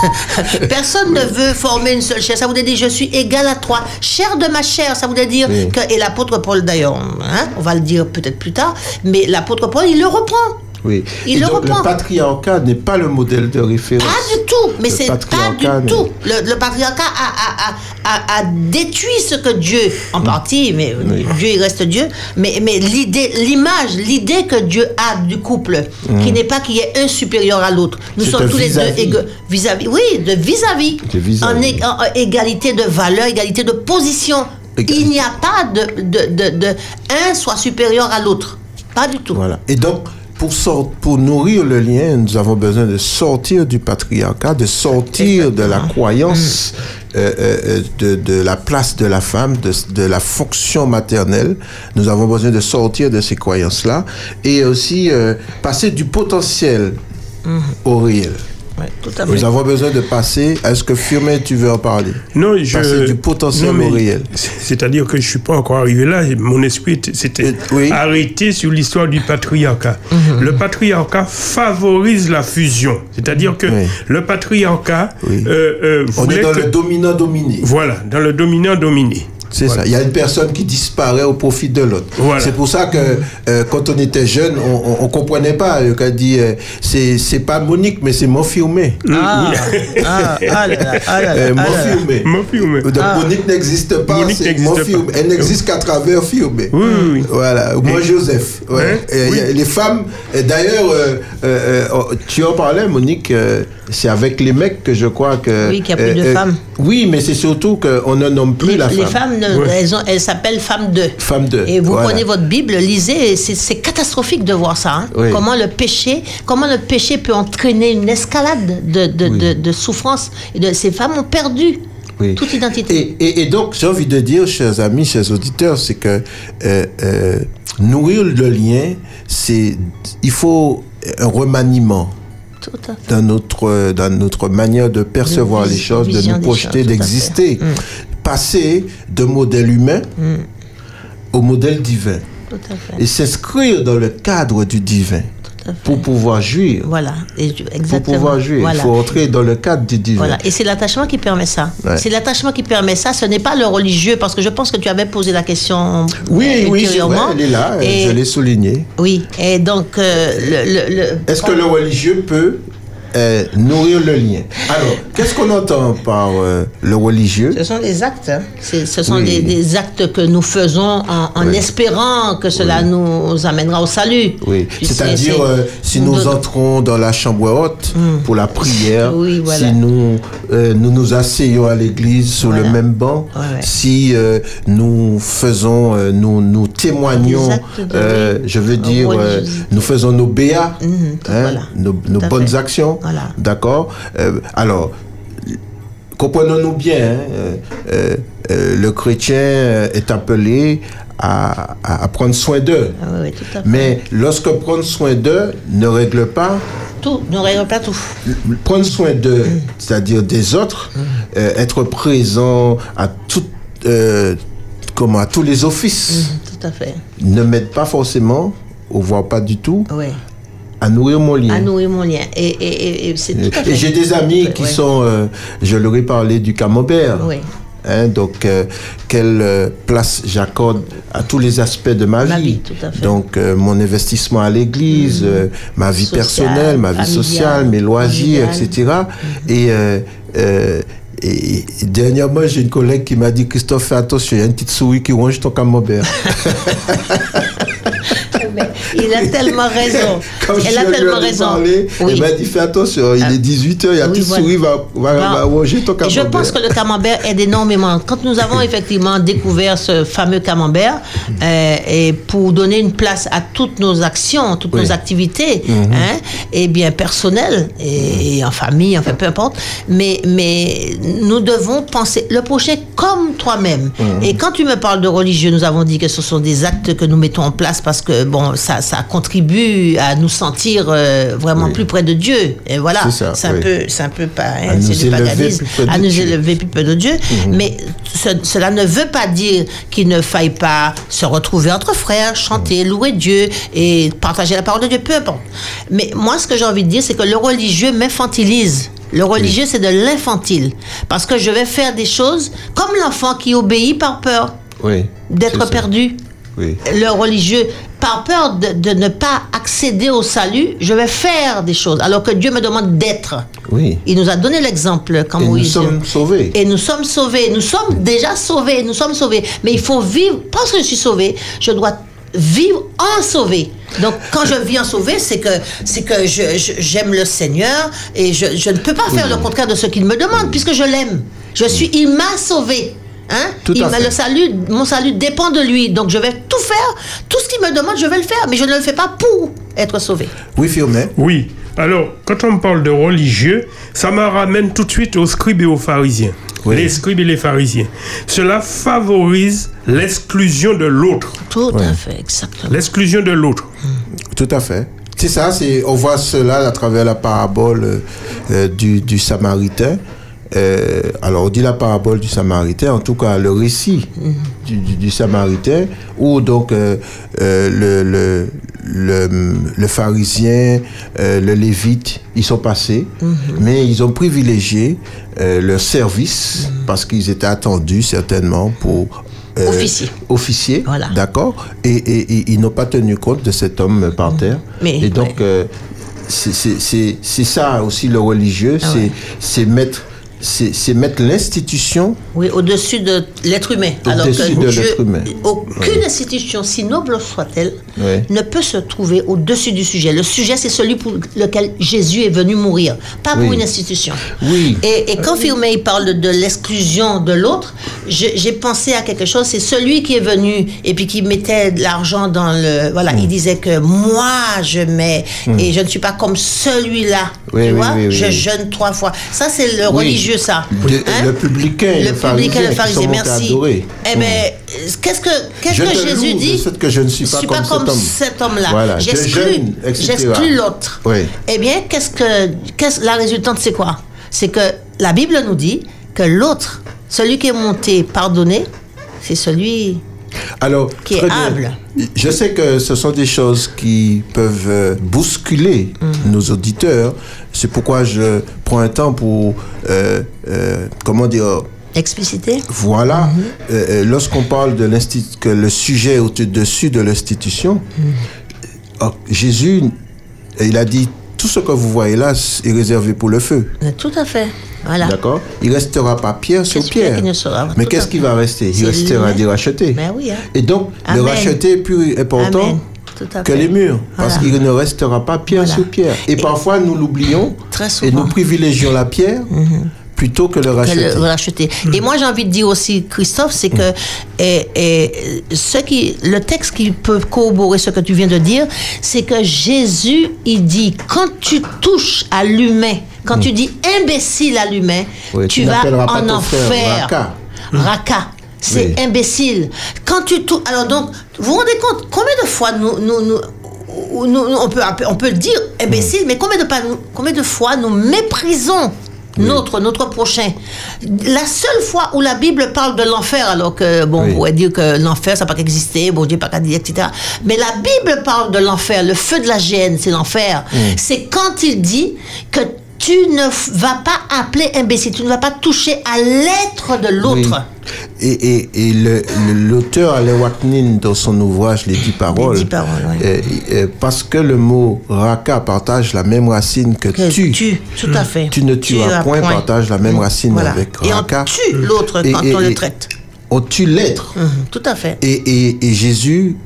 [0.68, 2.36] personne ne veut former une seule chair.
[2.38, 4.96] Ça voudrait dire je suis égal à toi, chair de ma chair.
[4.96, 5.68] Ça voudrait dire Oui.
[5.70, 8.74] que, et l'apôtre Paul d'ailleurs, hein, on va le dire peut-être plus tard,
[9.04, 10.36] mais l'apôtre Paul, il le reprend.
[10.84, 11.04] Oui.
[11.26, 11.78] Il Et le donc, reprend.
[11.78, 14.08] le patriarcat n'est pas le modèle de référence.
[14.08, 15.16] Pas du tout, mais c'est pas
[15.58, 16.08] du tout.
[16.24, 19.80] Le, le patriarcat a, a- a- a- a détruit ce que Dieu,
[20.12, 20.96] en partie, mais
[21.38, 25.84] Dieu il reste Dieu, mais, mais l'idée, l'image, l'idée que Dieu a du couple,
[26.22, 27.98] qui n'est pas qu'il y ait un supérieur à l'autre.
[28.16, 29.88] Nous sommes tous les deux vis-à-vis.
[29.88, 31.82] oui, de vis-à-vis, De vis-à-vis.
[31.84, 34.46] en, en- en égalité de valeur, égalité de position.
[34.78, 35.02] Égalité.
[35.02, 36.66] Il n'y a pas de, de, de, de
[37.28, 38.56] un soit supérieur à l'autre.
[38.94, 39.34] Pas du tout.
[39.34, 39.58] Voilà.
[39.68, 40.04] Et donc,
[40.40, 45.52] pour, sort- pour nourrir le lien, nous avons besoin de sortir du patriarcat, de sortir
[45.52, 46.72] de la croyance
[47.14, 51.56] euh, euh, de, de la place de la femme, de, de la fonction maternelle.
[51.94, 54.06] Nous avons besoin de sortir de ces croyances-là
[54.42, 56.94] et aussi euh, passer du potentiel
[57.84, 58.32] au réel.
[58.80, 59.32] Ouais, tout à fait.
[59.32, 60.54] Nous avons besoin de passer.
[60.64, 62.12] Est-ce que Firmin, tu veux en parler?
[62.34, 62.78] Non, je.
[62.78, 64.22] Passer du potentiel Non, mais au réel.
[64.34, 66.22] c'est- C'est-à-dire que je suis pas encore arrivé là.
[66.38, 67.90] Mon esprit était- s'était Euh, oui.
[67.90, 69.98] arrêté sur l'histoire du patriarcat.
[70.10, 70.40] Mhm.
[70.40, 72.98] Le patriarcat favorise la fusion.
[73.12, 73.86] C'est-à-dire que Oui.
[74.08, 75.44] le patriarcat Oui.
[75.46, 77.60] euh, euh, On est dans que- le dominant-dominé.
[77.62, 79.26] Voilà, dans le dominant-dominé.
[79.50, 79.82] C'est ça.
[79.84, 82.06] Il y a une personne qui disparaît au profit de l'autre.
[82.18, 82.40] Voilà.
[82.40, 82.98] C'est pour ça que
[83.48, 85.80] euh, quand on était jeune, on, on, on comprenait pas.
[85.82, 88.94] Euh, Quand dit euh, c'est c'est pas Monique, mais c'est Monfiumé.
[89.12, 89.52] Ah,
[90.04, 91.68] ah, ah là là, ah là là, Euh, ah là.
[91.94, 92.22] Monfiumé.
[92.24, 92.82] Monfiumé.
[92.82, 94.18] Donc Monique n'existe pas.
[94.18, 95.12] Monique c'est n'existe pas.
[95.18, 96.70] Elle n'existe qu'à travers Fiumé.
[96.72, 97.24] Oui, oui, oui.
[97.28, 97.74] Voilà.
[97.82, 98.62] Moi Joseph.
[98.68, 99.00] Ouais.
[99.02, 99.14] Hein?
[99.14, 99.38] Et Oui.
[99.54, 100.04] Les femmes.
[100.34, 103.30] et D'ailleurs, euh, euh, euh, oh, tu en parlais, Monique.
[103.30, 105.68] euh, c'est avec les mecs que je crois que.
[105.70, 106.54] Oui, qu'il y a plus de femmes.
[106.78, 109.10] Oui, mais c'est surtout qu'on ne nomme plus Les, la les femme.
[109.46, 109.88] Femmes, Ouais.
[110.06, 111.02] elles, s'appellent femmes de.
[111.18, 112.08] Femme de, Et vous voilà.
[112.08, 114.92] prenez votre Bible, lisez, c'est catastrophique de voir ça.
[114.94, 115.08] hein.
[115.16, 115.28] Oui.
[115.32, 119.38] Comment le péché, comment le péché peut entraîner une escalade de, de, Oui.
[119.38, 120.30] de, de souffrance.
[120.54, 121.78] Et ces femmes ont perdu
[122.20, 122.34] Oui.
[122.34, 123.16] toute identité.
[123.18, 126.22] Et, et- et donc, j'ai envie de dire, chers amis, chers auditeurs, c'est que
[126.64, 127.38] euh, euh,
[127.78, 128.94] nourrir le lien,
[129.26, 129.76] c'est
[130.22, 130.84] il faut
[131.18, 132.10] un remaniement
[132.60, 132.98] Tout à fait.
[133.08, 137.58] dans notre, dans notre manière de percevoir les choses, de nous projeter, d'exister.
[137.60, 137.64] Mm.
[138.22, 140.02] Passer de modèle humain
[141.32, 142.18] au modèle divin.
[142.48, 143.02] Tout à fait.
[143.02, 145.22] Et s'inscrire dans le cadre du divin
[145.84, 146.82] pour pouvoir jouir.
[146.86, 148.16] Voilà, et je- Pour exactement.
[148.16, 148.78] pouvoir jouir, Voilà.
[148.78, 150.18] il faut entrer dans le cadre du divin.
[150.18, 151.70] Voilà, et c'est l'attachement qui permet ça.
[151.84, 151.96] Ouais.
[151.96, 153.12] C'est l'attachement qui permet ça.
[153.12, 156.06] Ce n'est pas le religieux, parce que je pense que tu avais posé la question.
[156.28, 157.28] Oui, euh, oui, vrai, ultérieurement.
[157.32, 158.84] elle est là, Et- je l'ai souligné.
[158.98, 162.58] Oui, et donc euh, le, le- le- Est-ce que le religieux peut
[163.16, 167.52] euh, nourrir le lien Alors, qu'est-ce qu'on entend par euh, le religieux?
[167.56, 168.28] Ce sont des actes.
[168.28, 168.40] hein.
[168.60, 169.24] Ce sont Oui.
[169.24, 171.56] des, des actes que nous faisons en, en Oui.
[171.56, 174.32] espérant que cela nous amènera au salut.
[174.46, 179.12] Oui, c'est-à-dire c'est- euh, si nous entrons dans la chambre haute pour la prière,
[179.44, 179.58] voilà.
[179.58, 180.18] si nous,
[180.50, 184.14] nous nous asseyons à l'église sur le même banc, Ouais, si
[184.66, 189.08] nous faisons, nous, nous témoignons, de- je veux dire,
[189.72, 190.90] nous faisons nos béats, Mhm,
[191.28, 191.60] hein, voilà.
[191.76, 191.92] nos,
[192.28, 192.56] bonnes fait.
[192.56, 193.28] actions, Voilà.
[193.38, 194.90] d'accord Euh, Alors,
[196.18, 197.18] comprenons-nous bien, hein,
[197.92, 198.16] euh,
[198.50, 200.80] euh, le chrétien est appelé
[201.18, 201.76] à,
[202.12, 202.92] prendre soin d'eux.
[203.02, 203.68] Ah oui, oui, tout à fait.
[203.68, 206.58] Mais lorsque prendre soin d'eux ne règle pas,
[207.02, 207.96] Tout, ne règle pas tout.
[208.64, 209.44] prendre soin d'eux,
[209.78, 210.90] c'est-à-dire des autres,
[211.36, 213.44] euh, être présent à tout,
[214.94, 216.94] comment, à tous les offices, Tout à fait.
[217.20, 218.52] ne m'aide pas forcément,
[218.90, 220.06] ou voire pas du tout, Oui.
[220.80, 221.54] À nourrir mon lien.
[221.54, 222.20] À nourrir mon lien.
[222.36, 223.70] Et, et, et- et c'est tout à fait.
[223.72, 224.68] Et j'ai des amis qui Ouais.
[224.68, 225.26] sont, euh,
[225.62, 227.18] je leur ai parlé du camembert.
[227.24, 227.36] Oui.
[227.88, 228.64] Hein, donc, euh,
[229.08, 230.82] quelle euh, place j'accorde
[231.14, 232.44] à tous les aspects de ma, Ma vie.
[232.52, 233.00] vie, tout à fait.
[233.02, 235.46] Donc, euh, mon investissement à l'église, euh,
[235.76, 238.92] ma vie Social, personnelle, ma vie sociale, mes loisirs, etc.
[239.48, 240.00] Et, euh,
[240.36, 240.80] et,
[241.22, 244.52] et dernièrement, j'ai une collègue qui m'a dit Christophe, fais attention, il y a une
[244.52, 246.04] petite souris qui ronge ton camembert.
[248.54, 248.62] Mais
[248.94, 250.20] il a tellement raison.
[250.46, 251.44] Quand Elle a tellement en ai raison.
[251.46, 252.20] parlé, Oui.
[252.20, 253.32] m'a dit fais attention, il Ah.
[253.32, 254.42] est 18h, il y a Oui, petite voilà.
[254.42, 256.24] souris va, va, va ronger ton Et camembert.
[256.24, 257.98] je pense que le camembert aide énormément.
[258.04, 261.00] Quand nous avons effectivement découvert ce fameux camembert,
[261.42, 264.82] euh, et pour donner une place à toutes nos actions, toutes Oui.
[264.82, 265.92] nos activités, Mhm.
[265.92, 266.18] hein,
[266.52, 269.56] et bien personnelles, et, et en famille, enfin peu importe,
[269.88, 270.90] mais, mais
[271.22, 273.90] nous devons penser le prochain comme toi-même.
[273.98, 274.22] Mhm.
[274.22, 276.94] Et quand tu me parles de religieux, nous avons dit que ce sont des actes
[276.96, 281.36] que nous mettons en place parce que bon, ça, ça contribue à nous sentir euh,
[281.38, 281.72] vraiment Oui.
[281.72, 282.56] plus près de Dieu.
[282.66, 283.60] Et voilà, C'est un oui.
[283.60, 286.24] peu, un peu pas, hein, c'est du paganisme, à nous Dieu.
[286.24, 286.28] Mhm.
[286.32, 287.12] élever plus près de Dieu.
[287.48, 287.76] Mais
[288.14, 292.84] ce- cela ne veut pas dire qu'il ne faille pas se retrouver entre frères, chanter,
[292.84, 292.90] Mhm.
[292.90, 295.40] louer Dieu et partager la parole de Dieu, peu importe.
[295.90, 298.90] Mais moi, ce que j'ai envie de dire, c'est que le religieux m'infantilise.
[299.12, 300.70] Le religieux, c'est de l'infantile.
[301.08, 304.54] Parce que je vais faire des choses comme l'enfant qui obéit par peur
[305.30, 306.16] d'être perdu.
[306.56, 306.76] Oui.
[306.94, 307.66] Le religieux,
[308.00, 311.98] par peur de, de ne pas accéder au salut, je vais faire des choses.
[312.00, 313.36] Alors que Dieu me demande d'être.
[313.70, 313.98] Oui.
[314.06, 315.72] Il nous a donné l'exemple quand Et nous Moïse.
[315.72, 316.50] sommes sauvés.
[316.54, 317.50] Et nous sommes sauvés.
[317.52, 318.82] Nous sommes déjà sauvés.
[318.82, 319.42] Nous sommes sauvés.
[319.62, 320.40] Mais il faut vivre.
[320.50, 321.92] Parce que je suis sauvé, je dois
[322.34, 323.70] vivre en sauvé.
[324.00, 325.48] Donc, quand je vis en sauvé, c'est que,
[325.84, 329.36] c'est que je- je- j'aime le Seigneur et je, je ne peux pas faire le
[329.36, 331.22] contraire de ce qu'il me demande puisque je l'aime.
[331.54, 332.94] Je suis, il m'a sauvé.
[333.30, 333.50] Hein?
[333.64, 334.04] Tout il à m'a- fait.
[334.04, 335.90] le salut, mon salut dépend de lui.
[335.90, 336.94] Donc, je vais tout faire.
[337.28, 338.46] Tout ce qu'il me demande, je vais le faire.
[338.50, 340.28] Mais je ne le fais pas pour être sauvé.
[340.56, 341.04] Oui, Firmin.
[341.16, 341.50] Oui.
[341.76, 345.66] Alors, quand on parle de religieux, ça me ramène tout de suite aux scribes et
[345.66, 346.32] aux pharisiens.
[346.66, 346.76] Oui.
[346.76, 347.86] Les scribes et les pharisiens.
[348.26, 351.32] Cela favorise l'exclusion de l'autre.
[351.48, 351.86] Tout Ouais.
[351.86, 352.70] à fait, exactement.
[352.72, 353.66] L'exclusion de l'autre.
[354.36, 354.88] Tout à fait.
[355.16, 357.98] C'est ça, c'est, on voit cela à travers la parabole euh,
[358.50, 359.96] euh, du, du Samaritain.
[360.56, 364.08] Euh, alors, on dit la parabole du Samaritain, en tout cas le récit
[364.66, 365.86] du, du- du Samaritain,
[366.18, 366.96] où donc euh,
[367.40, 368.48] euh, le, le,
[368.84, 370.80] le, le pharisien,
[371.18, 373.06] le lévite, ils sont passés,
[373.60, 374.98] mais ils ont privilégié
[375.38, 379.22] leur service parce qu'ils étaient attendus certainement pour
[379.58, 380.08] euh, Officier.
[380.28, 381.08] officier, Voilà.
[381.14, 384.58] d'accord, et, et- et ils n'ont pas tenu compte de cet homme par terre.
[384.82, 385.42] Mais, et donc, ouais.
[385.42, 385.64] euh,
[386.28, 389.12] c'est- ça aussi le religieux, Ah c'est ouais.
[389.40, 390.02] c'est mettre,
[390.40, 393.92] c'est mettre l'institution Oui, au-dessus de l'être humain.
[394.06, 395.22] Au-dessus de l'être humain.
[395.44, 400.12] aucune institution, si noble soit-elle, ne peut se trouver au-dessus du sujet.
[400.12, 404.14] Le sujet, c'est celui pour lequel Jésus est venu mourir, pas pour une institution.
[404.42, 404.76] Oui.
[404.82, 407.74] Et, et quand Firmé il parle de, l'exclusion de l'autre,
[408.08, 409.46] j'ai pensé à quelque chose.
[409.46, 412.92] C'est celui qui est venu et puis qui mettait de l'argent dans le.
[412.92, 415.24] Voilà, il disait que moi, je mets
[415.58, 417.30] et je ne suis pas comme celui-là.
[417.52, 419.12] Tu vois, je jeûne trois fois.
[419.32, 420.29] Ça, c'est le Oui.
[420.30, 420.66] Religieux, ça.
[420.70, 421.24] De- Hein?
[421.24, 423.54] le publicain et le, le et le pharisien, merci.
[423.64, 424.28] Eh bien,
[425.02, 425.28] qu'est-ce que,
[425.60, 426.64] qu'est-ce Je que Jésus dit?
[426.78, 427.98] que je ne suis pas comme cet homme.
[427.98, 428.68] cet homme-là.
[428.70, 431.00] Voilà, je J'exclus, l'autre.
[431.04, 431.26] Oui.
[431.48, 433.98] Eh bien, qu'est-ce que, qu'est-ce, la résultante, c'est quoi?
[434.30, 434.60] C'est que
[434.98, 435.82] la Bible nous dit
[436.14, 438.64] que l'autre, celui qui est monté pardonner,
[439.22, 439.98] c'est celui
[440.60, 441.46] Alors, Qui est très bien.
[441.46, 441.70] humble.
[442.14, 446.30] Je sais que ce sont des choses qui peuvent euh, bousculer Mm.
[446.32, 447.14] nos auditeurs.
[447.52, 449.54] C'est pourquoi je prends un temps pour,
[449.88, 451.62] euh, euh, comment dire,
[451.94, 452.62] explicité.
[452.68, 453.30] voilà,
[453.70, 458.02] euh, lorsqu'on parle de l'institut, que le sujet est au-dessus de l'institution, Mm.
[459.02, 459.82] oh, Jésus,
[460.60, 461.08] il a dit,
[461.40, 462.32] tout ce que vous voyez là
[462.64, 463.66] est réservé pour le feu.
[463.96, 464.48] Tout à fait.
[464.84, 465.08] Voilà.
[465.08, 467.16] D'accord Il restera pas pierre sur pierre.
[467.16, 468.70] qui ne sera- Mais qu'est-ce qui va rester?
[468.76, 469.92] Il restera des rachetés.
[469.92, 470.36] Ben oui, hein.
[470.54, 472.78] Et donc, le racheté est plus important Amen.
[473.44, 474.00] Que les murs.
[474.16, 475.74] Parce qu'il ne restera pas pierre Voilà.
[475.74, 476.14] sur pierre.
[476.26, 477.54] Et, Et- parfois, nous l'oublions.
[477.70, 478.10] Très Et souvent.
[478.12, 478.18] Mhm.
[478.18, 479.42] nous privilégions la pierre
[480.20, 481.14] plutôt que le que racheté.
[481.14, 481.70] le racheter.
[481.94, 483.88] Et moi, j'ai envie de dire aussi, Christophe, c'est que
[484.38, 488.66] et, et, ce qui, le texte qui peut corroborer ce que tu viens de dire,
[489.00, 494.66] c'est que Jésus, il dit, quand tu touches à l'humain, quand tu dis imbécile à
[494.66, 495.84] l'humain, Oui, tu tu vas
[496.18, 497.00] en enfer.
[497.00, 497.34] Raka.
[497.72, 498.20] Raka.
[498.60, 499.02] C'est Oui.
[499.02, 499.70] imbécile.
[500.04, 500.64] Quand tu touches.
[500.66, 503.38] Alors donc, vous vous rendez compte combien de fois nous, nous, nous,
[504.64, 506.66] on, peut, on peut le dire imbécile, mais combien de,
[507.14, 508.92] combien de fois nous méprisons
[509.38, 510.52] notre, notre prochain
[511.26, 514.30] La seule fois où la Bible parle de l'enfer, alors que, bon, Oui.
[514.30, 516.76] on pourrait dire que l'enfer, ça n'a pas qu'exister, bon Dieu n'a pas qu'à dire,
[516.78, 517.08] etc.
[517.44, 520.64] Mais la Bible parle de l'enfer, le feu de la gêne, c'est l'enfer.
[520.96, 522.14] C'est quand il dit
[522.50, 522.60] que
[523.00, 523.48] tu ne
[523.78, 527.50] vas pas appeler imbécile, tu ne vas pas toucher à l'être de l'autre.
[527.50, 527.96] Oui.
[528.20, 532.66] Et, et, et le- le- l'auteur Alain Watnin, dans son ouvrage Les Dix Paroles, Dix
[532.66, 533.16] Paroles, oui.
[533.24, 533.40] euh,
[533.72, 538.10] euh, parce que le mot raka partage la même racine que, Que tu, tu, tout
[538.14, 538.48] à fait.
[538.50, 540.72] tu ne tueras point, partage la même racine Voilà.
[540.72, 541.44] avec Et on raka.
[541.46, 543.08] tue l'autre Et- quand et- on le et- traite.
[543.50, 544.34] On tue l'être.
[544.36, 545.16] Mhm, Tout à fait.
[545.22, 546.56] Et, et, et Jésus,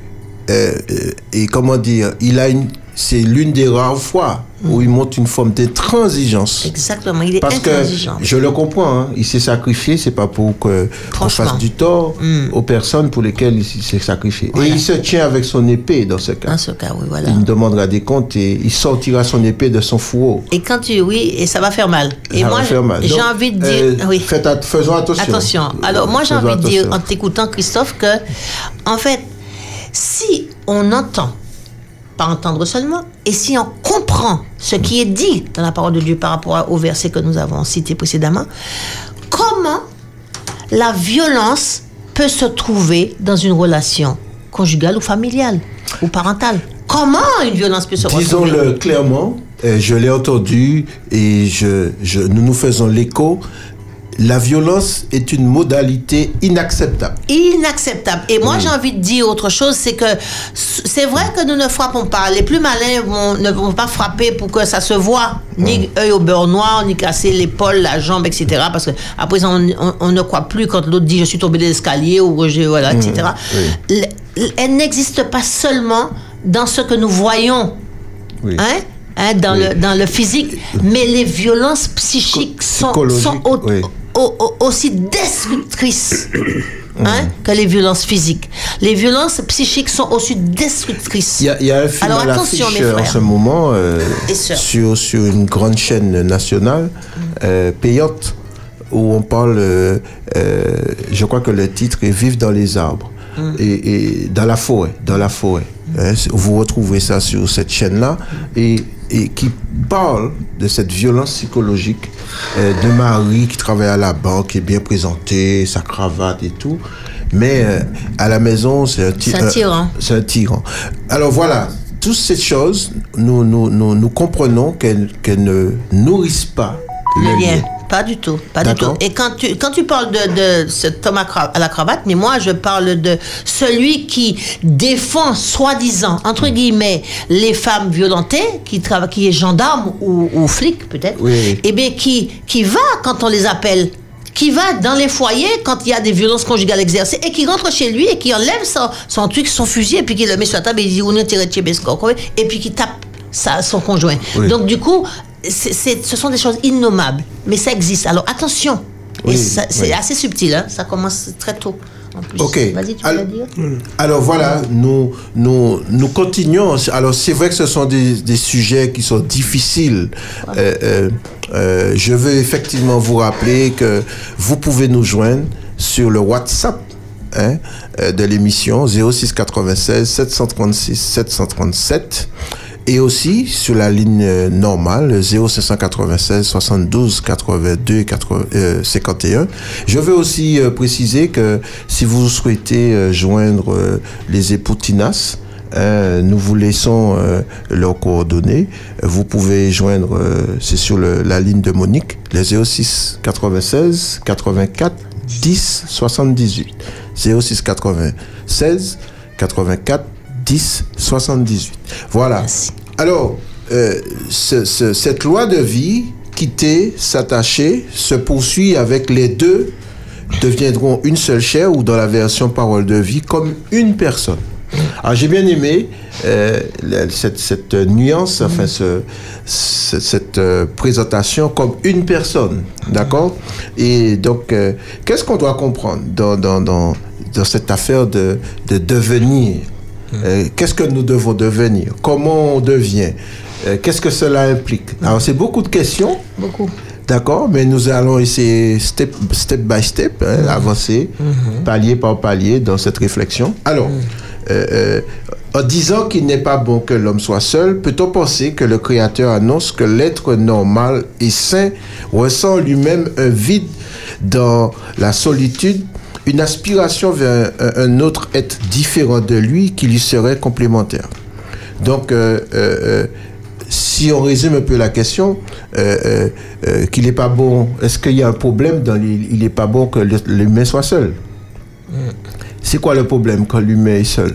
[0.51, 2.67] euh, euh, et comment dire, il a une,
[2.97, 6.65] c'est l'une des rares fois où il montre une forme d'intransigeance.
[6.65, 7.21] Exactement.
[7.23, 8.17] Il est Parce que intransigeant.
[8.21, 12.15] je le comprends, hein, il s'est sacrifié, c'est pas pour que qu'on fasse du tort
[12.53, 14.51] aux personnes pour lesquelles il s'est sacrifié.
[14.53, 14.69] Voilà.
[14.69, 16.49] Et il se tient avec son épée dans ce cas.
[16.51, 17.29] Dans ce cas, oui, voilà.
[17.29, 20.43] Il me demandera des comptes et il sortira son épée de son fourreau.
[20.51, 22.11] Et quand tu, oui, et ça va faire mal.
[22.33, 23.01] Et Ça moi, va faire mal.
[23.03, 24.19] j'ai envie de dire, euh, oui.
[24.19, 25.23] faites at- faisons attention.
[25.23, 25.63] Attention.
[25.83, 28.07] Alors, moi, j'ai envie de dire, en t'écoutant, Christophe, que,
[28.85, 29.19] en fait,
[29.91, 31.31] si on entend,
[32.17, 35.99] pas entendre seulement, et si on comprend ce qui est dit dans la parole de
[35.99, 38.45] Dieu par rapport au verset que nous avons cité précédemment,
[39.29, 39.81] comment
[40.71, 41.83] la violence
[42.13, 44.17] peut se trouver dans une relation
[44.51, 45.59] conjugale ou familiale
[46.01, 46.59] ou parentale?
[46.87, 48.23] Comment une violence peut se retrouver?
[48.23, 53.39] Disons-le clairement, je l'ai entendu et je, je, nous nous faisons l'écho.
[54.17, 57.15] La violence est une modalité inacceptable.
[57.27, 58.23] inacceptable.
[58.29, 60.05] Et moi, j'ai envie de dire autre chose, c'est que
[60.53, 62.29] c'est vrai que nous ne frappons pas.
[62.31, 66.11] Les plus malins vont- ne vont pas frapper pour que ça se voit, ni œil
[66.13, 68.45] au beurre noir, ni casser l'épaule, la jambe, etc.
[68.71, 71.57] Parce que après on, on- on ne croit plus quand l'autre dit je suis tombé
[71.57, 73.27] de l'escalier ou je voilà, etc.
[73.89, 74.07] L-
[74.57, 76.09] Elle n'existe pas seulement
[76.45, 77.73] dans ce que nous voyons,
[78.43, 78.55] Oui.
[78.59, 78.79] hein,
[79.17, 79.63] hein, dans, Oui.
[79.69, 83.81] le, dans le physique, mais les violences psychiques sont, sont au- oui.
[84.15, 86.29] Au- au- aussi destructrices
[86.99, 88.49] hein, que les violences physiques.
[88.81, 91.41] Les violences psychiques sont aussi destructrices.
[91.41, 93.17] Il y a, il y a un film Alors, à attention, mes euh, en ce
[93.19, 93.99] moment euh,
[94.55, 96.89] sur, sur une grande chaîne nationale
[97.43, 98.35] euh, payante
[98.91, 99.99] où on parle, euh,
[101.11, 103.11] je crois que le titre est Vivre dans les arbres
[103.59, 103.93] et,
[104.23, 105.63] et dans la forêt, dans la forêt.
[105.97, 108.17] Hein, c'est- vous retrouvez ça sur cette chaîne-là
[108.55, 108.77] et,
[109.09, 109.51] et qui
[109.89, 112.09] parle de cette violence psychologique
[112.57, 116.49] euh, de Marie qui travaille à la banque, qui est bien présentée, sa cravate et
[116.49, 116.77] tout.
[117.33, 117.79] Mais euh,
[118.17, 119.87] à la maison, c'est un, ti- C'est un euh, tyran.
[119.99, 120.63] c'est un tyran.
[121.09, 121.67] Alors voilà,
[121.99, 126.79] toutes ces choses, nous, nous, nous, nous comprenons qu'elles ne nourrissent pas
[127.23, 127.61] Le lien.
[127.89, 128.93] Pas du tout, pas du tout.
[128.99, 132.39] Et quand tu, quand tu parles de, de cet homme à, la cravate, mais moi
[132.39, 138.81] je parle de celui qui défend, soi-disant, entre guillemets, les femmes violentées, qui,
[139.11, 143.27] qui est gendarme ou, ou flic peut-être, Oui, et bien qui, qui va quand on
[143.27, 143.89] les appelle
[144.33, 147.45] qui va dans les foyers quand il y a des violences conjugales exercées et qui
[147.45, 150.35] rentre chez lui et qui enlève son, son truc, son fusil et puis qui le
[150.35, 152.71] met sur la table et il dit on est tiré de chez et puis qui
[152.71, 152.89] tape
[153.31, 154.17] sa- son conjoint.
[154.37, 154.47] Oui.
[154.47, 155.07] Donc du coup,
[155.49, 158.05] c'est- c'est- ce sont des choses innommables, mais ça existe.
[158.07, 158.75] Alors attention,
[159.23, 159.93] et Oui, ça- c'est oui.
[159.93, 161.77] assez subtil, hein, ça commence très tôt.
[162.17, 162.39] En plus.
[162.39, 162.57] Ok.
[162.73, 163.45] Vas-y, tu Alors- dire
[163.97, 166.77] Alors voilà, nous, nous, nous continuons.
[166.93, 170.09] Alors c'est vrai que ce sont des, des sujets qui sont difficiles.
[170.55, 171.09] Euh, euh,
[171.53, 174.01] euh, je veux effectivement vous rappeler que
[174.37, 175.43] vous pouvez nous joindre
[175.77, 176.79] sur le WhatsApp
[177.35, 177.57] hein,
[178.13, 182.29] de l'émission 06 96 736 737
[182.87, 189.47] et aussi sur la ligne euh, normale 0596 72 82 80, euh, 51.
[189.87, 193.99] Je veux aussi euh, préciser que si vous souhaitez joindre
[194.29, 195.37] les époux Tinas,
[195.75, 197.17] hein, nous vous laissons
[197.69, 198.67] leurs coordonnées.
[199.03, 200.19] Vous pouvez joindre,
[200.59, 204.93] c'est sur le- la ligne de Monique, le 06 96 84
[205.41, 206.67] 10 78.
[207.15, 208.97] 06 96
[209.37, 210.05] 84
[210.45, 211.71] 10 78.
[212.11, 212.41] Voilà.
[212.41, 212.71] Merci.
[212.97, 213.37] Alors,
[213.71, 213.95] euh,
[214.29, 216.05] ce- ce- cette loi de vie,
[216.35, 219.71] quitter, s'attacher, se poursuit avec les deux
[220.41, 224.37] deviendront une seule chair ou dans la version parole de vie comme une personne.
[225.03, 225.87] Alors j'ai bien aimé
[226.25, 226.59] euh,
[227.09, 229.01] cette, cette nuance, enfin ce-
[229.45, 233.35] ce- cette euh, présentation comme une personne, d'accord?
[233.77, 234.73] Et donc euh,
[235.05, 236.93] qu'est-ce qu'on doit comprendre dans, dans, dans,
[237.33, 239.57] dans cette affaire de, de devenir
[240.13, 241.93] euh, Qu'est-ce que nous devons devenir?
[242.01, 243.13] Comment on devient?
[243.67, 244.89] Euh, Qu'est-ce que cela implique?
[245.01, 246.17] Alors c'est beaucoup de questions.
[246.37, 246.69] Beaucoup.
[247.07, 251.09] D'accord, mais nous allons essayer step, step by step, hein, avancer
[251.63, 253.53] palier par palier dans cette réflexion.
[253.63, 253.89] Alors,
[254.49, 255.01] euh, euh,
[255.53, 259.31] en disant qu'il n'est pas bon que l'homme soit seul, peut-on penser que le Créateur
[259.31, 261.69] annonce que l'être normal et sain
[262.11, 263.67] ressent lui-même un vide
[264.21, 265.85] dans la solitude,
[266.25, 271.07] une aspiration vers un, un autre être différent de lui qui lui serait complémentaire.
[271.83, 273.05] Donc, euh, euh, euh,
[273.69, 275.37] si on résume un peu la question,
[275.77, 276.29] euh,
[276.91, 279.87] qu'il n'est pas bon, est-ce qu'il y a un problème dans Il n'est pas bon
[279.87, 281.13] que le- l'humain soit seul?
[282.61, 284.33] C'est quoi le problème quand l'humain est seul?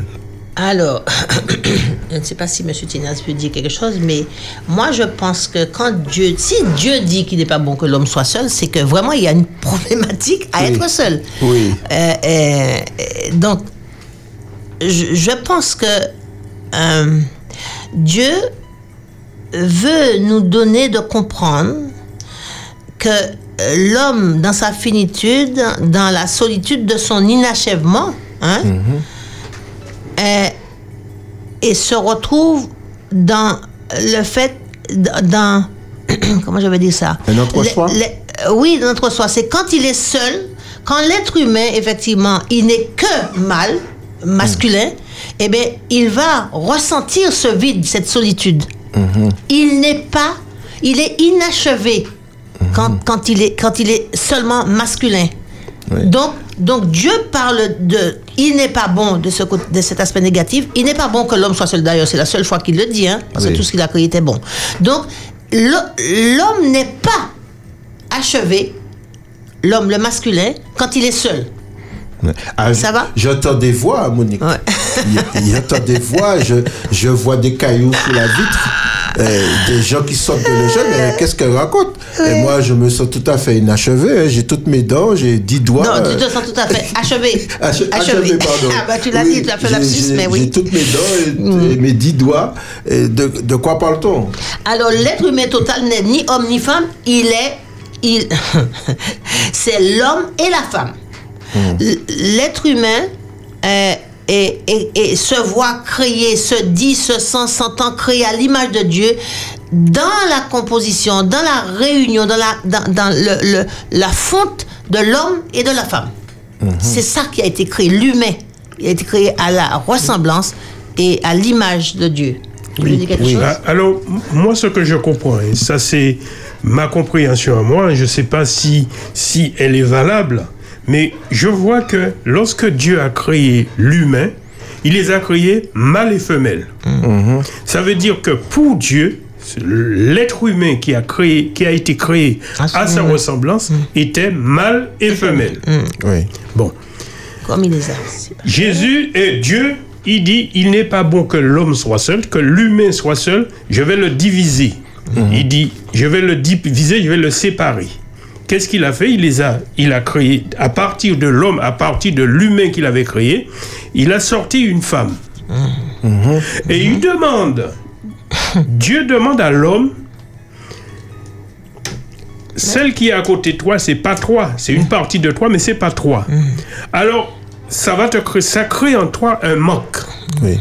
[0.57, 1.05] Alors,
[2.11, 2.73] je ne sais pas si M.
[2.73, 4.27] Tinas peut dire quelque chose, mais
[4.69, 8.07] moi je pense que quand Dieu, si Dieu dit qu'il n'est pas bon que l'homme
[8.07, 10.67] soit seul, c'est que vraiment il y a une problématique à Oui.
[10.75, 11.23] être seul.
[11.43, 11.75] Oui.
[11.93, 12.79] Euh, euh,
[13.35, 13.61] donc,
[14.81, 15.87] je, je pense que
[16.75, 17.21] euh,
[17.95, 18.33] Dieu
[19.53, 21.75] veut nous donner de comprendre
[22.99, 23.09] que
[23.93, 28.63] l'homme, dans sa finitude, dans la solitude de son inachèvement, hein,
[30.21, 30.49] euh,
[31.63, 32.69] et se retrouve
[33.13, 33.59] dans
[33.99, 34.57] le fait,
[34.93, 35.65] dans,
[36.45, 37.19] comment je vais dire ça?
[37.29, 39.29] Un autre euh, Oui, dans notre soi.
[39.29, 40.49] C'est quand il est seul,
[40.85, 43.79] quand l'être humain, effectivement, il n'est que mâle,
[44.25, 44.91] masculin,
[45.39, 48.63] eh bien, il va ressentir ce vide, cette solitude.
[49.49, 50.35] Il n'est pas,
[50.83, 52.07] il est inachevé
[52.75, 55.27] quand, quand, il est, quand il est seulement masculin.
[55.91, 56.07] Oui.
[56.07, 60.67] Donc, donc Dieu parle de, il n'est pas bon de, ce, de cet aspect négatif.
[60.77, 61.83] Il n'est pas bon que l'homme soit seul.
[61.83, 63.53] D'ailleurs, c'est la seule fois qu'il le dit, hein, parce Oui.
[63.53, 64.39] que tout ce qu'il a créé était bon.
[64.81, 65.03] Donc,
[65.53, 67.31] l'homme n'est pas
[68.17, 68.75] achevé,
[69.65, 71.47] l'homme, le masculin, quand il est seul.
[72.57, 73.09] Ah, Ça va?
[73.17, 74.43] J'entends des voix, Monique.
[74.45, 74.61] Ouais.
[75.07, 76.57] Il- J'entends des voix, je,
[76.93, 78.69] je vois des cailloux sous la vitre,
[79.19, 81.95] euh, des gens qui sortent de l'échelle, mais qu'est-ce qu'elle raconte?
[82.27, 85.39] Et moi, je me sens tout à fait inachevé, hein, j'ai toutes mes dents, j'ai
[85.39, 85.85] dix doigts.
[85.87, 87.49] Non, tu euh, te sens tout à fait achevé.
[87.61, 88.69] Ache- achevé, pardon.
[88.79, 90.41] Ah, bah, tu l'as Oui, dit, tu as fait j'ai- j'ai- mais J'ai oui.
[90.47, 90.51] Mm.
[90.51, 92.55] toutes mes dents et, et mes dix doigts.
[92.87, 94.29] Et de, de quoi parle-t-on?
[94.65, 97.57] Alors, l'être humain total n'est ni homme ni femme, il est.
[98.03, 98.27] Il,
[99.53, 100.93] c'est l'homme et la femme.
[101.79, 103.03] L'être humain
[103.65, 103.95] euh,
[105.17, 109.11] se voit créé, se dit, se sent, s'entend créé à l'image de Dieu
[109.73, 114.99] dans la composition, dans la réunion, dans la, dans, dans le, le- la fonte de
[114.99, 116.11] l'homme et de la femme.
[116.79, 118.35] C'est ça qui a été créé, l'humain.
[118.79, 120.53] Il a été créé à la ressemblance
[120.99, 122.37] et à l'image de Dieu.
[122.83, 123.07] Oui.
[123.43, 124.01] Ah, Alors,
[124.33, 126.19] moi, ce que je comprends, et ça c'est
[126.63, 130.47] ma compréhension à moi, je ne sais pas si, si elle est valable,
[130.91, 134.31] mais je vois que lorsque Dieu a créé l'humain,
[134.83, 136.67] il les a créés mâles et femelles.
[137.65, 139.21] Ça veut dire que pour Dieu,
[139.65, 144.91] l'être humain qui a, créé, qui a été créé À à sa ressemblance était mâle
[145.01, 145.61] et femelle.
[146.03, 146.27] Oui.
[146.57, 146.73] Bon.
[147.47, 147.95] Comme il les a.
[148.45, 149.77] Jésus est Dieu.
[150.07, 153.47] Il dit, il n'est pas bon que l'homme soit seul, que l'humain soit seul.
[153.69, 154.75] Je vais le diviser.
[155.31, 157.89] Il dit, je vais le diviser, je vais le séparer.
[158.51, 159.13] Qu'est-ce qu'il a fait?
[159.13, 162.85] Il les a, il a créé à partir de l'homme, à partir de l'humain qu'il
[162.85, 163.49] avait créé.
[163.95, 165.15] Il a sorti une femme.
[166.69, 167.73] Et il demande,
[168.67, 169.93] Dieu demande à l'homme,
[172.57, 175.49] celle qui est à côté de toi, c'est pas toi, c'est une partie de toi,
[175.49, 176.27] mais c'est pas toi.
[176.93, 179.99] Alors, ça va te créer, ça crée en toi un manque.
[180.43, 180.59] Oui.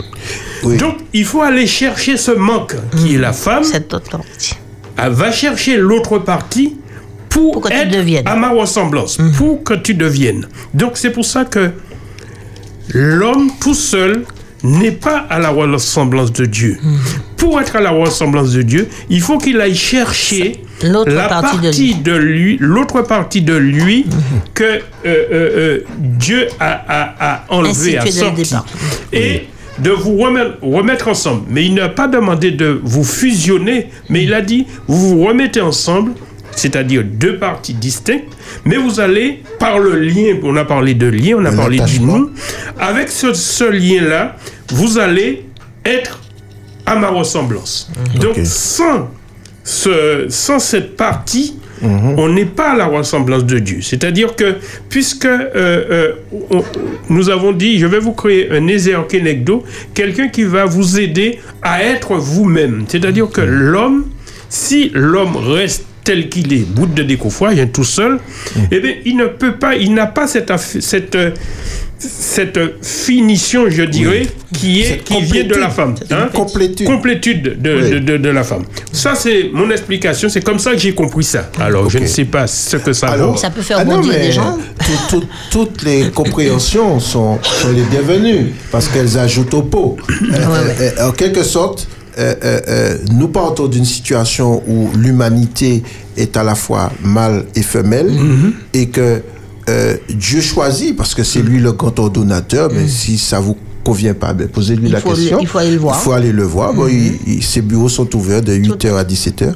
[0.61, 0.77] Oui.
[0.77, 3.63] Donc, il faut aller chercher ce manque qui est la femme.
[3.63, 4.53] Cette autre partie.
[4.95, 6.77] Elle va chercher l'autre partie
[7.29, 8.27] pour, Pour que tu être deviennes.
[8.27, 10.47] à ma ressemblance, pour que tu deviennes.
[10.73, 11.71] Donc, c'est pour ça que
[12.93, 14.23] l'homme tout seul
[14.63, 16.77] n'est pas à la ressemblance de Dieu.
[17.37, 21.57] Pour être à la ressemblance de Dieu, il faut qu'il aille chercher L'autre la partie
[21.57, 21.95] de partie lui.
[21.95, 24.05] de lui, l'autre partie de lui
[24.53, 28.53] que euh, euh, euh, Dieu a, a, a enlevé, sorti.
[29.13, 29.47] Et
[29.79, 31.43] de vous remettre, remettre ensemble.
[31.49, 35.61] Mais il n'a pas demandé de vous fusionner, mais il a dit, vous vous remettez
[35.61, 36.11] ensemble,
[36.59, 38.27] c'est-à-dire deux parties distinctes,
[38.65, 41.99] mais vous allez, par le lien, on a parlé de lien, on a parlé du
[42.01, 42.31] nous,
[42.77, 44.35] avec ce, ce lien-là,
[44.71, 45.45] vous allez
[45.85, 46.19] être
[46.85, 47.89] à ma ressemblance.
[48.19, 48.45] Donc, Ok.
[48.45, 49.09] sans,
[49.63, 53.77] ce, sans cette partie, on n'est pas à la ressemblance de Dieu.
[53.81, 54.55] C'est-à-dire que,
[54.89, 56.11] puisque euh, euh,
[56.51, 56.63] on-
[57.09, 59.63] nous avons dit, je vais vous créer un Ezer Kenegdo,
[59.93, 62.83] quelqu'un qui va vous aider à être vous-même.
[62.89, 64.07] C'est-à-dire que l'homme,
[64.49, 68.17] si l'homme reste tel qu'il est, bout de décoffrage, hein, tout seul,
[68.71, 71.15] eh bien, il ne peut pas, il n'a pas cette, cette,
[71.99, 75.93] cette finition, je dirais, qui, est, qui vient de la femme.
[76.09, 76.29] Hein.
[76.33, 76.87] complétude.
[76.87, 77.89] Complétude de, Oui.
[77.91, 78.63] de, de- de la femme.
[78.91, 80.29] Ça, c'est mon explication.
[80.29, 81.51] C'est comme ça que j'ai compris ça.
[81.59, 83.37] Alors, je ne sais pas ce que ça Alors, vaut.
[83.37, 84.57] Ça peut faire ah bondir des gens.
[84.79, 89.97] tout- tout- toutes les compréhensions sont, sont les bienvenues parce qu'elles ajoutent au pot.
[90.09, 91.87] Euh, euh, euh, en quelque sorte,
[92.19, 95.83] euh, euh, euh, nous partons d'une situation où l'humanité
[96.17, 98.51] est à la fois mâle et femelle Mm-hmm.
[98.73, 99.21] et que
[99.69, 102.69] euh, Dieu choisit parce que c'est lui le grand ordonnateur.
[102.73, 104.87] Mais si ça vous convient pas, ben, posez-lui.
[104.87, 105.37] Il la faut question.
[105.39, 105.97] il faut aller le voir.
[105.99, 106.73] Il faut aller le voir.
[106.73, 109.53] Bon, il- il- ses bureaux sont ouverts de 8h à 17h.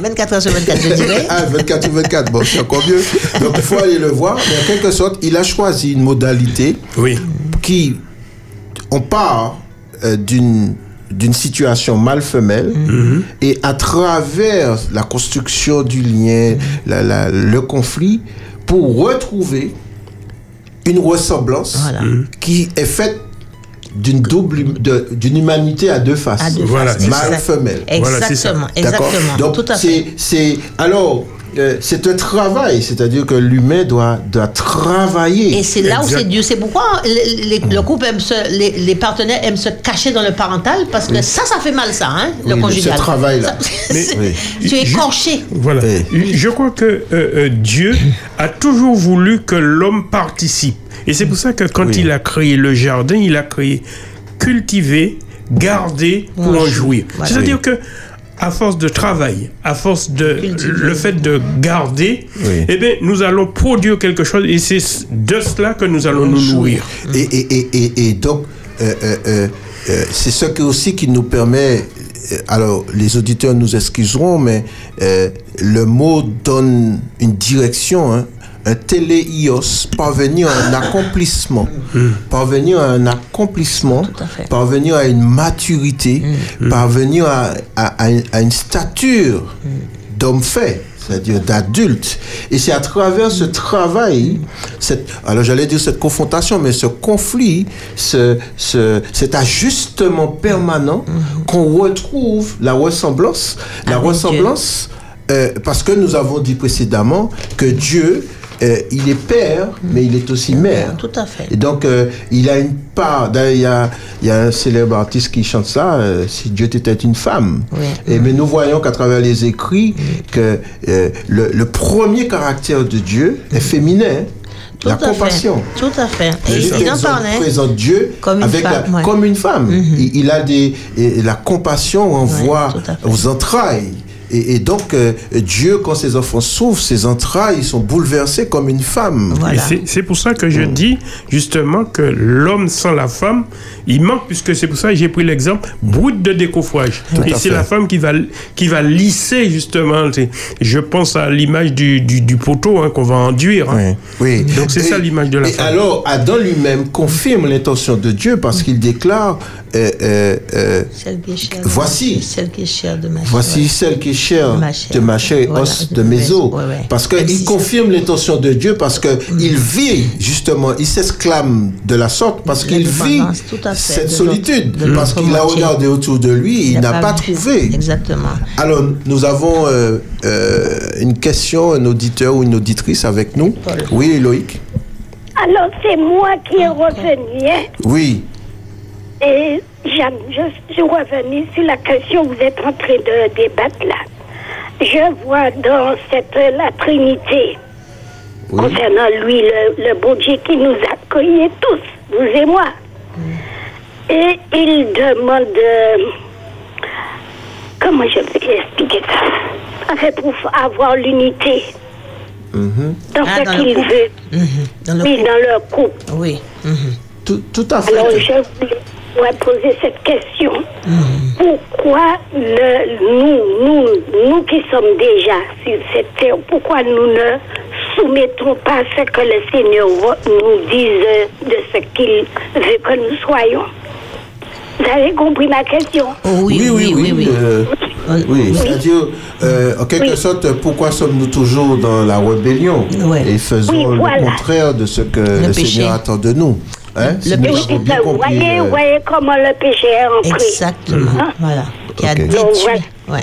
[0.00, 1.26] 24 heures sur 24, je dirais.
[1.30, 3.00] Ah, 24 ou 24, bon, c'est encore mieux.
[3.40, 4.36] Donc, il faut aller le voir.
[4.36, 7.18] Mais en quelque sorte, il a choisi une modalité Oui.
[7.62, 7.96] qui,
[8.90, 9.58] on part
[10.02, 10.74] euh, d'une
[11.10, 12.72] d'une situation mâle-femelle
[13.40, 16.56] et à travers la construction du lien,
[16.86, 18.20] la- la- le conflit,
[18.66, 19.74] pour retrouver
[20.86, 22.00] une ressemblance Voilà.
[22.40, 23.20] qui est faite
[23.94, 27.06] d'une double de- d'une humanité à deux faces À deux Voilà, faces.
[27.06, 27.38] Voilà,
[28.26, 28.54] c'est ça.
[28.74, 29.12] Exactement, D'accord.
[29.38, 30.06] Donc, Tout à fait.
[30.16, 31.24] c'est, c'est, alors,
[31.58, 35.58] euh, c'est un travail, c'est-à-dire que l'humain doit, doit travailler.
[35.58, 36.42] Et c'est là où c'est Dieu.
[36.42, 40.22] C'est pourquoi les, les- le couple aime se, les, les partenaires aiment se cacher dans
[40.22, 42.92] le parental parce que ça, ça fait mal, ça, hein, le Oui, conjugal.
[42.94, 43.56] ce travail-là.
[43.60, 44.34] Ça- Mais- c'est- Oui.
[44.68, 45.44] Tu es écorché.
[45.50, 45.82] Voilà.
[46.12, 46.32] Oui.
[46.34, 47.94] Je crois que euh, euh, Dieu
[48.38, 50.76] a toujours voulu que l'homme participe.
[51.06, 51.96] Et c'est pour ça que quand Oui.
[51.98, 53.82] il a créé le jardin, il a créé
[54.38, 55.18] cultiver,
[55.50, 57.04] garder pour en jouir.
[57.16, 57.30] Voilà.
[57.30, 57.78] C'est-à-dire que
[58.38, 62.64] à force de travail, à force de le fait de garder, Oui.
[62.68, 64.78] eh bien, nous allons produire quelque chose et c'est
[65.10, 66.82] de cela que nous allons nous nourrir.
[67.14, 68.44] Et, et, et, et, et donc,
[68.80, 69.48] euh, euh,
[69.88, 71.84] euh, c'est ce que aussi qui nous permet.
[72.48, 74.64] Alors, les auditeurs nous excuseront, mais
[75.02, 75.28] euh,
[75.60, 78.12] le mot donne une direction.
[78.14, 78.26] Hein,
[78.66, 81.68] un téléios, parvenir à un accomplissement,
[82.30, 84.02] parvenir à un accomplissement,
[84.38, 86.22] à parvenir à une maturité,
[86.70, 89.54] parvenir à, à, à une, à une stature
[90.18, 92.18] d'homme fait, c'est-à-dire d'adulte.
[92.50, 94.40] Et c'est à travers ce travail,
[94.80, 97.66] cette, alors j'allais dire cette confrontation, mais ce conflit,
[97.96, 101.04] ce, ce, cet ajustement permanent
[101.46, 104.88] qu'on retrouve la ressemblance, la Avec ressemblance,
[105.30, 108.26] euh, parce que nous avons dit précédemment que Dieu,
[108.62, 110.94] euh, il est père, mais il est aussi mère.
[110.96, 111.46] Tout à fait.
[111.50, 113.30] Et donc, euh, il a une part.
[113.30, 113.90] D'ailleurs, il y a,
[114.22, 117.64] il y a un célèbre artiste qui chante ça, euh, si Dieu était une femme.
[117.72, 117.86] Oui.
[118.06, 119.94] Et, mais nous voyons qu'à travers les écrits,
[120.30, 120.58] que
[121.28, 124.24] le, le premier caractère de Dieu est féminin.
[124.80, 125.06] Tout la fait.
[125.06, 125.62] compassion.
[125.76, 126.30] Tout à fait.
[126.52, 127.38] Et Dieu il en parlait.
[127.40, 129.02] présente Dieu Comme une avec la- femme, ouais.
[129.02, 129.68] comme une femme.
[129.72, 132.68] il, il a des, et la compassion, on Ouais, voit
[133.04, 133.94] aux entrailles
[134.30, 138.80] Et, et donc, euh, Dieu, quand ses enfants souffrent, ses entrailles sont bouleversées comme une
[138.80, 139.34] femme.
[139.36, 139.62] Et Voilà.
[139.84, 140.98] c'est- pour ça que je dis
[141.30, 143.44] justement que l'homme sans la femme,
[143.86, 147.02] il manque, puisque c'est pour ça que j'ai pris l'exemple brut de décoffrage.
[147.22, 148.12] à Et c'est la femme qui va,
[148.56, 150.10] qui va lisser justement.
[150.60, 153.70] Je pense à l'image du, du, du poteau hein, qu'on va enduire.
[153.70, 153.94] hein.
[154.20, 154.44] Oui.
[154.44, 155.66] Donc c'est ça l'image de la et femme.
[155.66, 159.38] alors, Adam lui-même confirme l'intention de Dieu parce qu'il déclare
[159.74, 162.16] euh, euh, euh, Celle qui est chère de Voici.
[162.16, 164.90] ma- Celle qui est chère de ma Voici celle qui est chère De ma chair.
[164.94, 166.30] de ma chair et Voilà, os de de mes os.
[166.30, 166.84] os, ouais, ouais.
[166.88, 172.08] Parce qu'il si confirme l'intention de Dieu, parce qu'il vit, justement, il s'exclame de la
[172.08, 175.42] sorte, parce qu'il vit dépendance, tout à fait, cette de solitude, de parce qu'il a
[175.42, 177.34] regardé autour de lui, il n'a pas vu.
[177.34, 177.64] trouvé.
[177.74, 178.28] Exactement.
[178.58, 183.50] Alors, nous avons euh, euh, une question, un auditeur ou une auditrice avec nous.
[183.50, 183.82] Paul.
[183.92, 184.60] Oui, Loïc.
[185.36, 187.48] Alors, c'est moi qui est revenu.
[187.48, 187.64] hein.
[187.84, 188.22] Oui.
[189.26, 193.84] Et Jeanne, je suis revenue sur la question que vous êtes en train de débattre
[193.86, 193.94] là.
[194.80, 197.56] Je vois dans cette, la Trinité,
[198.50, 198.62] Oui.
[198.62, 201.80] concernant lui, le, le bon Dieu qui nous a accueillis tous,
[202.16, 202.64] vous et moi.
[204.10, 205.96] Et il demande, euh,
[207.80, 209.92] comment je vais expliquer ça?
[209.92, 211.62] En fait, pour avoir l'unité
[212.52, 214.66] dans Ah, ce dans le qu'il veut, Mhm.
[214.86, 216.04] Dans le oui, dans leur couple.
[216.14, 216.40] Oui.
[216.64, 216.74] Mhm.
[217.24, 218.20] Tout, tout à Alors, fait.
[218.20, 218.76] je voulais
[219.20, 220.52] ouais, poser cette question.
[221.38, 227.38] Pourquoi le, nous, nous, nous qui sommes déjà sur cette terre, pourquoi nous ne
[227.96, 229.88] soumettons pas ce que le Seigneur
[230.26, 232.24] nous dise de ce qu'il
[232.54, 233.62] veut que nous soyons?
[234.78, 236.06] Vous avez compris ma question?
[236.24, 237.28] Oh, oui, oui, oui, oui.
[237.32, 237.64] euh,
[238.28, 239.06] oui, c'est-à-dire,
[239.44, 240.16] euh, en quelque Oui.
[240.16, 242.84] sorte, pourquoi sommes-nous toujours dans la rébellion?
[243.04, 243.22] Ouais.
[243.26, 245.52] et faisons Oui, le contraire de ce que le.
[245.52, 246.58] Seigneur attend de nous
[246.96, 247.16] hein?
[247.20, 247.62] Si Le péché.
[247.70, 247.96] Oui, bien.
[248.04, 251.10] Vous compris, voyez, euh, vous voyez comment le péché est entré Exactement.
[251.40, 251.64] Voilà.
[251.96, 252.16] Qui a Ok.
[252.28, 252.82] détruit.
[253.08, 253.20] Ouais.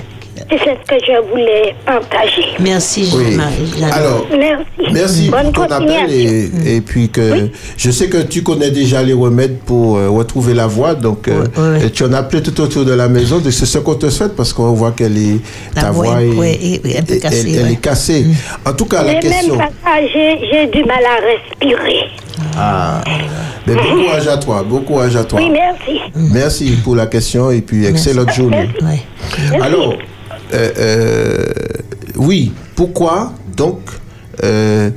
[0.49, 2.43] C'est ce que je voulais partager.
[2.59, 3.35] Merci, Oui.
[3.35, 3.91] Marie-Jeanne.
[3.91, 4.93] Alors, Merci.
[4.93, 9.01] Merci Bonne pour ton appel et, et puis que je sais que tu connais déjà
[9.03, 11.45] les remèdes pour euh, retrouver la voix donc euh,
[11.93, 14.35] tu en as appelé tout autour de la maison donc c'est ce qu'on te souhaite
[14.35, 15.37] parce qu'on voit qu'elle est
[15.75, 17.63] La ta voix voix est- est, ouais, est- est un peu est- cassée, elle, elle
[17.67, 17.71] ouais.
[17.73, 18.25] est cassée
[18.65, 19.69] en tout cas la question même
[20.13, 21.19] j'ai du mal à
[21.61, 21.99] respirer.
[22.57, 23.01] Ah,
[23.67, 25.99] mais bon courage à toi bon courage à toi Oui, merci.
[26.15, 28.69] merci pour la question et puis excellente journée.
[28.81, 29.55] Merci.
[29.61, 29.93] Alors,
[30.53, 31.45] euh, euh,
[32.17, 33.79] oui, pourquoi donc
[34.43, 34.89] euh,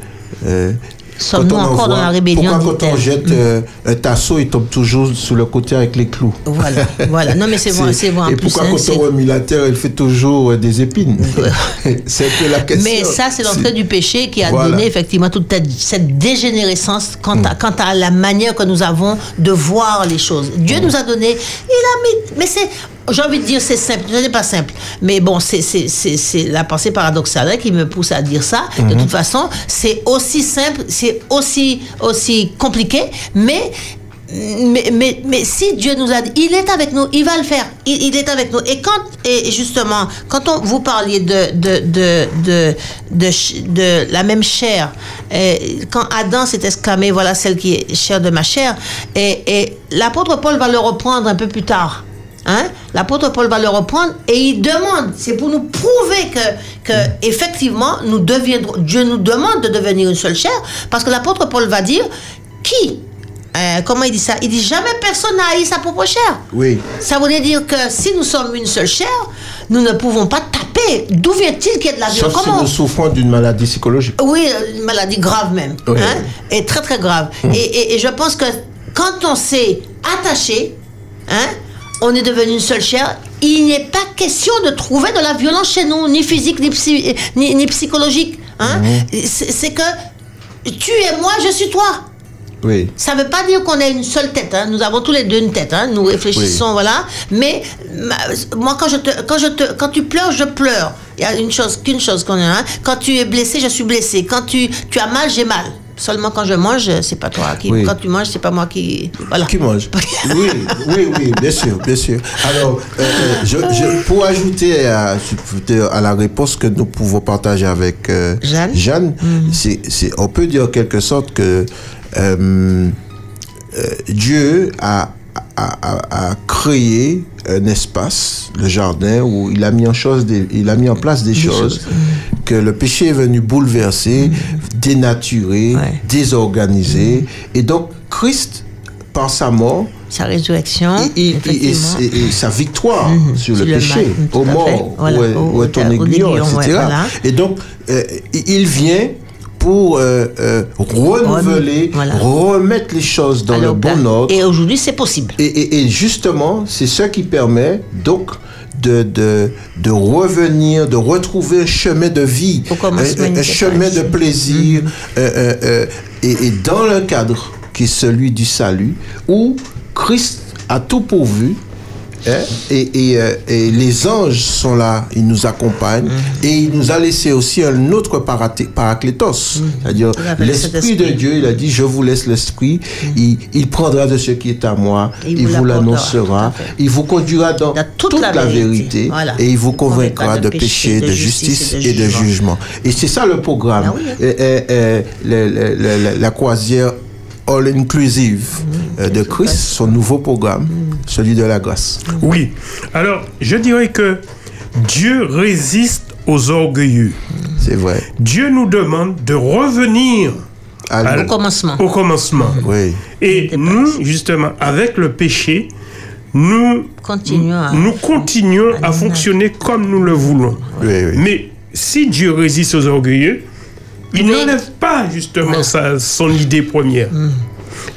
[0.47, 0.73] euh,
[1.19, 4.49] Sommes-nous quand on encore dans la rébellion, Pourquoi quand on jette euh, un tasseau, il
[4.49, 7.35] tombe toujours sur le côté avec les clous Voilà, voilà.
[7.35, 8.33] Non, mais c'est vrai, c'est vrai.
[8.33, 11.17] Et plus, pourquoi hein, quand on remet la terre, elle fait toujours euh, des épines
[12.07, 12.91] C'est un peu la question.
[12.91, 14.71] Mais ça, c'est l'entrée du péché qui a Voilà.
[14.71, 19.17] donné effectivement toute cette- cette dégénérescence quant à, quant à la manière que nous avons
[19.39, 20.51] de voir les choses.
[20.57, 22.69] Dieu nous a donné, il a mis, mais c'est,
[23.11, 24.73] j'ai envie de dire c'est simple, ce n'est pas simple.
[25.03, 28.43] Mais bon, c'est, c'est, c'est, c'est la pensée paradoxale hein, qui me pousse à dire
[28.43, 28.65] ça.
[28.79, 33.03] De toute façon, c'est aussi simple, c'est aussi, aussi compliqué,
[33.35, 33.73] mais
[34.33, 37.45] mais, mais, mais si Dieu nous a dit, il est avec nous, il va le
[37.45, 38.59] faire, il, il est avec nous.
[38.67, 38.91] Et quand,
[39.25, 42.27] et justement, quand on, vous parliez de, de, de,
[43.13, 43.31] de,
[43.69, 44.91] de, la même chair,
[45.91, 48.75] quand Adam s'est exclamé, voilà celle qui est chair de ma chair,
[49.15, 52.05] et, et l'apôtre Paul va le reprendre un peu plus tard.
[52.47, 52.65] Hein?
[52.93, 56.93] L'apôtre Paul va le reprendre et il demande, c'est pour nous prouver que, que
[57.23, 60.53] effectivement, nous deviendrons, Dieu nous demande de devenir une seule chair,
[60.91, 62.05] parce que l'apôtre Paul va dire,
[62.63, 63.01] qui
[63.57, 64.35] euh, comment il dit ça?
[64.43, 66.41] Il dit jamais personne n'a haï sa propre chair.
[66.53, 66.81] Oui.
[66.99, 69.07] Ça voulait dire que si nous sommes une seule chair,
[69.71, 71.07] nous ne pouvons pas taper.
[71.09, 74.21] D'où vient-il qu'il y ait de la violence Sauf si nous souffrons d'une maladie psychologique.
[74.23, 75.77] oui, une maladie grave même.
[75.87, 75.99] Oui.
[76.01, 77.29] Hein, et très très grave.
[77.45, 78.45] Et, et- et je pense que
[78.93, 79.81] quand on s'est
[80.19, 80.75] attaché,
[81.31, 81.49] hein,
[82.01, 85.71] on est devenu une seule chair, il n'est pas question de trouver de la violence
[85.73, 88.39] chez nous, ni physique, ni, psy- ni, ni psychologique.
[88.59, 88.81] Hein.
[89.13, 89.83] C'est c'est que
[90.65, 92.05] tu es moi, je suis toi.
[92.63, 92.89] Oui.
[92.97, 94.55] Ça ne veut pas dire qu'on a une seule tête.
[94.55, 94.67] hein.
[94.71, 95.75] Nous avons tous les deux une tête.
[95.75, 95.89] hein.
[95.93, 97.05] Nous réfléchissons, voilà.
[97.31, 97.63] Mais
[97.93, 98.17] ma-
[98.57, 100.95] moi, quand, je te, quand, je te, quand tu pleures, je pleure.
[101.19, 102.45] Il y a une chose, qu'une chose qu'on a.
[102.61, 102.65] hein.
[102.83, 104.25] Quand tu es blessé, je suis blessé.
[104.25, 105.67] Quand tu, tu as mal, j'ai mal.
[105.97, 107.71] Seulement quand je mange, c'est pas toi qui.
[107.71, 107.85] Oui.
[107.85, 109.11] Quand tu manges, c'est pas moi qui.
[109.29, 109.45] Voilà.
[109.47, 109.89] Qui mange?
[110.35, 110.49] Oui,
[110.89, 112.19] oui, oui, bien sûr, bien sûr.
[112.49, 115.17] Alors, euh, euh, je, je- pour ajouter à,
[115.93, 118.37] à la réponse que nous pouvons partager avec euh,
[118.75, 119.15] Jeanne.
[119.89, 121.65] c'est- on peut dire en quelque sorte que
[122.17, 122.91] euh,
[124.09, 125.11] Dieu a,
[125.57, 130.47] a, a- a créé un espace, le jardin, où il a mis en, chose des-
[130.51, 131.83] il a mis en place des, choses,
[132.45, 134.31] que le péché est venu bouleverser,
[134.77, 136.01] dénaturer, Ouais.
[136.09, 137.27] désorganiser.
[137.55, 138.65] Et donc, Christ,
[139.13, 141.99] par sa mort, Sa résurrection, et, et- et- effectivement.
[142.01, 143.37] et- et sa victoire Mhm.
[143.37, 146.37] sur, Sur le le péché, mal, au mort, Voilà, où, est- où est ton aiguillon,
[146.37, 146.57] etc.
[146.57, 147.07] ouais, voilà.
[147.25, 147.59] Et donc,
[147.91, 148.03] euh,
[148.33, 149.09] il vient
[149.65, 152.15] pour euh, euh, renouveler, Voilà.
[152.17, 154.05] remettre les choses dans le bon place.
[154.05, 154.35] ordre.
[154.35, 155.33] Et aujourd'hui, c'est possible.
[155.39, 158.31] Et, et- et justement, c'est ce qui permet donc
[158.83, 159.51] de, de,
[159.83, 164.83] de revenir, de retrouver un chemin de vie, un, chemin de plaisir,
[165.17, 165.31] euh,
[165.63, 165.87] euh,
[166.23, 168.95] et, et dans le cadre qui est celui du salut,
[169.27, 169.57] où
[169.95, 171.57] Christ a tout pourvu.
[172.27, 172.31] Hein,
[172.71, 176.09] et, et, euh, et les anges sont là, ils nous accompagnent,
[176.43, 179.33] et il nous a laissé aussi un autre paraclétos,
[179.83, 181.05] c'est-à-dire à fait, l'Esprit de.
[181.15, 182.81] Dieu, il a dit, je vous laisse l'Esprit,
[183.17, 187.05] il, il prendra de ce qui est à moi, Et il vous l'annoncera, il vous
[187.05, 189.35] conduira dans, Dans toute, la, vérité, Voilà.
[189.39, 192.59] et il vous convaincra de péché, de justice et de jugement.
[192.85, 193.85] Et c'est ça le programme.
[193.87, 194.03] Ah oui,
[194.71, 195.03] hein.
[196.19, 196.93] La croisière
[197.47, 198.47] all inclusive
[198.99, 200.67] euh, de Christ, son nouveau programme,
[201.07, 202.01] celui de la grâce.
[202.23, 202.53] Oui.
[202.95, 204.19] Alors, je dirais que
[204.89, 207.13] Dieu résiste aux orgueilleux.
[207.59, 208.03] C'est vrai.
[208.19, 210.33] Dieu nous demande de revenir.
[210.91, 211.77] Au commencement.
[211.81, 212.51] au commencement.
[212.65, 212.93] Oui.
[213.23, 215.69] Et nous, justement, avec le péché,
[216.35, 220.57] nous Continuons à- nous continuons à à- fonctionner comme nous le voulons.
[220.83, 221.17] Oui, oui.
[221.19, 223.45] Mais si Dieu résiste aux orgueilleux,
[224.15, 227.13] il Mais- n'enlève pas justement sa- son idée première.
[227.13, 227.31] Mm.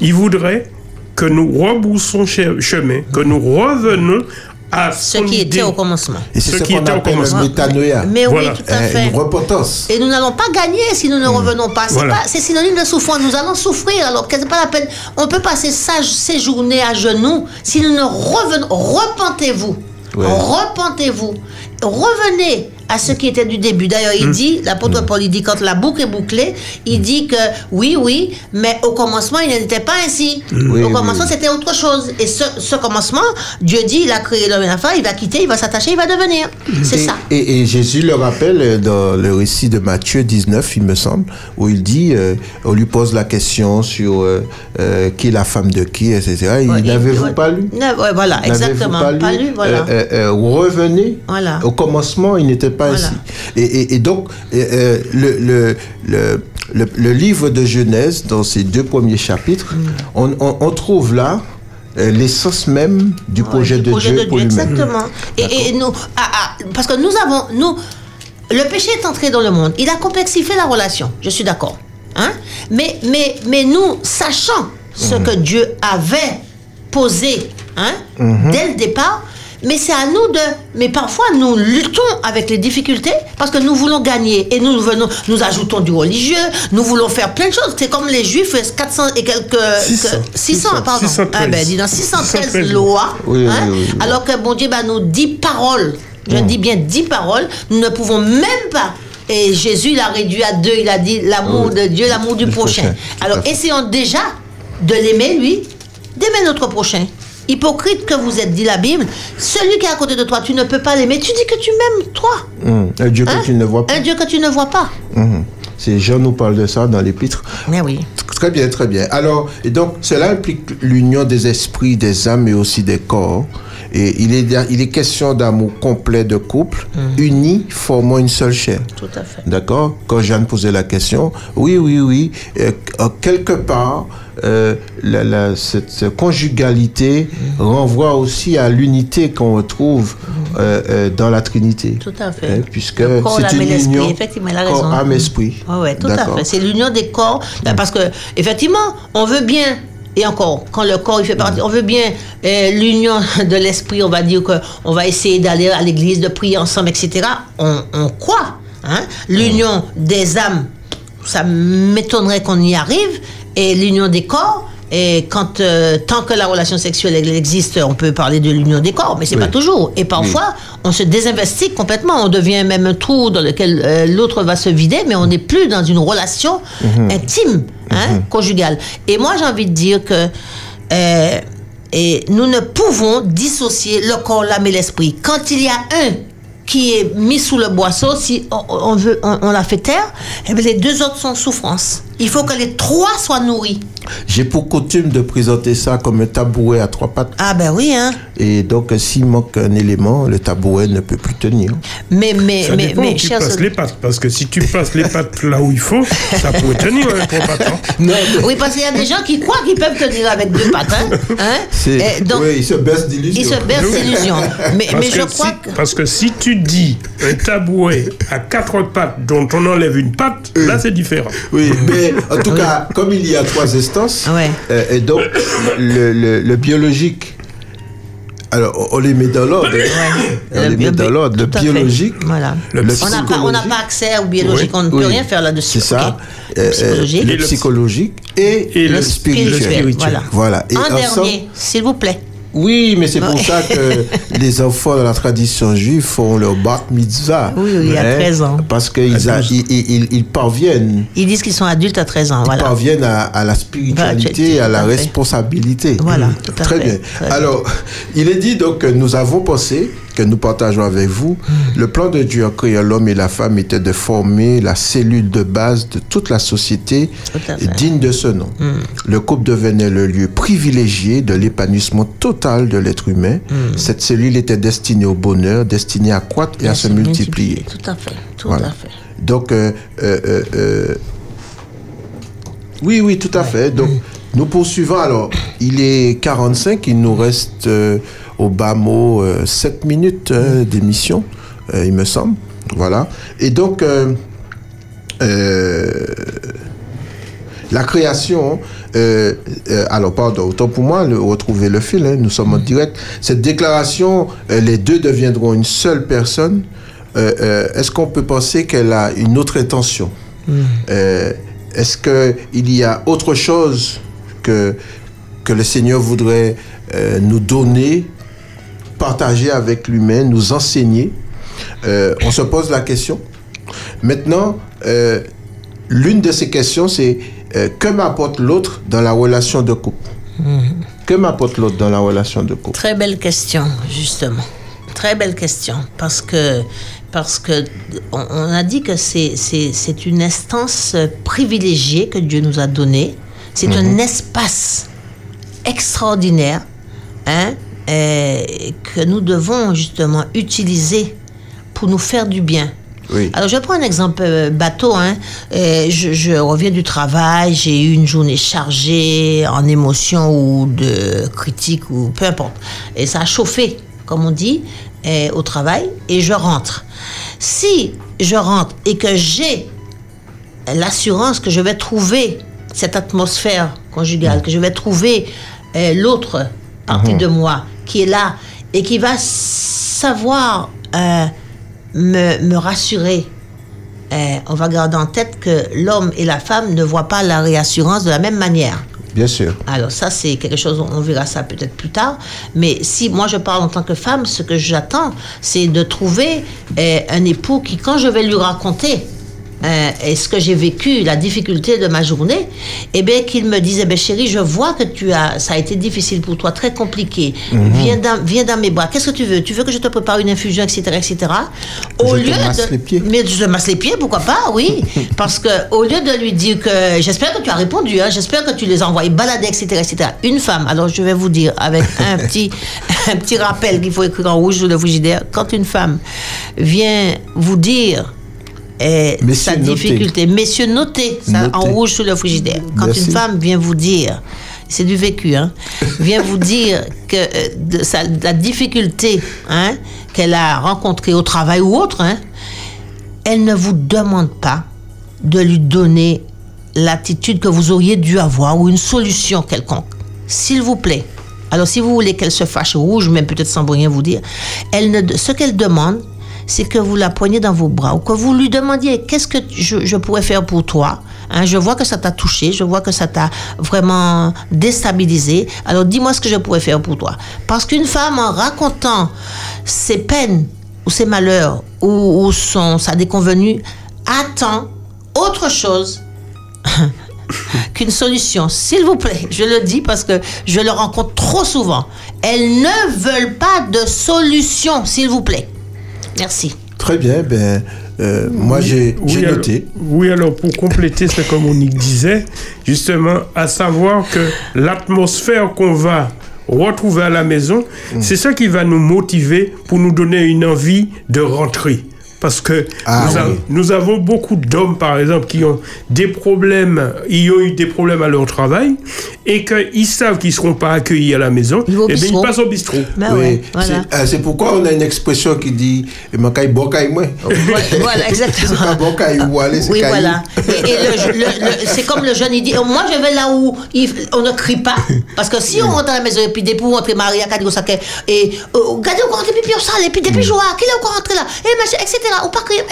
[0.00, 0.70] Il voudrait
[1.16, 4.24] que nous rebroussons che- chemin, que nous revenons
[4.70, 5.56] à Ce qui idée.
[5.58, 6.18] était au commencement.
[6.34, 7.40] Et c'est Ce ce qui était au commencement.
[7.40, 8.04] métanoïa.
[8.06, 8.50] Mais Voilà.
[8.52, 9.06] oui, tout à Euh, fait.
[9.08, 9.86] une repentance.
[9.88, 11.86] Et nous n'allons pas gagner si nous ne revenons pas.
[11.88, 12.16] C'est Voilà.
[12.26, 13.18] synonyme de souffrance.
[13.22, 14.06] Nous allons souffrir.
[14.06, 14.86] Alors que c'est pas la peine.
[15.16, 18.66] On peut passer sa, ces journées à genoux si nous ne revenons.
[18.68, 19.74] Repentez-vous.
[20.16, 20.26] Ouais.
[20.28, 21.34] Repentez-vous.
[21.82, 23.88] Revenez à ce qui était du début.
[23.88, 26.54] D'ailleurs, il dit, l'apôtre Paul, il dit, quand la boucle est bouclée,
[26.86, 27.36] il dit que
[27.70, 30.42] oui, oui, mais au commencement, il n'était pas ainsi.
[30.52, 31.30] Oui, au commencement, oui.
[31.30, 32.12] c'était autre chose.
[32.18, 33.20] Et ce, ce commencement,
[33.60, 35.90] Dieu dit, il a créé l'homme et la femme, il va quitter, il va s'attacher,
[35.90, 36.48] il va devenir.
[36.82, 37.16] C'est ça.
[37.30, 41.24] et- et Jésus le rappelle dans le récit de Matthieu 19, il me semble,
[41.56, 42.34] où il dit, euh,
[42.64, 44.46] on lui pose la question sur euh,
[44.80, 46.60] euh, qui est la femme de qui, etc.
[46.62, 47.68] Il Ouais, n'avez-vous pas lu?
[47.72, 49.00] Ne- ouais, voilà, exactement.
[49.00, 49.84] Pas lu, Pas lu, voilà.
[50.32, 51.18] Revenez.
[51.28, 51.60] Voilà.
[51.64, 52.94] Au commencement, il n'était pas Voilà.
[53.06, 53.14] ainsi.
[53.56, 55.76] Et, et- et donc, euh, le, le,
[56.06, 56.42] le,
[56.72, 59.86] le- le livre de Genèse, dans ses deux premiers chapitres, Mm.
[60.14, 61.40] on, on- on trouve là
[61.96, 64.68] euh, l'essence même du projet, Ouais, de, projet Dieu de pour Dieu, lui-même.
[64.68, 65.04] exactement.
[65.36, 67.76] Et, et nous, ah, ah, parce que nous avons, nous,
[68.50, 69.72] le péché est entré dans le monde.
[69.78, 71.10] Il a complexifié la relation.
[71.20, 71.76] Je suis d'accord.
[72.14, 72.30] Hein?
[72.70, 75.22] Mais, mais, mais nous, sachant ce Mhm.
[75.24, 76.38] que Dieu avait
[76.90, 78.50] posé hein, Mhm.
[78.50, 79.22] dès le départ,
[79.62, 80.38] mais c'est à nous de.
[80.74, 85.08] Mais parfois, nous luttons avec les difficultés parce que nous voulons gagner et nous venons,
[85.28, 86.36] nous ajoutons du religieux,
[86.72, 87.74] nous voulons faire plein de choses.
[87.76, 89.56] C'est comme les Juifs, 400 et quelques.
[89.82, 90.08] 600.
[90.32, 91.06] que- 600, pardon.
[91.06, 91.42] 613.
[91.42, 92.72] Ah ben, dis donc, 613 613.
[92.72, 93.16] lois.
[93.26, 93.94] Oui, hein, oui, oui.
[94.00, 95.96] alors que bon Dieu bah, nous dit paroles.
[96.30, 96.46] Je Mm.
[96.46, 97.48] dis bien dix paroles.
[97.70, 98.92] Nous ne pouvons même pas.
[99.30, 100.72] Et Jésus l'a réduit à deux.
[100.78, 102.94] Il a dit l'amour de Dieu, l'amour du prochain.
[103.20, 104.20] Alors essayons déjà
[104.82, 105.62] de l'aimer lui,
[106.16, 107.06] d'aimer notre prochain.
[107.48, 109.06] Hypocrite que vous êtes, dit la Bible.
[109.38, 111.18] Celui qui est à côté de toi, tu ne peux pas l'aimer.
[111.18, 112.30] Tu dis que tu m'aimes, toi.
[112.66, 113.40] Hum, Un Dieu Hein?
[113.40, 113.94] que tu ne vois pas.
[113.94, 114.90] Un Dieu que tu ne vois pas.
[115.14, 115.44] Mhm.
[115.78, 117.42] C'est Jean nous parle de ça dans l'épître.
[117.68, 118.00] Mais oui.
[118.34, 119.06] Très bien, très bien.
[119.10, 123.46] Alors, et donc, cela implique l'union des esprits, des âmes et aussi des corps.
[123.92, 126.86] Et il est, il est question d'amour complet de couple,
[127.16, 128.80] unis, formant une seule chair.
[128.96, 129.42] Tout à fait.
[129.46, 129.96] D'accord?
[130.06, 134.06] Quand Jeanne posait la question, oui, oui, oui, euh, euh, quelque part,
[134.44, 137.28] euh, la, la- cette, conjugalité
[137.58, 140.14] renvoie aussi à l'unité qu'on retrouve
[140.58, 141.96] euh, dans la Trinité.
[142.00, 142.46] Tout à fait.
[142.48, 145.56] Hein, puisque c'est une union Effectivement, a corps, âme, esprit.
[145.68, 146.44] Oui, ouais, tout à fait.
[146.44, 147.42] C'est l'union des corps.
[147.64, 147.98] Ben, Parce que,
[148.36, 149.76] effectivement, on veut bien,
[150.18, 152.02] et encore, quand le corps il fait partie, on veut bien
[152.44, 156.58] euh, l'union de l'esprit, on va dire qu'on va essayer d'aller à l'église, de prier
[156.58, 157.26] ensemble, etc.
[157.58, 158.58] On, croit.
[158.82, 159.00] Hein?
[159.28, 160.66] L'union des âmes,
[161.24, 163.20] ça m'étonnerait qu'on y arrive.
[163.54, 167.94] Et l'union des corps, et quand, euh, tant que la relation sexuelle elle existe, on
[167.94, 169.42] peut parler de l'union des corps, mais c'est Oui.
[169.42, 169.92] pas toujours.
[169.96, 170.54] Et parfois,
[170.84, 172.24] on se désinvestit complètement.
[172.24, 175.38] On devient même un trou dans lequel euh, l'autre va se vider, mais on n'est
[175.38, 176.60] plus dans une relation
[177.10, 178.78] intime, hein, conjugale.
[179.06, 180.26] Et moi, j'ai envie de dire que
[180.92, 181.38] euh,
[181.92, 185.16] et nous ne pouvons dissocier le corps, l'âme et l'esprit.
[185.22, 186.12] Quand il y a un
[186.66, 190.12] qui est mis sous le boisseau, si on, on veut, on, on l'a fait taire,
[190.48, 192.02] eh bien, les deux autres sont en souffrance.
[192.20, 193.80] Il faut que les trois soient nourris.
[194.26, 197.32] J'ai pour coutume de présenter ça comme un tabouret à trois pattes.
[197.38, 198.10] Ah ben oui, hein.
[198.38, 201.72] Et donc, euh, s'il manque un élément, le tabouret ne peut plus tenir.
[202.10, 203.96] Mais, mais, Ça mais, dépend mais, où tu chers passes les pattes.
[204.00, 206.04] Parce que si tu passes les pattes là où il faut,
[206.40, 207.66] ça pourrait tenir un trois pattes.
[207.68, 208.04] hein.
[208.44, 210.92] Oui, parce qu'il y a des gens qui croient qu'ils peuvent tenir avec deux pattes.
[210.92, 211.16] Hein?
[211.38, 212.24] Hein?
[212.24, 213.42] Donc, oui, il se baisse d'illusion.
[213.42, 214.36] ils se bercent d'illusions.
[214.76, 215.76] Mais, Parce, mais je que crois si, que.
[215.76, 216.96] parce que si tu dis
[217.28, 221.30] un tabouret à quatre pattes dont on enlève une patte, là c'est différent.
[221.52, 224.50] Oui, mais en tout cas, comme il y a trois instances, Ouais.
[224.70, 225.20] euh, et donc
[225.78, 227.34] le, le- le biologique,
[228.50, 229.68] alors on les met dans l'ordre.
[230.54, 231.36] On Le les met dans l'ordre.
[231.36, 232.56] Le biologique, Voilà.
[232.72, 233.68] le on n'a pas, on n'a psychologique.
[233.68, 235.80] pas accès au biologique, on ne peut Oui, rien faire là-dessus.
[235.80, 236.16] C'est ça.
[236.56, 237.24] Euh, Psychologique.
[237.24, 239.62] le psychologique et, et le spirituel.
[239.62, 240.22] spirituel, voilà.
[240.32, 240.66] Voilà.
[240.70, 242.20] Et ensemble- dernier, s'il vous plaît.
[242.58, 244.04] Oui, mais c'est pour ça que
[244.40, 247.52] les enfants dans la tradition juive font leur bat mitzvah.
[247.56, 248.56] Oui, oui, à 13 ans.
[248.68, 252.32] Parce qu'ils a- ils, ils- ils- ils parviennent, Ils disent qu'ils sont adultes à 13
[252.32, 252.42] ans.
[252.42, 252.62] ils Voilà.
[252.62, 254.86] parviennent à, à la spiritualité, Bah, à la fait.
[254.96, 255.96] responsabilité.
[256.00, 256.34] Voilà, Mm.
[256.42, 256.98] tout à Très fait, bien.
[257.16, 257.34] très bien.
[257.36, 257.62] Alors,
[258.16, 261.36] il est dit donc que nous avons pensé, que nous partageons avec vous,
[261.76, 265.30] le plan de Dieu en créant l'homme et la femme était de former la cellule
[265.30, 267.08] de base de toute la société
[267.76, 268.48] digne de ce nom.
[269.06, 273.36] Le couple devenait le lieu privilégié de l'épanouissement total de l'être humain.
[273.48, 273.76] Mm.
[273.76, 277.64] Cette cellule était destinée au bonheur, destinée à croître et à se multiplier.
[277.70, 278.16] Tout à fait.
[278.36, 278.68] Tout Voilà.
[278.68, 278.88] à fait.
[279.22, 279.70] Donc, euh,
[280.02, 280.94] euh, euh,
[282.82, 283.70] oui, oui, tout à fait.
[283.70, 283.90] Donc,
[284.34, 284.98] nous poursuivons.
[284.98, 285.30] Alors,
[285.60, 287.68] il est 45, il nous reste
[288.38, 291.24] au bas mot 7 minutes euh, d'émission,
[291.74, 292.36] euh, il me semble.
[292.76, 293.08] Voilà.
[293.40, 294.12] Et donc, euh,
[295.22, 296.04] euh,
[297.70, 298.60] la création,
[298.96, 299.34] euh,
[299.70, 302.96] euh, alors pardon, autant pour moi, le, retrouver le fil, hein, nous sommes en direct.
[303.20, 306.62] Cette déclaration, euh, les deux deviendront une seule personne.
[307.16, 310.10] Euh, euh, Est-ce qu'on peut penser qu'elle a une autre intention?
[310.88, 311.32] Euh,
[311.74, 314.00] Est-ce qu'il y a autre chose
[314.42, 314.74] que,
[315.44, 316.56] que le Seigneur voudrait
[316.94, 318.06] euh, nous donner,
[318.98, 321.12] partager avec l'humain, nous enseigner
[321.84, 323.18] Euh, On se pose la question.
[324.02, 325.22] Maintenant, euh,
[325.88, 327.18] l'une de ces questions, c'est
[327.56, 330.08] euh, que m'apporte l'autre dans la relation de couple?
[331.04, 332.78] Que m'apporte l'autre dans la relation de couple?
[332.78, 334.44] Très belle question, justement.
[334.94, 335.74] Très belle question.
[335.96, 336.62] Parce que,
[337.10, 337.64] parce que
[338.12, 340.94] on, on a dit que c'est, c'est, c'est une instance
[341.24, 343.16] privilégiée que Dieu nous a donnée.
[343.54, 344.86] C'est un espace
[345.64, 346.62] extraordinaire
[347.26, 347.54] hein,
[347.88, 348.42] euh,
[348.94, 351.16] que nous devons justement utiliser
[351.74, 352.70] pour nous faire du bien.
[353.10, 353.30] Oui.
[353.32, 354.94] Alors, je prends un exemple euh, bateau.
[354.94, 355.16] Hein.
[355.54, 361.26] Euh, je, je reviens du travail, j'ai eu une journée chargée en émotions ou de
[361.28, 362.56] critiques ou peu importe.
[362.96, 364.62] Et ça a chauffé, comme on dit,
[365.06, 366.84] euh, au travail, et je rentre.
[367.38, 369.68] Si je rentre et que j'ai
[370.74, 372.38] l'assurance que je vais trouver
[372.74, 375.26] cette atmosphère conjugale, que je vais trouver
[375.94, 376.46] l'autre
[376.84, 378.36] partie de moi qui est là
[378.72, 381.26] et qui va savoir euh,
[381.94, 383.26] me, me rassurer.
[384.12, 387.40] Euh, on va garder en tête que l'homme et la femme ne voient pas la
[387.40, 388.78] réassurance de la même manière.
[389.14, 389.54] Bien sûr.
[389.66, 392.18] Alors ça, c'est quelque chose, on verra ça peut-être plus tard.
[392.54, 396.44] Mais si moi je parle en tant que femme, ce que j'attends, c'est de trouver
[396.78, 399.06] euh, un époux qui, quand je vais lui raconter
[399.64, 402.48] euh, et ce que j'ai vécu, la difficulté de ma journée,
[402.94, 405.58] eh bien qu'il me dise, eh bien chérie, je vois que tu as, ça a
[405.58, 407.34] été difficile pour toi, très compliqué.
[407.52, 408.86] Viens, dans, viens dans mes bras.
[408.86, 409.42] Qu'est-ce que tu veux?
[409.42, 411.16] Tu veux que je te prépare une infusion, etc., etc.
[411.98, 413.02] Au Je te lieu masse de, les pieds.
[413.04, 414.82] mais je te masse les pieds, pourquoi pas, oui.
[415.16, 416.70] Parce que au lieu de lui dire que
[417.00, 420.10] j'espère que tu as répondu, hein, j'espère que tu les as envoyés balader, etc., etc.
[420.22, 422.50] Une femme, alors je vais vous dire avec un petit,
[423.10, 425.22] un petit rappel qu'il faut écrire en rouge sur le frigidaire.
[425.32, 425.98] Quand une femme
[426.56, 428.12] vient vous dire
[428.80, 432.60] Messieurs, sa difficulté, messieurs, notez ça en rouge sur le frigidaire.
[432.76, 433.04] Quand Merci.
[433.06, 434.22] une femme vient vous dire,
[434.68, 435.52] c'est du vécu, hein,
[435.98, 439.74] vient vous dire que euh, de sa- la difficulté hein,
[440.12, 442.16] qu'elle a rencontrée au travail ou autre, hein,
[443.24, 444.64] elle ne vous demande pas
[445.22, 446.22] de lui donner
[446.74, 449.86] l'attitude que vous auriez dû avoir ou une solution quelconque.
[450.26, 451.04] S'il vous plaît.
[451.50, 454.20] Alors, si vous voulez qu'elle se fâche rouge, même peut-être sans rien vous dire,
[454.70, 456.02] elle ne, ce qu'elle demande,
[456.48, 459.38] c'est que vous la poignez dans vos bras ou que vous lui demandiez qu'est-ce que
[459.50, 461.02] je, je pourrais faire pour toi.
[461.30, 465.46] Hein, je vois que ça t'a touché, je vois que ça t'a vraiment déstabilisé.
[465.66, 467.16] Alors dis-moi ce que je pourrais faire pour toi.
[467.46, 469.10] Parce qu'une femme, en racontant
[469.64, 470.46] ses peines
[470.86, 473.62] ou ses malheurs ou, ou son, sa déconvenue,
[474.06, 474.68] attend
[475.14, 476.00] autre chose
[477.74, 478.48] qu'une solution.
[478.48, 481.84] S'il vous plaît, je le dis parce que je le rencontre trop souvent.
[482.22, 485.46] Elles ne veulent pas de solution, s'il vous plaît.
[486.18, 486.54] Merci.
[486.78, 487.22] Très bien.
[487.22, 487.62] Ben,
[488.00, 489.66] Euh, moi, j'ai Oui, j'ai alors- noté.
[489.76, 492.24] oui, alors pour compléter ce que Monique disait,
[492.64, 494.20] justement, à savoir que
[494.54, 496.08] l'atmosphère qu'on va
[496.46, 498.00] retrouver à la maison, Mm.
[498.00, 501.84] c'est ça qui va nous motiver pour nous donner une envie de rentrer.
[502.20, 503.34] Parce que Ah nous, a- oui.
[503.48, 508.02] nous avons beaucoup d'hommes, par exemple, qui ont des problèmes, ils ont eu des problèmes
[508.02, 508.74] à leur travail,
[509.24, 512.20] et qu'ils savent qu'ils ne seront pas accueillis à la maison, Ils et bien ils
[512.20, 512.78] passent au bistrot.
[512.96, 513.68] Ben oui, ouais, voilà.
[513.90, 517.04] c'est euh, c'est pourquoi on a une expression qui dit "Makaï bokaï moi".
[517.22, 518.48] Voilà, voilà, exactement.
[518.58, 519.94] C'est pas bokaï ou aller, c'est Oui, caillou.
[519.94, 520.22] voilà.
[520.38, 523.28] Et, et le- le- le- c'est comme le jeune, il dit, moi je vais là
[523.32, 524.76] où il- on ne crie pas.
[525.14, 527.50] Parce que si on rentre à la maison et puis depuis on rentre Maria, Kadigo
[527.50, 527.78] Sake,
[528.08, 530.74] et euh, regardez, on rentre pipi au sale, et puis depuis je vois, qui est
[530.78, 532.00] encore rentré là, et machin, etc.
[532.24, 532.62] Ou pas crier.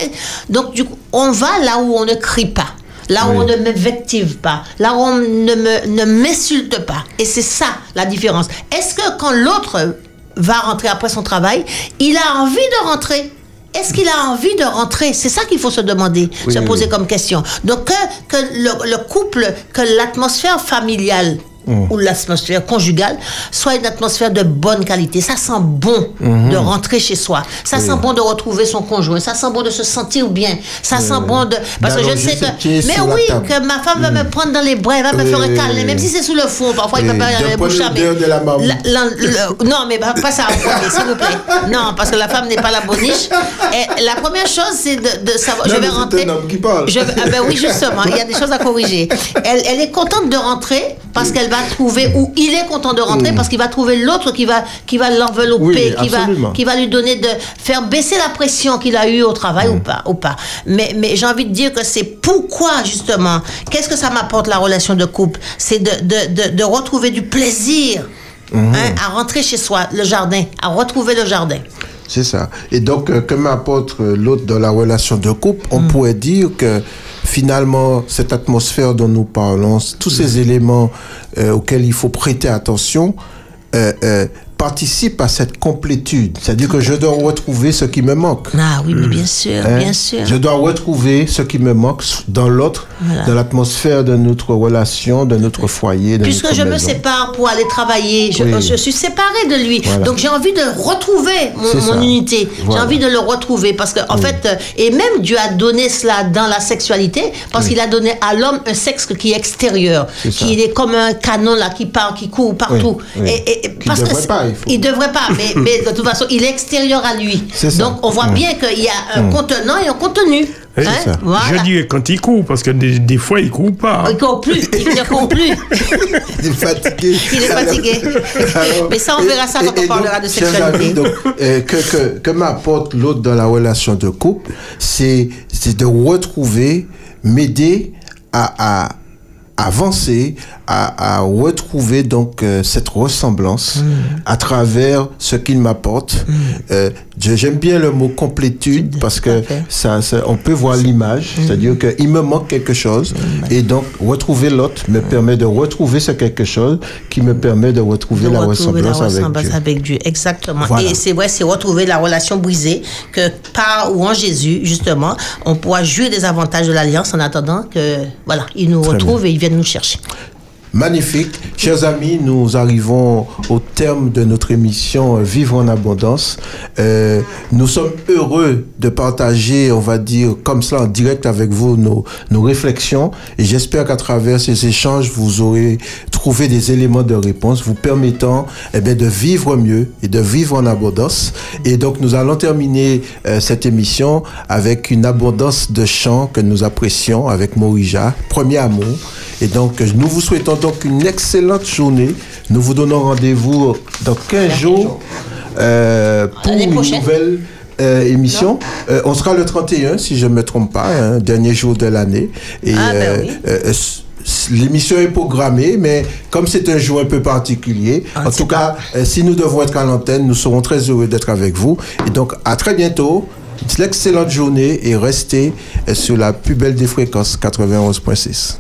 [0.49, 2.67] Donc du coup, on va là où on ne crie pas.
[3.09, 7.05] Là où on ne m'invective pas, là où on ne me- ne m'insulte pas.
[7.21, 8.47] Et c'est ça la différence.
[8.77, 9.97] Est-ce que quand l'autre
[10.37, 11.65] va rentrer après son travail,
[12.01, 13.33] il a envie de rentrer?
[13.75, 15.13] Est-ce qu'il a envie de rentrer?
[15.13, 16.91] C'est ça qu'il faut se demander, Oui, se poser oui.
[16.91, 17.45] comme question.
[17.63, 17.93] Donc que,
[18.29, 21.87] que le, le couple, que l'atmosphère familiale Mm.
[21.91, 23.17] ou l'atmosphère conjugale
[23.51, 25.21] soit une atmosphère de bonne qualité.
[25.21, 26.51] Ça sent bon Mm-hmm.
[26.51, 27.43] de rentrer chez soi.
[27.65, 29.19] Ça sent bon de retrouver son conjoint.
[29.21, 30.57] Ça sent bon de se sentir bien.
[30.83, 31.57] Ça sent bon de...
[31.81, 32.87] Parce que je sais que...
[32.87, 35.41] Mais oui, que ma femme va me prendre dans les bras, elle va me faire
[35.41, 36.73] un câlin, même si c'est sous le fond.
[36.75, 38.59] Parfois, il Oui, peut pas la bouche l'odeur de la maman.
[38.63, 41.27] La- la- le- non, mais pas pas ça, s'il vous plaît.
[41.73, 43.29] Non, parce que la femme n'est pas la boniche.
[43.73, 45.67] Et la première chose, c'est de, de savoir.
[45.67, 46.25] Non, je mais vais rentrer.
[46.25, 46.89] un homme qui parle.
[46.89, 49.09] Je vais- ah ben oui, justement, il y a des choses à corriger.
[49.45, 53.01] Elle, elle est contente de rentrer parce qu'elle va trouver, ou il est content de
[53.03, 55.69] rentrer parce qu'il va trouver l'autre qui va, qui va l'envelopper, Mm.
[55.69, 57.27] Oui, qui, va, qui va lui donner de
[57.59, 59.77] faire baisser la pression qu'il a eue au travail Mm.
[59.77, 60.03] ou pas.
[60.07, 60.37] Ou pas.
[60.67, 63.41] Mais, mais j'ai envie de dire que c'est pourquoi, justement,
[63.71, 65.41] qu'est-ce que ça m'apporte la relation de couple?
[65.59, 66.19] C'est de, de,
[66.51, 68.07] de, de retrouver du plaisir.
[68.55, 68.75] Mm-hmm.
[68.77, 71.59] hein, à rentrer chez soi, le jardin, à retrouver le jardin.
[72.07, 72.49] C'est ça.
[72.71, 76.51] Et donc, euh, que m'apporte euh, l'autre dans la relation de couple, on pourrait dire
[76.57, 76.81] que
[77.27, 80.91] finalement, cette atmosphère dont nous parlons, tous ces éléments
[81.39, 83.15] euh, auxquels il faut prêter attention,
[83.75, 84.27] euh,
[84.59, 86.39] participent à cette complétude.
[86.41, 88.49] C'est-à-dire que je dois retrouver ce qui me manque.
[88.59, 89.79] Ah oui, mais bien sûr, Hein?
[89.79, 90.21] bien sûr.
[90.25, 93.25] Je dois retrouver ce qui me manque dans l'autre, Voilà.
[93.27, 97.49] dans l'atmosphère de notre relation, de notre foyer, de Puisque notre je me sépare pour
[97.49, 98.63] aller travailler, je, Oui.
[98.63, 99.83] je suis séparée de lui.
[99.85, 100.05] Voilà.
[100.05, 102.49] Donc j'ai envie de retrouver mon, unité.
[102.65, 102.81] Voilà.
[102.81, 105.89] J'ai envie de le retrouver parce que en fait, euh, et même Dieu a donné
[105.89, 110.07] cela dans la sexualité parce qu'il a donné à l'homme un sexe qui est extérieur,
[110.23, 110.31] ça.
[110.31, 112.97] qui est comme un canon là qui part, qui court partout.
[113.17, 113.31] Oui, oui.
[113.47, 114.15] Et, et- Qui parce que
[114.49, 114.65] il faut.
[114.69, 117.45] il devrait pas, mais, mais de toute façon, il est extérieur à lui.
[117.53, 117.83] C'est ça.
[117.85, 118.35] Donc on voit Mm.
[118.35, 120.47] bien qu'il y a un contenant et un contenu.
[120.79, 120.91] Oui, Hein?
[121.03, 121.19] c'est ça.
[121.23, 121.45] Voilà.
[121.59, 124.05] Je dirais quand il court, parce que des, des fois il court pas.
[124.11, 125.49] Il court plus, il ne court plus.
[126.43, 127.17] Il est fatigué.
[127.33, 128.01] Il est fatigué.
[128.91, 130.63] Mais ça, on verra ça quand on parlera de sexualité.
[130.63, 131.07] amis, donc,
[131.41, 136.87] euh, que, que, que m'apporte l'autre dans la relation de couple, c'est c'est de retrouver,
[137.25, 137.93] m'aider
[138.33, 138.89] à, à
[139.57, 140.37] avancer,
[140.67, 143.83] à, à retrouver donc euh, cette ressemblance Mm.
[144.27, 146.25] à travers ce qu'il m'apporte.
[146.71, 146.91] Euh,
[147.21, 151.43] je- J'aime bien le mot complétude parce que ça, ça- on peut voir l'image, Mm.
[151.47, 153.15] c'est-à-dire qu'il me manque quelque chose
[153.51, 156.79] et donc retrouver l'autre me permet de retrouver ce quelque chose
[157.11, 159.55] qui me permet de retrouver de la retrouver la ressemblance avec ressemblance Dieu.
[159.55, 159.99] avec Dieu.
[160.05, 160.65] Exactement.
[160.67, 160.91] Voilà.
[160.91, 162.83] Et c'est vrai, c'est retrouver la relation brisée
[163.13, 167.63] que par ou en Jésus, justement, on pourra jouir des avantages de l'alliance en attendant
[167.73, 169.99] que, voilà, il nous Très retrouve et il vienne nous chercher.
[170.77, 171.41] Magnifique.
[171.57, 176.37] Chers amis, nous arrivons au terme de notre émission euh, Vivre en abondance.
[176.79, 181.79] Euh, nous sommes heureux de partager, on va dire, comme ça, en direct avec vous,
[181.79, 183.11] nos, nos réflexions.
[183.39, 185.79] Et j'espère qu'à travers ces échanges, vous aurez
[186.11, 190.57] trouvé des éléments de réponse vous permettant eh bien, de vivre mieux et de vivre
[190.57, 191.33] en abondance.
[191.65, 196.65] Et donc, nous allons terminer euh, cette émission avec une abondance de chants que nous
[196.65, 198.85] apprécions avec Morija, Premier Amour.
[199.41, 202.15] Et donc, nous vous souhaitons une excellente journée.
[202.51, 205.01] Nous vous donnons rendez-vous dans 15 jours
[205.59, 207.41] euh, pour une nouvelle
[207.81, 208.59] euh, émission.
[208.91, 211.87] Euh, on sera le 31, si je ne me trompe pas, hein, dernier jour de
[211.87, 212.31] l'année.
[212.63, 213.73] Et Ah, ben oui.
[214.51, 218.47] L'émission est programmée, mais comme c'est un jour un peu particulier, Ah, en c'est tout
[218.49, 221.77] cas, si nous devons être à l'antenne, nous serons très heureux d'être avec vous.
[222.07, 223.29] Et donc, à très bientôt.
[223.79, 225.53] Excellente journée et restez
[225.93, 228.59] sur la plus belle des fréquences 91.6.